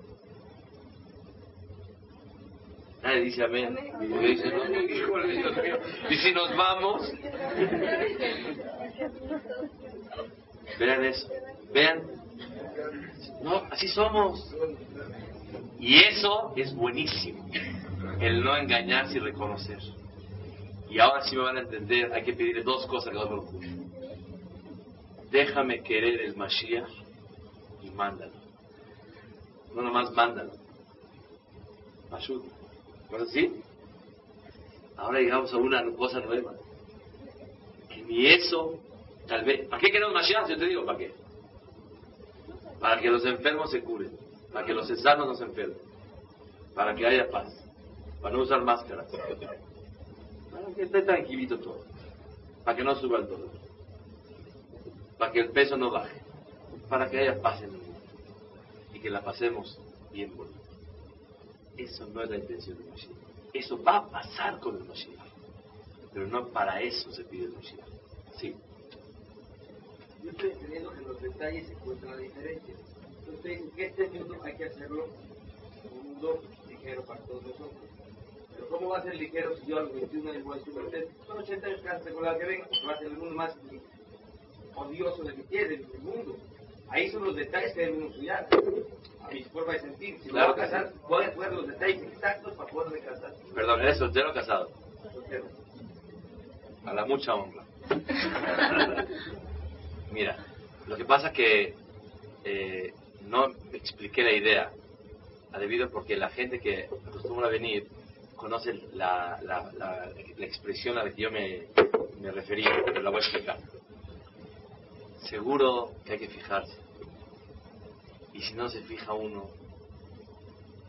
Nadie 3.02 3.20
dice 3.22 3.42
amén. 3.42 3.76
Y 4.00 4.08
yo 4.08 4.18
dice, 4.20 4.48
no, 4.50 4.68
no, 4.68 4.80
híjole, 4.80 5.32
Dios 5.32 5.56
mío. 5.56 5.78
Y 6.08 6.16
si 6.18 6.32
nos 6.32 6.56
vamos. 6.56 7.12
Vean 10.78 11.04
eso. 11.04 11.28
Vean. 11.72 12.23
No, 13.42 13.62
así 13.70 13.88
somos. 13.88 14.54
Y 15.78 15.96
eso 15.96 16.52
es 16.56 16.74
buenísimo. 16.74 17.48
El 18.20 18.42
no 18.42 18.56
engañarse 18.56 19.18
y 19.18 19.20
reconocer. 19.20 19.78
Y 20.88 20.98
ahora 20.98 21.22
sí 21.22 21.36
me 21.36 21.42
van 21.42 21.56
a 21.56 21.60
entender, 21.60 22.12
hay 22.12 22.22
que 22.22 22.34
pedirle 22.34 22.62
dos 22.62 22.86
cosas 22.86 23.08
a 23.08 23.10
Dios 23.10 23.44
Déjame 25.30 25.82
querer 25.82 26.20
el 26.20 26.36
Mashiach 26.36 26.88
y 27.82 27.90
mándalo. 27.90 28.32
No 29.74 29.82
nomás 29.82 30.12
mándalo. 30.12 30.52
Ayuda. 32.12 32.44
¿No 33.10 33.16
es 33.16 33.22
así? 33.24 33.60
Ahora 34.96 35.18
llegamos 35.18 35.52
a 35.52 35.56
una 35.56 35.84
cosa 35.96 36.20
nueva. 36.20 36.54
Que 37.88 38.02
ni 38.02 38.26
eso, 38.26 38.78
tal 39.26 39.44
vez. 39.44 39.68
¿Para 39.68 39.82
qué 39.82 39.90
queremos 39.90 40.14
Mashiach? 40.14 40.48
Yo 40.48 40.56
te 40.56 40.66
digo, 40.66 40.86
¿para 40.86 40.98
qué? 40.98 41.23
Para 42.80 43.00
que 43.00 43.08
los 43.08 43.24
enfermos 43.24 43.70
se 43.70 43.82
curen. 43.82 44.16
Para 44.52 44.66
que 44.66 44.74
los 44.74 44.88
sanos 45.00 45.26
no 45.26 45.34
se 45.34 45.44
enfermen. 45.44 45.78
Para 46.74 46.94
que 46.94 47.06
haya 47.06 47.30
paz. 47.30 47.52
Para 48.20 48.36
no 48.36 48.42
usar 48.42 48.62
máscaras. 48.62 49.06
Para 49.10 50.74
que 50.74 50.82
esté 50.82 51.02
tranquilito 51.02 51.58
todo. 51.58 51.84
Para 52.64 52.76
que 52.76 52.84
no 52.84 52.94
suba 52.96 53.18
el 53.18 53.28
dolor. 53.28 53.50
Para 55.18 55.32
que 55.32 55.40
el 55.40 55.50
peso 55.50 55.76
no 55.76 55.90
baje. 55.90 56.20
Para 56.88 57.10
que 57.10 57.18
haya 57.18 57.40
paz 57.40 57.58
en 57.62 57.70
el 57.70 57.78
mundo. 57.78 58.00
Y 58.92 59.00
que 59.00 59.10
la 59.10 59.22
pasemos 59.22 59.78
bien 60.12 60.36
bonito. 60.36 60.60
Eso 61.76 62.06
no 62.06 62.22
es 62.22 62.30
la 62.30 62.36
intención 62.36 62.78
del 62.78 62.86
Mashiach. 62.88 63.16
Eso 63.52 63.82
va 63.82 63.96
a 63.96 64.08
pasar 64.08 64.60
con 64.60 64.76
el 64.76 64.84
Mashiach. 64.84 65.18
Pero 66.12 66.28
no 66.28 66.46
para 66.48 66.80
eso 66.80 67.10
se 67.12 67.24
pide 67.24 67.46
el 67.46 67.52
Mashiach. 67.52 67.86
Sí. 68.36 68.54
Yo 70.24 70.30
estoy 70.30 70.50
entendiendo 70.52 70.90
que 70.90 70.98
en 71.00 71.08
los 71.08 71.20
detalles 71.20 71.66
se 71.66 71.72
encuentra 71.74 72.10
la 72.12 72.16
diferencia. 72.16 72.74
Entonces 73.18 73.60
que 73.76 73.84
este 73.84 74.08
mundo 74.08 74.40
hay 74.42 74.54
que 74.54 74.64
hacerlo 74.64 75.08
un 75.92 76.12
mundo 76.12 76.42
ligero 76.66 77.02
para 77.04 77.20
todos 77.20 77.42
nosotros. 77.42 77.82
Pero 78.54 78.68
¿cómo 78.68 78.88
va 78.88 78.98
a 78.98 79.02
ser 79.02 79.16
ligero 79.16 79.54
si 79.58 79.66
yo 79.66 79.78
a 79.78 79.82
los 79.82 79.92
21 79.92 80.30
años 80.30 80.44
voy 80.44 80.56
a 80.56 80.58
decir, 80.60 81.08
son 81.26 81.38
80 81.38 81.66
años 81.66 81.80
que 82.02 82.12
con 82.12 82.24
la 82.24 82.38
que 82.38 82.44
venga, 82.46 82.66
va 82.88 82.92
a 82.92 82.98
ser 82.98 83.08
el 83.08 83.18
mundo 83.18 83.34
más 83.34 83.54
odioso 84.74 85.24
de 85.24 85.34
que 85.34 85.42
tiene 85.42 85.74
el 85.74 85.86
mundo. 86.00 86.36
Ahí 86.88 87.10
son 87.10 87.24
los 87.24 87.36
detalles 87.36 87.74
que 87.74 87.80
debemos 87.80 88.12
estudiar. 88.12 88.48
A 89.22 89.28
mi 89.30 89.42
forma 89.44 89.72
de 89.74 89.80
sentir. 89.80 90.18
Si 90.22 90.28
Claro 90.30 90.54
voy 90.54 90.62
a 90.62 90.64
casar, 90.64 90.92
voy 91.08 91.24
a 91.24 91.34
poner 91.34 91.52
los 91.52 91.66
detalles 91.66 92.02
exactos 92.02 92.54
para 92.54 92.70
poderme 92.70 93.00
casar. 93.00 93.32
Perdón, 93.54 93.80
¿eres 93.80 93.98
soltero 93.98 94.30
o 94.30 94.34
casado? 94.34 94.70
Soltero. 95.12 95.44
A 96.86 96.94
la 96.94 97.04
mucha 97.04 97.34
honra. 97.34 97.64
Mira, 100.14 100.36
lo 100.86 100.96
que 100.96 101.04
pasa 101.04 101.32
que 101.32 101.74
eh, 102.44 102.94
no 103.22 103.48
expliqué 103.72 104.22
la 104.22 104.30
idea, 104.30 104.70
a 105.52 105.58
debido 105.58 105.90
porque 105.90 106.16
la 106.16 106.28
gente 106.30 106.60
que 106.60 106.84
acostumbra 106.84 107.48
a 107.48 107.50
venir 107.50 107.88
conoce 108.36 108.74
la, 108.92 109.40
la, 109.42 109.72
la, 109.72 110.12
la 110.36 110.46
expresión 110.46 110.98
a 110.98 111.02
la 111.02 111.10
que 111.10 111.20
yo 111.20 111.32
me, 111.32 111.64
me 112.20 112.30
referí, 112.30 112.64
pero 112.84 113.02
la 113.02 113.10
voy 113.10 113.22
a 113.22 113.24
explicar. 113.24 113.58
Seguro 115.28 115.90
que 116.04 116.12
hay 116.12 116.18
que 116.20 116.28
fijarse. 116.28 116.76
Y 118.32 118.40
si 118.42 118.54
no 118.54 118.68
se 118.68 118.82
fija 118.82 119.14
uno, 119.14 119.50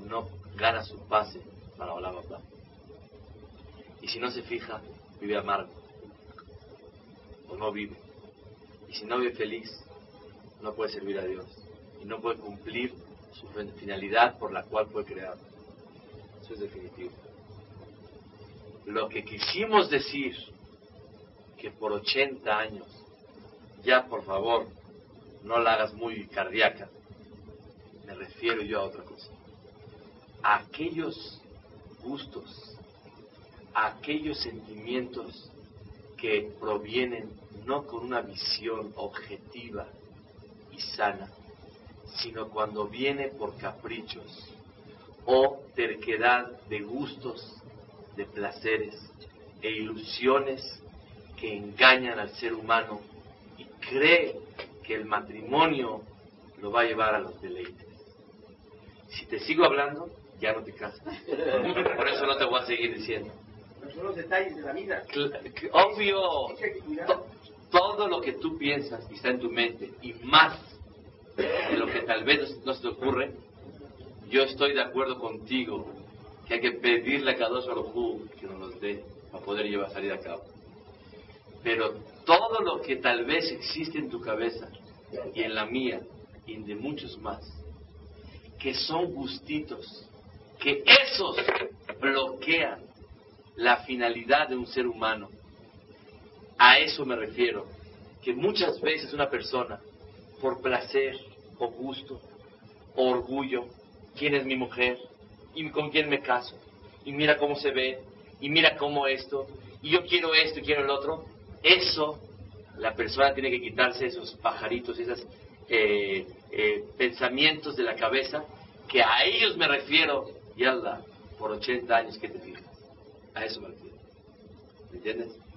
no 0.02 0.30
gana 0.56 0.84
su 0.84 1.00
pase 1.08 1.42
para 1.78 1.96
Olam 1.96 2.18
Abba. 2.18 2.42
Y 4.04 4.08
si 4.08 4.20
no 4.20 4.30
se 4.30 4.44
fija, 4.44 4.82
vive 5.20 5.36
amargo. 5.36 5.74
O 7.50 7.56
no 7.56 7.72
vive. 7.72 8.05
Si 8.98 9.06
no 9.06 9.18
vive 9.20 9.34
feliz, 9.36 9.70
no 10.62 10.74
puede 10.74 10.92
servir 10.92 11.20
a 11.20 11.26
Dios. 11.26 11.46
Y 12.02 12.06
no 12.06 12.22
puede 12.22 12.38
cumplir 12.40 12.94
su 13.34 13.48
fin- 13.50 13.72
finalidad 13.78 14.38
por 14.40 14.52
la 14.52 14.64
cual 14.64 14.88
fue 14.88 15.04
creado. 15.06 15.38
Eso 16.42 16.54
es 16.54 16.60
definitivo. 16.60 17.12
Lo 18.86 19.10
que 19.10 19.24
quisimos 19.26 19.90
decir, 19.90 20.36
que 21.58 21.72
por 21.72 21.92
80 21.92 22.58
años, 22.58 22.88
ya 23.84 24.06
por 24.08 24.24
favor, 24.24 24.68
no 25.44 25.60
la 25.60 25.74
hagas 25.74 25.94
muy 25.94 26.26
cardíaca, 26.28 26.88
me 28.06 28.14
refiero 28.14 28.62
yo 28.62 28.80
a 28.80 28.84
otra 28.84 29.04
cosa. 29.04 29.28
A 30.44 30.58
aquellos 30.58 31.42
gustos, 32.04 32.78
a 33.74 33.88
aquellos 33.88 34.40
sentimientos 34.42 35.50
que 36.18 36.52
provienen 36.60 37.30
no 37.66 37.86
con 37.86 38.06
una 38.06 38.22
visión 38.22 38.94
objetiva 38.96 39.88
y 40.72 40.80
sana, 40.80 41.30
sino 42.18 42.50
cuando 42.50 42.88
viene 42.88 43.30
por 43.30 43.58
caprichos 43.58 44.50
o 45.26 45.64
terquedad 45.76 46.52
de 46.70 46.82
gustos, 46.82 47.56
de 48.16 48.26
placeres 48.26 48.96
e 49.62 49.72
ilusiones 49.72 50.82
que 51.40 51.56
engañan 51.56 52.20
al 52.20 52.30
ser 52.36 52.54
humano 52.54 53.02
y 53.58 53.66
cree 53.90 54.40
que 54.84 54.96
el 54.96 55.06
matrimonio 55.06 56.02
lo 56.62 56.72
va 56.72 56.82
a 56.82 56.86
llevar 56.86 57.16
a 57.16 57.20
los 57.20 57.42
deleites. 57.42 57.88
Si 59.10 59.26
te 59.26 59.40
sigo 59.40 59.66
hablando, 59.66 60.10
ya 60.40 60.54
no 60.54 60.62
te 60.64 60.74
casas. 60.74 61.02
Por 61.26 62.08
eso 62.08 62.26
no 62.26 62.38
te 62.38 62.46
voy 62.46 62.62
a 62.62 62.66
seguir 62.66 62.96
diciendo. 62.96 63.34
Pero 63.80 63.94
son 63.94 64.04
los 64.06 64.16
detalles 64.16 64.56
de 64.56 64.62
la 64.62 64.74
vida. 64.74 65.04
Obvio, 65.72 66.48
Todo 67.72 68.08
lo 68.08 68.22
que 68.22 68.34
tú 68.34 68.58
piensas 68.58 69.06
y 69.12 69.16
está 69.16 69.30
en 69.30 69.40
tu 69.40 69.50
mente, 69.50 69.92
y 70.02 70.14
más 70.24 70.60
de 71.36 71.78
lo 71.78 71.88
que 71.88 72.02
tal 72.02 72.24
vez 72.24 72.58
no 72.66 72.74
se 72.74 72.82
te 72.82 72.88
ocurre, 72.88 73.34
yo 74.30 74.44
estoy 74.44 74.74
de 74.74 74.82
acuerdo 74.82 75.20
contigo 75.20 75.88
que 76.48 76.56
hay 76.56 76.62
que 76.62 76.72
pedirle 76.74 77.32
a 77.32 77.36
Kadosh 77.36 77.66
Baruj 77.66 78.30
que 78.40 78.48
nos 78.48 78.60
los 78.60 78.80
dé 78.80 79.04
para 79.32 79.44
poder 79.44 79.68
llevar 79.68 79.92
salir 79.92 80.12
a 80.12 80.20
cabo. 80.20 80.44
Pero 81.64 81.96
todo 82.26 82.62
lo 82.62 82.82
que 82.82 82.98
tal 82.98 83.26
vez 83.26 83.52
existe 83.52 83.98
en 83.98 84.10
tu 84.10 84.22
cabeza 84.22 84.70
y 85.34 85.42
en 85.42 85.56
la 85.56 85.66
mía 85.66 86.02
y 86.46 86.58
de 86.58 86.76
muchos 86.76 87.18
más, 87.18 87.42
que 88.60 88.74
son 88.74 89.14
gustitos, 89.14 90.08
que 90.60 90.84
esos 90.86 91.38
bloquean 92.00 92.84
la 93.56 93.78
finalidad 93.78 94.50
de 94.50 94.56
un 94.56 94.68
ser 94.68 94.88
humano. 94.88 95.30
A 96.58 96.80
eso 96.80 97.06
me 97.06 97.16
refiero, 97.16 97.66
que 98.24 98.34
muchas 98.34 98.80
veces 98.82 99.14
una 99.14 99.30
persona, 99.30 99.80
por 100.42 100.62
placer 100.62 101.18
o 101.60 101.68
gusto 101.70 102.20
o 102.96 103.10
orgullo, 103.10 103.66
quién 104.18 104.36
es 104.36 104.46
mi 104.46 104.56
mujer 104.56 104.98
y 105.54 105.70
con 105.70 105.90
quién 105.90 106.10
me 106.10 106.22
caso, 106.22 106.56
y 107.04 107.12
mira 107.12 107.38
cómo 107.38 107.56
se 107.56 107.72
ve, 107.72 108.00
y 108.42 108.50
mira 108.50 108.76
cómo 108.78 109.08
esto, 109.08 109.48
y 109.82 109.92
yo 109.92 110.06
quiero 110.06 110.34
esto 110.34 110.60
y 110.60 110.64
quiero 110.64 110.84
el 110.84 110.90
otro, 110.90 111.26
eso 111.64 112.20
la 112.78 112.94
persona 112.94 113.34
tiene 113.34 113.50
que 113.50 113.62
quitarse 113.62 114.08
esos 114.08 114.34
pajaritos, 114.36 114.98
esos 115.00 115.26
eh, 115.70 116.26
eh, 116.52 116.84
pensamientos 116.98 117.76
de 117.76 117.84
la 117.84 117.96
cabeza, 117.96 118.44
que 118.88 119.02
a 119.02 119.24
ellos 119.24 119.58
me 119.58 119.68
refiero, 119.68 120.30
y 120.56 120.66
Allah, 120.66 121.02
por 121.38 121.52
80 121.52 121.96
años 121.96 122.18
que 122.18 122.30
te 122.30 122.40
fijas. 122.40 122.64
A 123.34 123.46
eso 123.46 123.62
me 123.62 123.68
refiero. 123.70 123.85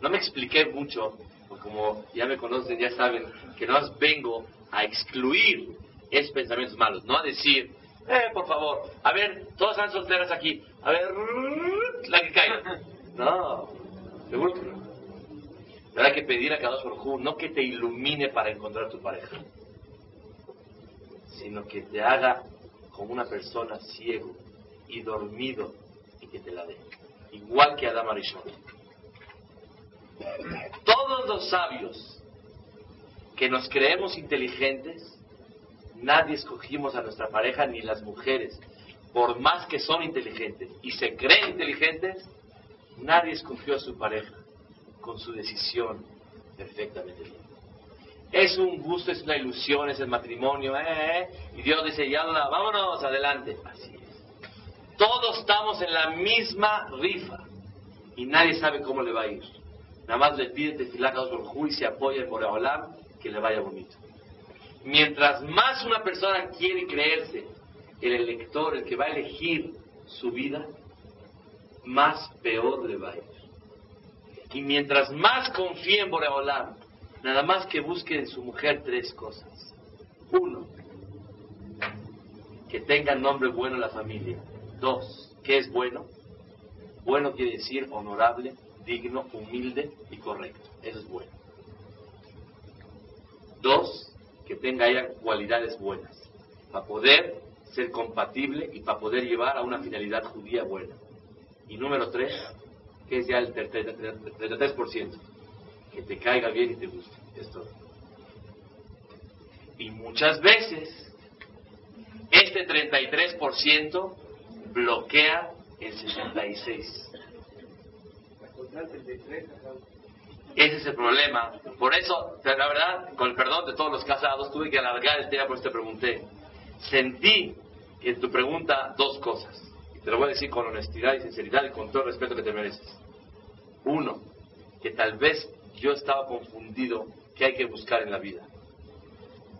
No 0.00 0.10
me 0.10 0.18
expliqué 0.18 0.66
mucho, 0.66 1.16
porque 1.48 1.64
como 1.64 2.04
ya 2.14 2.26
me 2.26 2.36
conocen, 2.36 2.78
ya 2.78 2.90
saben 2.90 3.24
que 3.56 3.66
no 3.66 3.78
vengo 3.98 4.46
a 4.70 4.84
excluir 4.84 5.76
esos 6.10 6.32
pensamientos 6.32 6.76
malos, 6.78 7.04
no 7.04 7.18
a 7.18 7.22
decir, 7.22 7.70
eh, 8.08 8.30
por 8.32 8.46
favor, 8.46 8.90
a 9.02 9.12
ver, 9.12 9.48
todas 9.56 9.76
están 9.76 9.92
solteras 9.92 10.30
aquí, 10.30 10.62
a 10.82 10.90
ver, 10.90 11.08
la 12.08 12.20
que 12.20 12.32
caiga. 12.32 12.80
No, 13.18 13.68
seguro 14.30 14.54
que 14.54 14.60
no. 14.60 14.78
Pero 15.92 16.06
hay 16.06 16.14
que 16.14 16.22
pedir 16.22 16.52
a 16.52 16.60
cada 16.60 16.80
uno, 16.84 17.18
no 17.18 17.36
que 17.36 17.48
te 17.48 17.60
ilumine 17.60 18.28
para 18.28 18.52
encontrar 18.52 18.88
tu 18.88 19.00
pareja, 19.00 19.38
sino 21.26 21.66
que 21.66 21.82
te 21.82 22.00
haga 22.00 22.44
como 22.92 23.12
una 23.12 23.24
persona 23.24 23.80
ciego 23.80 24.36
y 24.86 25.02
dormido 25.02 25.74
y 26.20 26.28
que 26.28 26.38
te 26.38 26.52
la 26.52 26.64
dé. 26.64 26.76
Igual 27.32 27.74
que 27.74 27.88
Adam 27.88 28.08
Arishon. 28.08 28.42
Todos 30.84 31.28
los 31.28 31.48
sabios 31.48 32.22
que 33.36 33.48
nos 33.48 33.68
creemos 33.68 34.18
inteligentes, 34.18 35.16
nadie 35.96 36.34
escogimos 36.34 36.94
a 36.94 37.02
nuestra 37.02 37.28
pareja 37.28 37.66
ni 37.66 37.82
las 37.82 38.02
mujeres. 38.02 38.58
Por 39.12 39.38
más 39.40 39.66
que 39.66 39.78
son 39.78 40.02
inteligentes 40.02 40.70
y 40.82 40.90
se 40.92 41.16
creen 41.16 41.50
inteligentes, 41.50 42.28
nadie 42.98 43.32
escogió 43.32 43.76
a 43.76 43.78
su 43.78 43.96
pareja 43.96 44.34
con 45.00 45.18
su 45.18 45.32
decisión 45.32 46.04
perfectamente 46.56 47.22
bien. 47.22 47.48
Es 48.30 48.58
un 48.58 48.82
gusto, 48.82 49.10
es 49.10 49.22
una 49.22 49.36
ilusión, 49.36 49.88
es 49.88 50.00
el 50.00 50.08
matrimonio, 50.08 50.76
eh, 50.76 50.82
eh, 50.86 51.28
y 51.56 51.62
Dios 51.62 51.82
dice, 51.84 52.08
ya 52.10 52.24
vámonos 52.24 53.02
adelante. 53.02 53.56
Así 53.64 53.94
es. 53.94 54.96
Todos 54.98 55.38
estamos 55.38 55.80
en 55.80 55.94
la 55.94 56.10
misma 56.10 56.90
rifa 57.00 57.38
y 58.16 58.26
nadie 58.26 58.54
sabe 58.54 58.82
cómo 58.82 59.00
le 59.00 59.12
va 59.12 59.22
a 59.22 59.26
ir. 59.28 59.57
Nada 60.08 60.18
más 60.18 60.38
le 60.38 60.48
pide 60.48 60.72
tefilaca 60.72 61.20
y 61.68 61.70
se 61.72 61.84
apoya 61.84 62.22
en 62.22 62.30
Boreolam 62.30 62.94
que 63.20 63.30
le 63.30 63.38
vaya 63.40 63.60
bonito. 63.60 63.94
Mientras 64.82 65.42
más 65.42 65.84
una 65.84 66.02
persona 66.02 66.48
quiere 66.48 66.86
creerse 66.86 67.44
el 68.00 68.14
elector, 68.14 68.74
el 68.74 68.84
que 68.84 68.96
va 68.96 69.04
a 69.04 69.08
elegir 69.08 69.74
su 70.06 70.30
vida, 70.30 70.64
más 71.84 72.30
peor 72.42 72.88
le 72.88 72.96
va 72.96 73.10
a 73.10 73.16
ir. 73.16 73.22
Y 74.54 74.62
mientras 74.62 75.12
más 75.12 75.50
confíe 75.50 76.00
en 76.00 76.10
Boreolam, 76.10 76.74
nada 77.22 77.42
más 77.42 77.66
que 77.66 77.80
busque 77.80 78.18
en 78.18 78.28
su 78.28 78.42
mujer 78.42 78.82
tres 78.82 79.12
cosas. 79.12 79.74
Uno, 80.32 80.66
que 82.70 82.80
tenga 82.80 83.14
nombre 83.14 83.50
bueno 83.50 83.74
en 83.74 83.82
la 83.82 83.90
familia. 83.90 84.38
Dos, 84.80 85.36
¿qué 85.44 85.58
es 85.58 85.70
bueno? 85.70 86.06
Bueno 87.04 87.32
quiere 87.32 87.52
decir 87.58 87.88
honorable, 87.90 88.54
digno, 88.88 89.26
humilde 89.32 89.92
y 90.10 90.16
correcto. 90.16 90.68
Eso 90.82 90.98
es 90.98 91.08
bueno. 91.08 91.30
Dos, 93.60 94.10
que 94.46 94.56
tenga 94.56 94.90
ya 94.90 95.08
cualidades 95.22 95.78
buenas, 95.78 96.16
para 96.72 96.86
poder 96.86 97.42
ser 97.74 97.90
compatible 97.90 98.70
y 98.72 98.80
para 98.80 98.98
poder 98.98 99.24
llevar 99.24 99.58
a 99.58 99.62
una 99.62 99.80
finalidad 99.80 100.24
judía 100.24 100.64
buena. 100.64 100.94
Y 101.68 101.76
número 101.76 102.10
tres, 102.10 102.32
que 103.08 103.18
es 103.18 103.26
ya 103.26 103.38
el 103.38 103.54
33%, 103.54 105.10
que 105.92 106.02
te 106.02 106.18
caiga 106.18 106.48
bien 106.48 106.72
y 106.72 106.76
te 106.76 106.86
guste. 106.86 107.16
Esto. 107.38 107.64
Y 109.78 109.90
muchas 109.90 110.40
veces, 110.40 110.88
este 112.30 112.66
33% 112.66 114.14
bloquea 114.72 115.52
el 115.78 115.94
66%. 115.94 117.27
Ese 120.56 120.76
es 120.76 120.86
el 120.86 120.94
problema. 120.94 121.52
Por 121.78 121.94
eso, 121.94 122.40
la 122.44 122.68
verdad, 122.68 123.14
con 123.16 123.30
el 123.30 123.36
perdón 123.36 123.66
de 123.66 123.74
todos 123.74 123.92
los 123.92 124.04
casados, 124.04 124.50
tuve 124.50 124.70
que 124.70 124.78
alargar 124.78 125.20
el 125.20 125.28
tema, 125.28 125.46
por 125.46 125.56
eso 125.56 125.64
te 125.64 125.70
pregunté. 125.70 126.24
Sentí 126.90 127.54
en 128.02 128.20
tu 128.20 128.30
pregunta 128.30 128.94
dos 128.96 129.18
cosas. 129.18 129.62
Y 129.94 130.00
te 130.00 130.10
lo 130.10 130.18
voy 130.18 130.26
a 130.26 130.30
decir 130.30 130.50
con 130.50 130.66
honestidad 130.66 131.14
y 131.14 131.20
sinceridad 131.20 131.64
y 131.64 131.70
con 131.70 131.90
todo 131.90 132.02
el 132.02 132.08
respeto 132.08 132.34
que 132.34 132.42
te 132.42 132.52
mereces. 132.52 132.98
Uno, 133.84 134.20
que 134.82 134.90
tal 134.90 135.16
vez 135.18 135.48
yo 135.76 135.92
estaba 135.92 136.26
confundido 136.26 137.06
qué 137.36 137.46
hay 137.46 137.54
que 137.54 137.66
buscar 137.66 138.02
en 138.02 138.10
la 138.10 138.18
vida. 138.18 138.42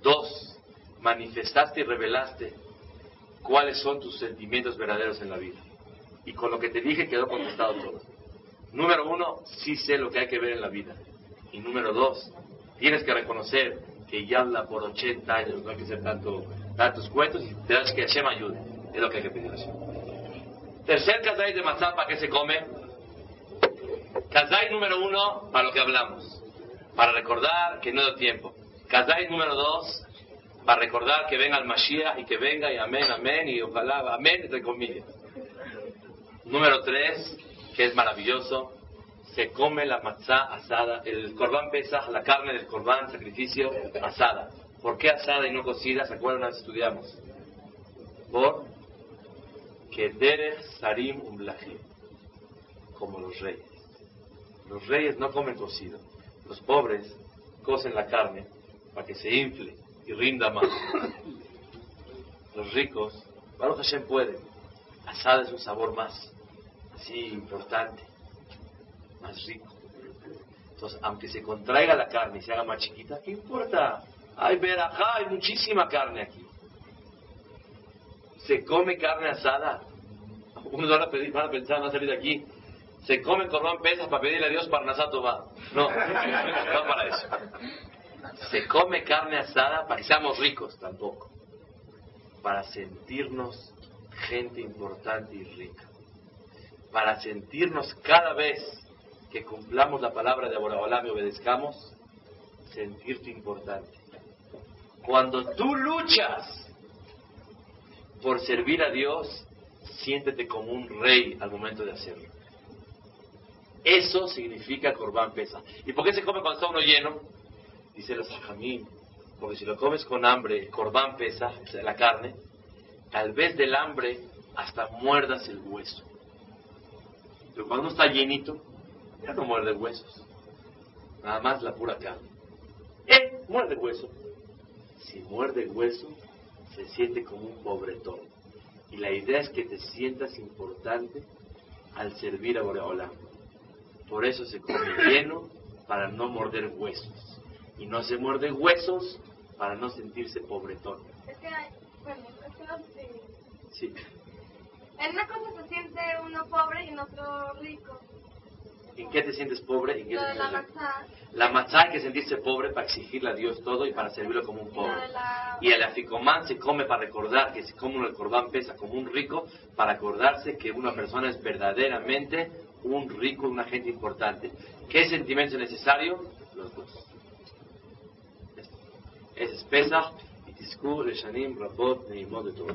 Dos, 0.02 0.58
manifestaste 1.00 1.80
y 1.80 1.84
revelaste 1.84 2.54
cuáles 3.42 3.78
son 3.78 4.00
tus 4.00 4.18
sentimientos 4.18 4.76
verdaderos 4.76 5.20
en 5.22 5.30
la 5.30 5.36
vida. 5.36 5.60
Y 6.24 6.32
con 6.32 6.50
lo 6.50 6.58
que 6.58 6.70
te 6.70 6.80
dije 6.80 7.08
quedó 7.08 7.28
contestado 7.28 7.74
todo. 7.74 8.17
Número 8.72 9.08
uno, 9.08 9.40
sí 9.62 9.76
sé 9.76 9.96
lo 9.96 10.10
que 10.10 10.20
hay 10.20 10.28
que 10.28 10.38
ver 10.38 10.52
en 10.52 10.60
la 10.60 10.68
vida. 10.68 10.94
Y 11.52 11.60
número 11.60 11.92
dos, 11.92 12.30
tienes 12.78 13.02
que 13.02 13.14
reconocer 13.14 13.78
que 14.08 14.26
ya 14.26 14.40
habla 14.40 14.64
por 14.66 14.82
80 14.82 15.34
años, 15.34 15.62
no 15.62 15.70
hay 15.70 15.76
que 15.76 15.84
hacer 15.84 16.02
tanto, 16.02 16.44
tantos 16.76 17.08
cuentos 17.10 17.42
y 17.42 17.54
te 17.66 17.74
das 17.74 17.92
que 17.92 18.02
Hashem 18.02 18.26
ayude. 18.26 18.58
Es 18.94 19.00
lo 19.00 19.10
que 19.10 19.18
hay 19.18 19.22
que 19.22 19.30
pedir 19.30 19.50
a 19.50 19.56
Hashem. 19.56 19.74
Tercer 20.86 21.20
kazay 21.22 21.52
de 21.52 21.62
mazapa 21.62 22.06
que 22.06 22.16
se 22.16 22.28
come. 22.28 22.64
Kazay 24.30 24.70
número 24.70 25.04
uno, 25.04 25.50
para 25.52 25.64
lo 25.64 25.72
que 25.72 25.80
hablamos. 25.80 26.42
Para 26.96 27.12
recordar 27.12 27.80
que 27.80 27.92
no 27.92 28.02
da 28.02 28.14
tiempo. 28.14 28.54
Kazay 28.88 29.28
número 29.28 29.54
dos, 29.54 30.06
para 30.64 30.80
recordar 30.80 31.26
que 31.26 31.36
venga 31.36 31.58
el 31.58 31.64
Mashiach 31.64 32.18
y 32.18 32.24
que 32.24 32.36
venga 32.36 32.72
y 32.72 32.76
amén, 32.76 33.04
amén 33.10 33.48
y 33.48 33.60
ojalá, 33.60 34.14
amén, 34.14 34.42
entre 34.44 34.62
comillas. 34.62 35.04
Número 36.44 36.82
tres, 36.82 37.36
que 37.78 37.84
es 37.84 37.94
maravilloso, 37.94 38.72
se 39.36 39.52
come 39.52 39.86
la 39.86 40.00
matzá 40.00 40.52
asada, 40.52 41.00
el 41.04 41.32
corbán 41.36 41.70
pesa, 41.70 42.10
la 42.10 42.24
carne 42.24 42.54
del 42.54 42.66
corbán, 42.66 43.08
sacrificio, 43.12 43.70
asada. 44.02 44.50
¿Por 44.82 44.98
qué 44.98 45.10
asada 45.10 45.46
y 45.46 45.52
no 45.52 45.62
cocida? 45.62 46.04
¿Se 46.04 46.14
acuerdan? 46.14 46.50
Estudiamos. 46.50 47.16
Por 48.32 48.64
que 49.92 50.08
derech 50.08 50.60
sarim 50.80 51.20
umlahim, 51.20 51.78
como 52.98 53.20
los 53.20 53.38
reyes. 53.38 53.70
Los 54.68 54.84
reyes 54.88 55.16
no 55.16 55.30
comen 55.30 55.54
cocido. 55.54 56.00
Los 56.48 56.58
pobres 56.62 57.06
cocen 57.62 57.94
la 57.94 58.06
carne 58.06 58.44
para 58.92 59.06
que 59.06 59.14
se 59.14 59.32
infle 59.32 59.76
y 60.04 60.14
rinda 60.14 60.50
más. 60.50 60.68
Los 62.56 62.72
ricos, 62.74 63.14
Baruch 63.56 63.76
Hashem 63.76 64.04
puede. 64.08 64.36
Asada 65.06 65.42
es 65.42 65.52
un 65.52 65.60
sabor 65.60 65.94
más 65.94 66.32
sí, 67.00 67.26
importante, 67.28 68.02
más 69.20 69.44
rico. 69.46 69.74
Entonces, 70.78 71.00
aunque 71.02 71.28
se 71.28 71.42
contraiga 71.42 71.96
la 71.96 72.06
carne 72.06 72.38
y 72.38 72.42
se 72.42 72.52
haga 72.52 72.62
más 72.62 72.78
chiquita, 72.78 73.20
¿qué 73.20 73.32
importa? 73.32 74.04
Hay 74.36 74.56
verajá, 74.58 75.16
hay 75.16 75.26
muchísima 75.26 75.88
carne 75.88 76.22
aquí. 76.22 76.46
Se 78.46 78.64
come 78.64 78.96
carne 78.96 79.30
asada. 79.30 79.82
Unos 80.70 80.88
van 80.88 81.02
a, 81.02 81.10
pensar, 81.10 81.80
van 81.80 81.88
a 81.88 81.90
salir 81.90 82.08
de 82.08 82.16
aquí. 82.16 82.44
Se 83.04 83.20
come 83.22 83.48
corbán 83.48 83.78
pesas 83.82 84.06
para 84.06 84.22
pedirle 84.22 84.46
a 84.46 84.50
Dios 84.50 84.68
para 84.68 84.86
Nasato 84.86 85.20
va. 85.20 85.46
No, 85.72 85.90
no 85.90 86.86
para 86.86 87.08
eso. 87.08 87.26
Se 88.50 88.68
come 88.68 89.02
carne 89.02 89.38
asada 89.38 89.86
para 89.88 89.96
que 89.96 90.04
seamos 90.04 90.38
ricos 90.38 90.78
tampoco. 90.78 91.28
Para 92.40 92.62
sentirnos 92.62 93.74
gente 94.28 94.60
importante 94.60 95.34
y 95.34 95.42
rica 95.42 95.87
para 96.92 97.20
sentirnos 97.20 97.94
cada 98.02 98.32
vez 98.34 98.60
que 99.30 99.44
cumplamos 99.44 100.00
la 100.00 100.12
palabra 100.12 100.48
de 100.48 100.56
Aborabalá 100.56 101.02
y 101.06 101.10
obedezcamos, 101.10 101.76
sentirte 102.72 103.30
importante. 103.30 103.90
Cuando 105.02 105.50
tú 105.54 105.74
luchas 105.74 106.66
por 108.22 108.40
servir 108.40 108.82
a 108.82 108.90
Dios, 108.90 109.46
siéntete 110.02 110.46
como 110.46 110.72
un 110.72 110.88
rey 111.00 111.36
al 111.40 111.50
momento 111.50 111.84
de 111.84 111.92
hacerlo. 111.92 112.28
Eso 113.84 114.28
significa 114.28 114.92
corbán 114.92 115.32
pesa. 115.32 115.62
¿Y 115.86 115.92
por 115.92 116.04
qué 116.04 116.12
se 116.12 116.22
come 116.22 116.40
cuando 116.40 116.58
está 116.58 116.68
uno 116.68 116.80
lleno? 116.80 117.20
Dice 117.94 118.14
los 118.14 118.28
sajamín, 118.28 118.86
porque 119.40 119.56
si 119.56 119.64
lo 119.64 119.76
comes 119.76 120.04
con 120.04 120.24
hambre, 120.24 120.68
corbán 120.68 121.16
pesa, 121.16 121.52
la 121.82 121.94
carne, 121.94 122.34
tal 123.10 123.32
vez 123.32 123.56
del 123.56 123.74
hambre 123.74 124.20
hasta 124.56 124.88
muerdas 124.88 125.48
el 125.48 125.58
hueso. 125.58 126.04
Pero 127.58 127.66
cuando 127.66 127.88
está 127.88 128.06
llenito, 128.06 128.56
ya 129.20 129.34
no 129.34 129.42
muerde 129.44 129.72
huesos. 129.72 130.24
Nada 131.24 131.40
más 131.40 131.60
la 131.60 131.74
pura 131.74 131.98
carne. 131.98 132.28
Él 133.04 133.40
muerde 133.48 133.74
hueso. 133.74 134.08
Si 135.00 135.18
muerde 135.22 135.66
hueso, 135.66 136.06
se 136.76 136.86
siente 136.90 137.24
como 137.24 137.48
un 137.48 137.64
pobretón. 137.64 138.20
Y 138.92 138.98
la 138.98 139.10
idea 139.10 139.40
es 139.40 139.48
que 139.48 139.64
te 139.64 139.76
sientas 139.76 140.38
importante 140.38 141.24
al 141.96 142.16
servir 142.20 142.58
a 142.58 142.62
Boreolam. 142.62 143.10
Por 144.08 144.24
eso 144.24 144.44
se 144.44 144.60
come 144.60 144.78
lleno 145.08 145.48
para 145.88 146.12
no 146.12 146.28
morder 146.28 146.72
huesos. 146.76 147.40
Y 147.76 147.86
no 147.86 148.04
se 148.04 148.18
muerde 148.18 148.52
huesos 148.52 149.18
para 149.56 149.74
no 149.74 149.90
sentirse 149.90 150.38
pobretón. 150.42 151.00
Es 151.26 151.36
que, 151.38 151.48
bueno, 152.04 152.24
es 152.46 152.54
que 152.54 152.64
no 152.64 152.76
Sí. 153.72 153.92
En 155.00 155.12
una 155.12 155.26
cosa 155.26 155.62
se 155.62 155.68
siente 155.68 156.00
uno 156.24 156.44
pobre 156.46 156.84
y 156.84 156.88
en 156.88 156.98
otro 156.98 157.52
rico. 157.60 158.00
¿En 158.96 159.10
qué 159.10 159.22
te 159.22 159.32
sientes 159.32 159.60
pobre? 159.60 160.00
¿En 160.00 160.08
qué 160.08 160.14
Lo 160.14 160.22
te 160.22 160.28
de 160.28 160.34
la 160.34 160.50
matzá. 160.50 161.06
La 161.32 161.48
matzá 161.50 161.82
hay 161.82 161.90
que 161.92 162.00
sentirse 162.00 162.38
pobre 162.38 162.70
para 162.70 162.86
exigirle 162.86 163.30
a 163.30 163.34
Dios 163.34 163.62
todo 163.62 163.86
y 163.86 163.92
para 163.92 164.10
servirlo 164.10 164.42
como 164.44 164.62
un 164.62 164.70
pobre. 164.72 165.08
la... 165.12 165.58
Y 165.60 165.70
el 165.70 165.82
aficomán 165.82 166.48
se 166.48 166.58
come 166.58 166.84
para 166.84 167.02
recordar 167.02 167.52
que 167.52 167.62
se 167.62 167.74
come 167.74 168.08
el 168.08 168.14
corbán 168.14 168.50
pesa 168.50 168.74
como 168.74 168.94
un 168.94 169.12
rico, 169.12 169.46
para 169.76 169.92
acordarse 169.92 170.58
que 170.58 170.72
una 170.72 170.92
persona 170.94 171.30
es 171.30 171.40
verdaderamente 171.40 172.50
un 172.82 173.08
rico, 173.08 173.46
una 173.46 173.64
gente 173.64 173.88
importante. 173.88 174.50
¿Qué 174.88 175.08
sentimiento 175.08 175.54
es 175.56 175.60
necesario? 175.60 176.24
Los 176.56 176.74
dos. 176.74 177.06
Es 179.36 179.62
Pesach 179.64 180.12
y 180.58 181.54
Rabot, 181.54 182.08
Neimot 182.08 182.46
de 182.46 182.52
todo. 182.52 182.74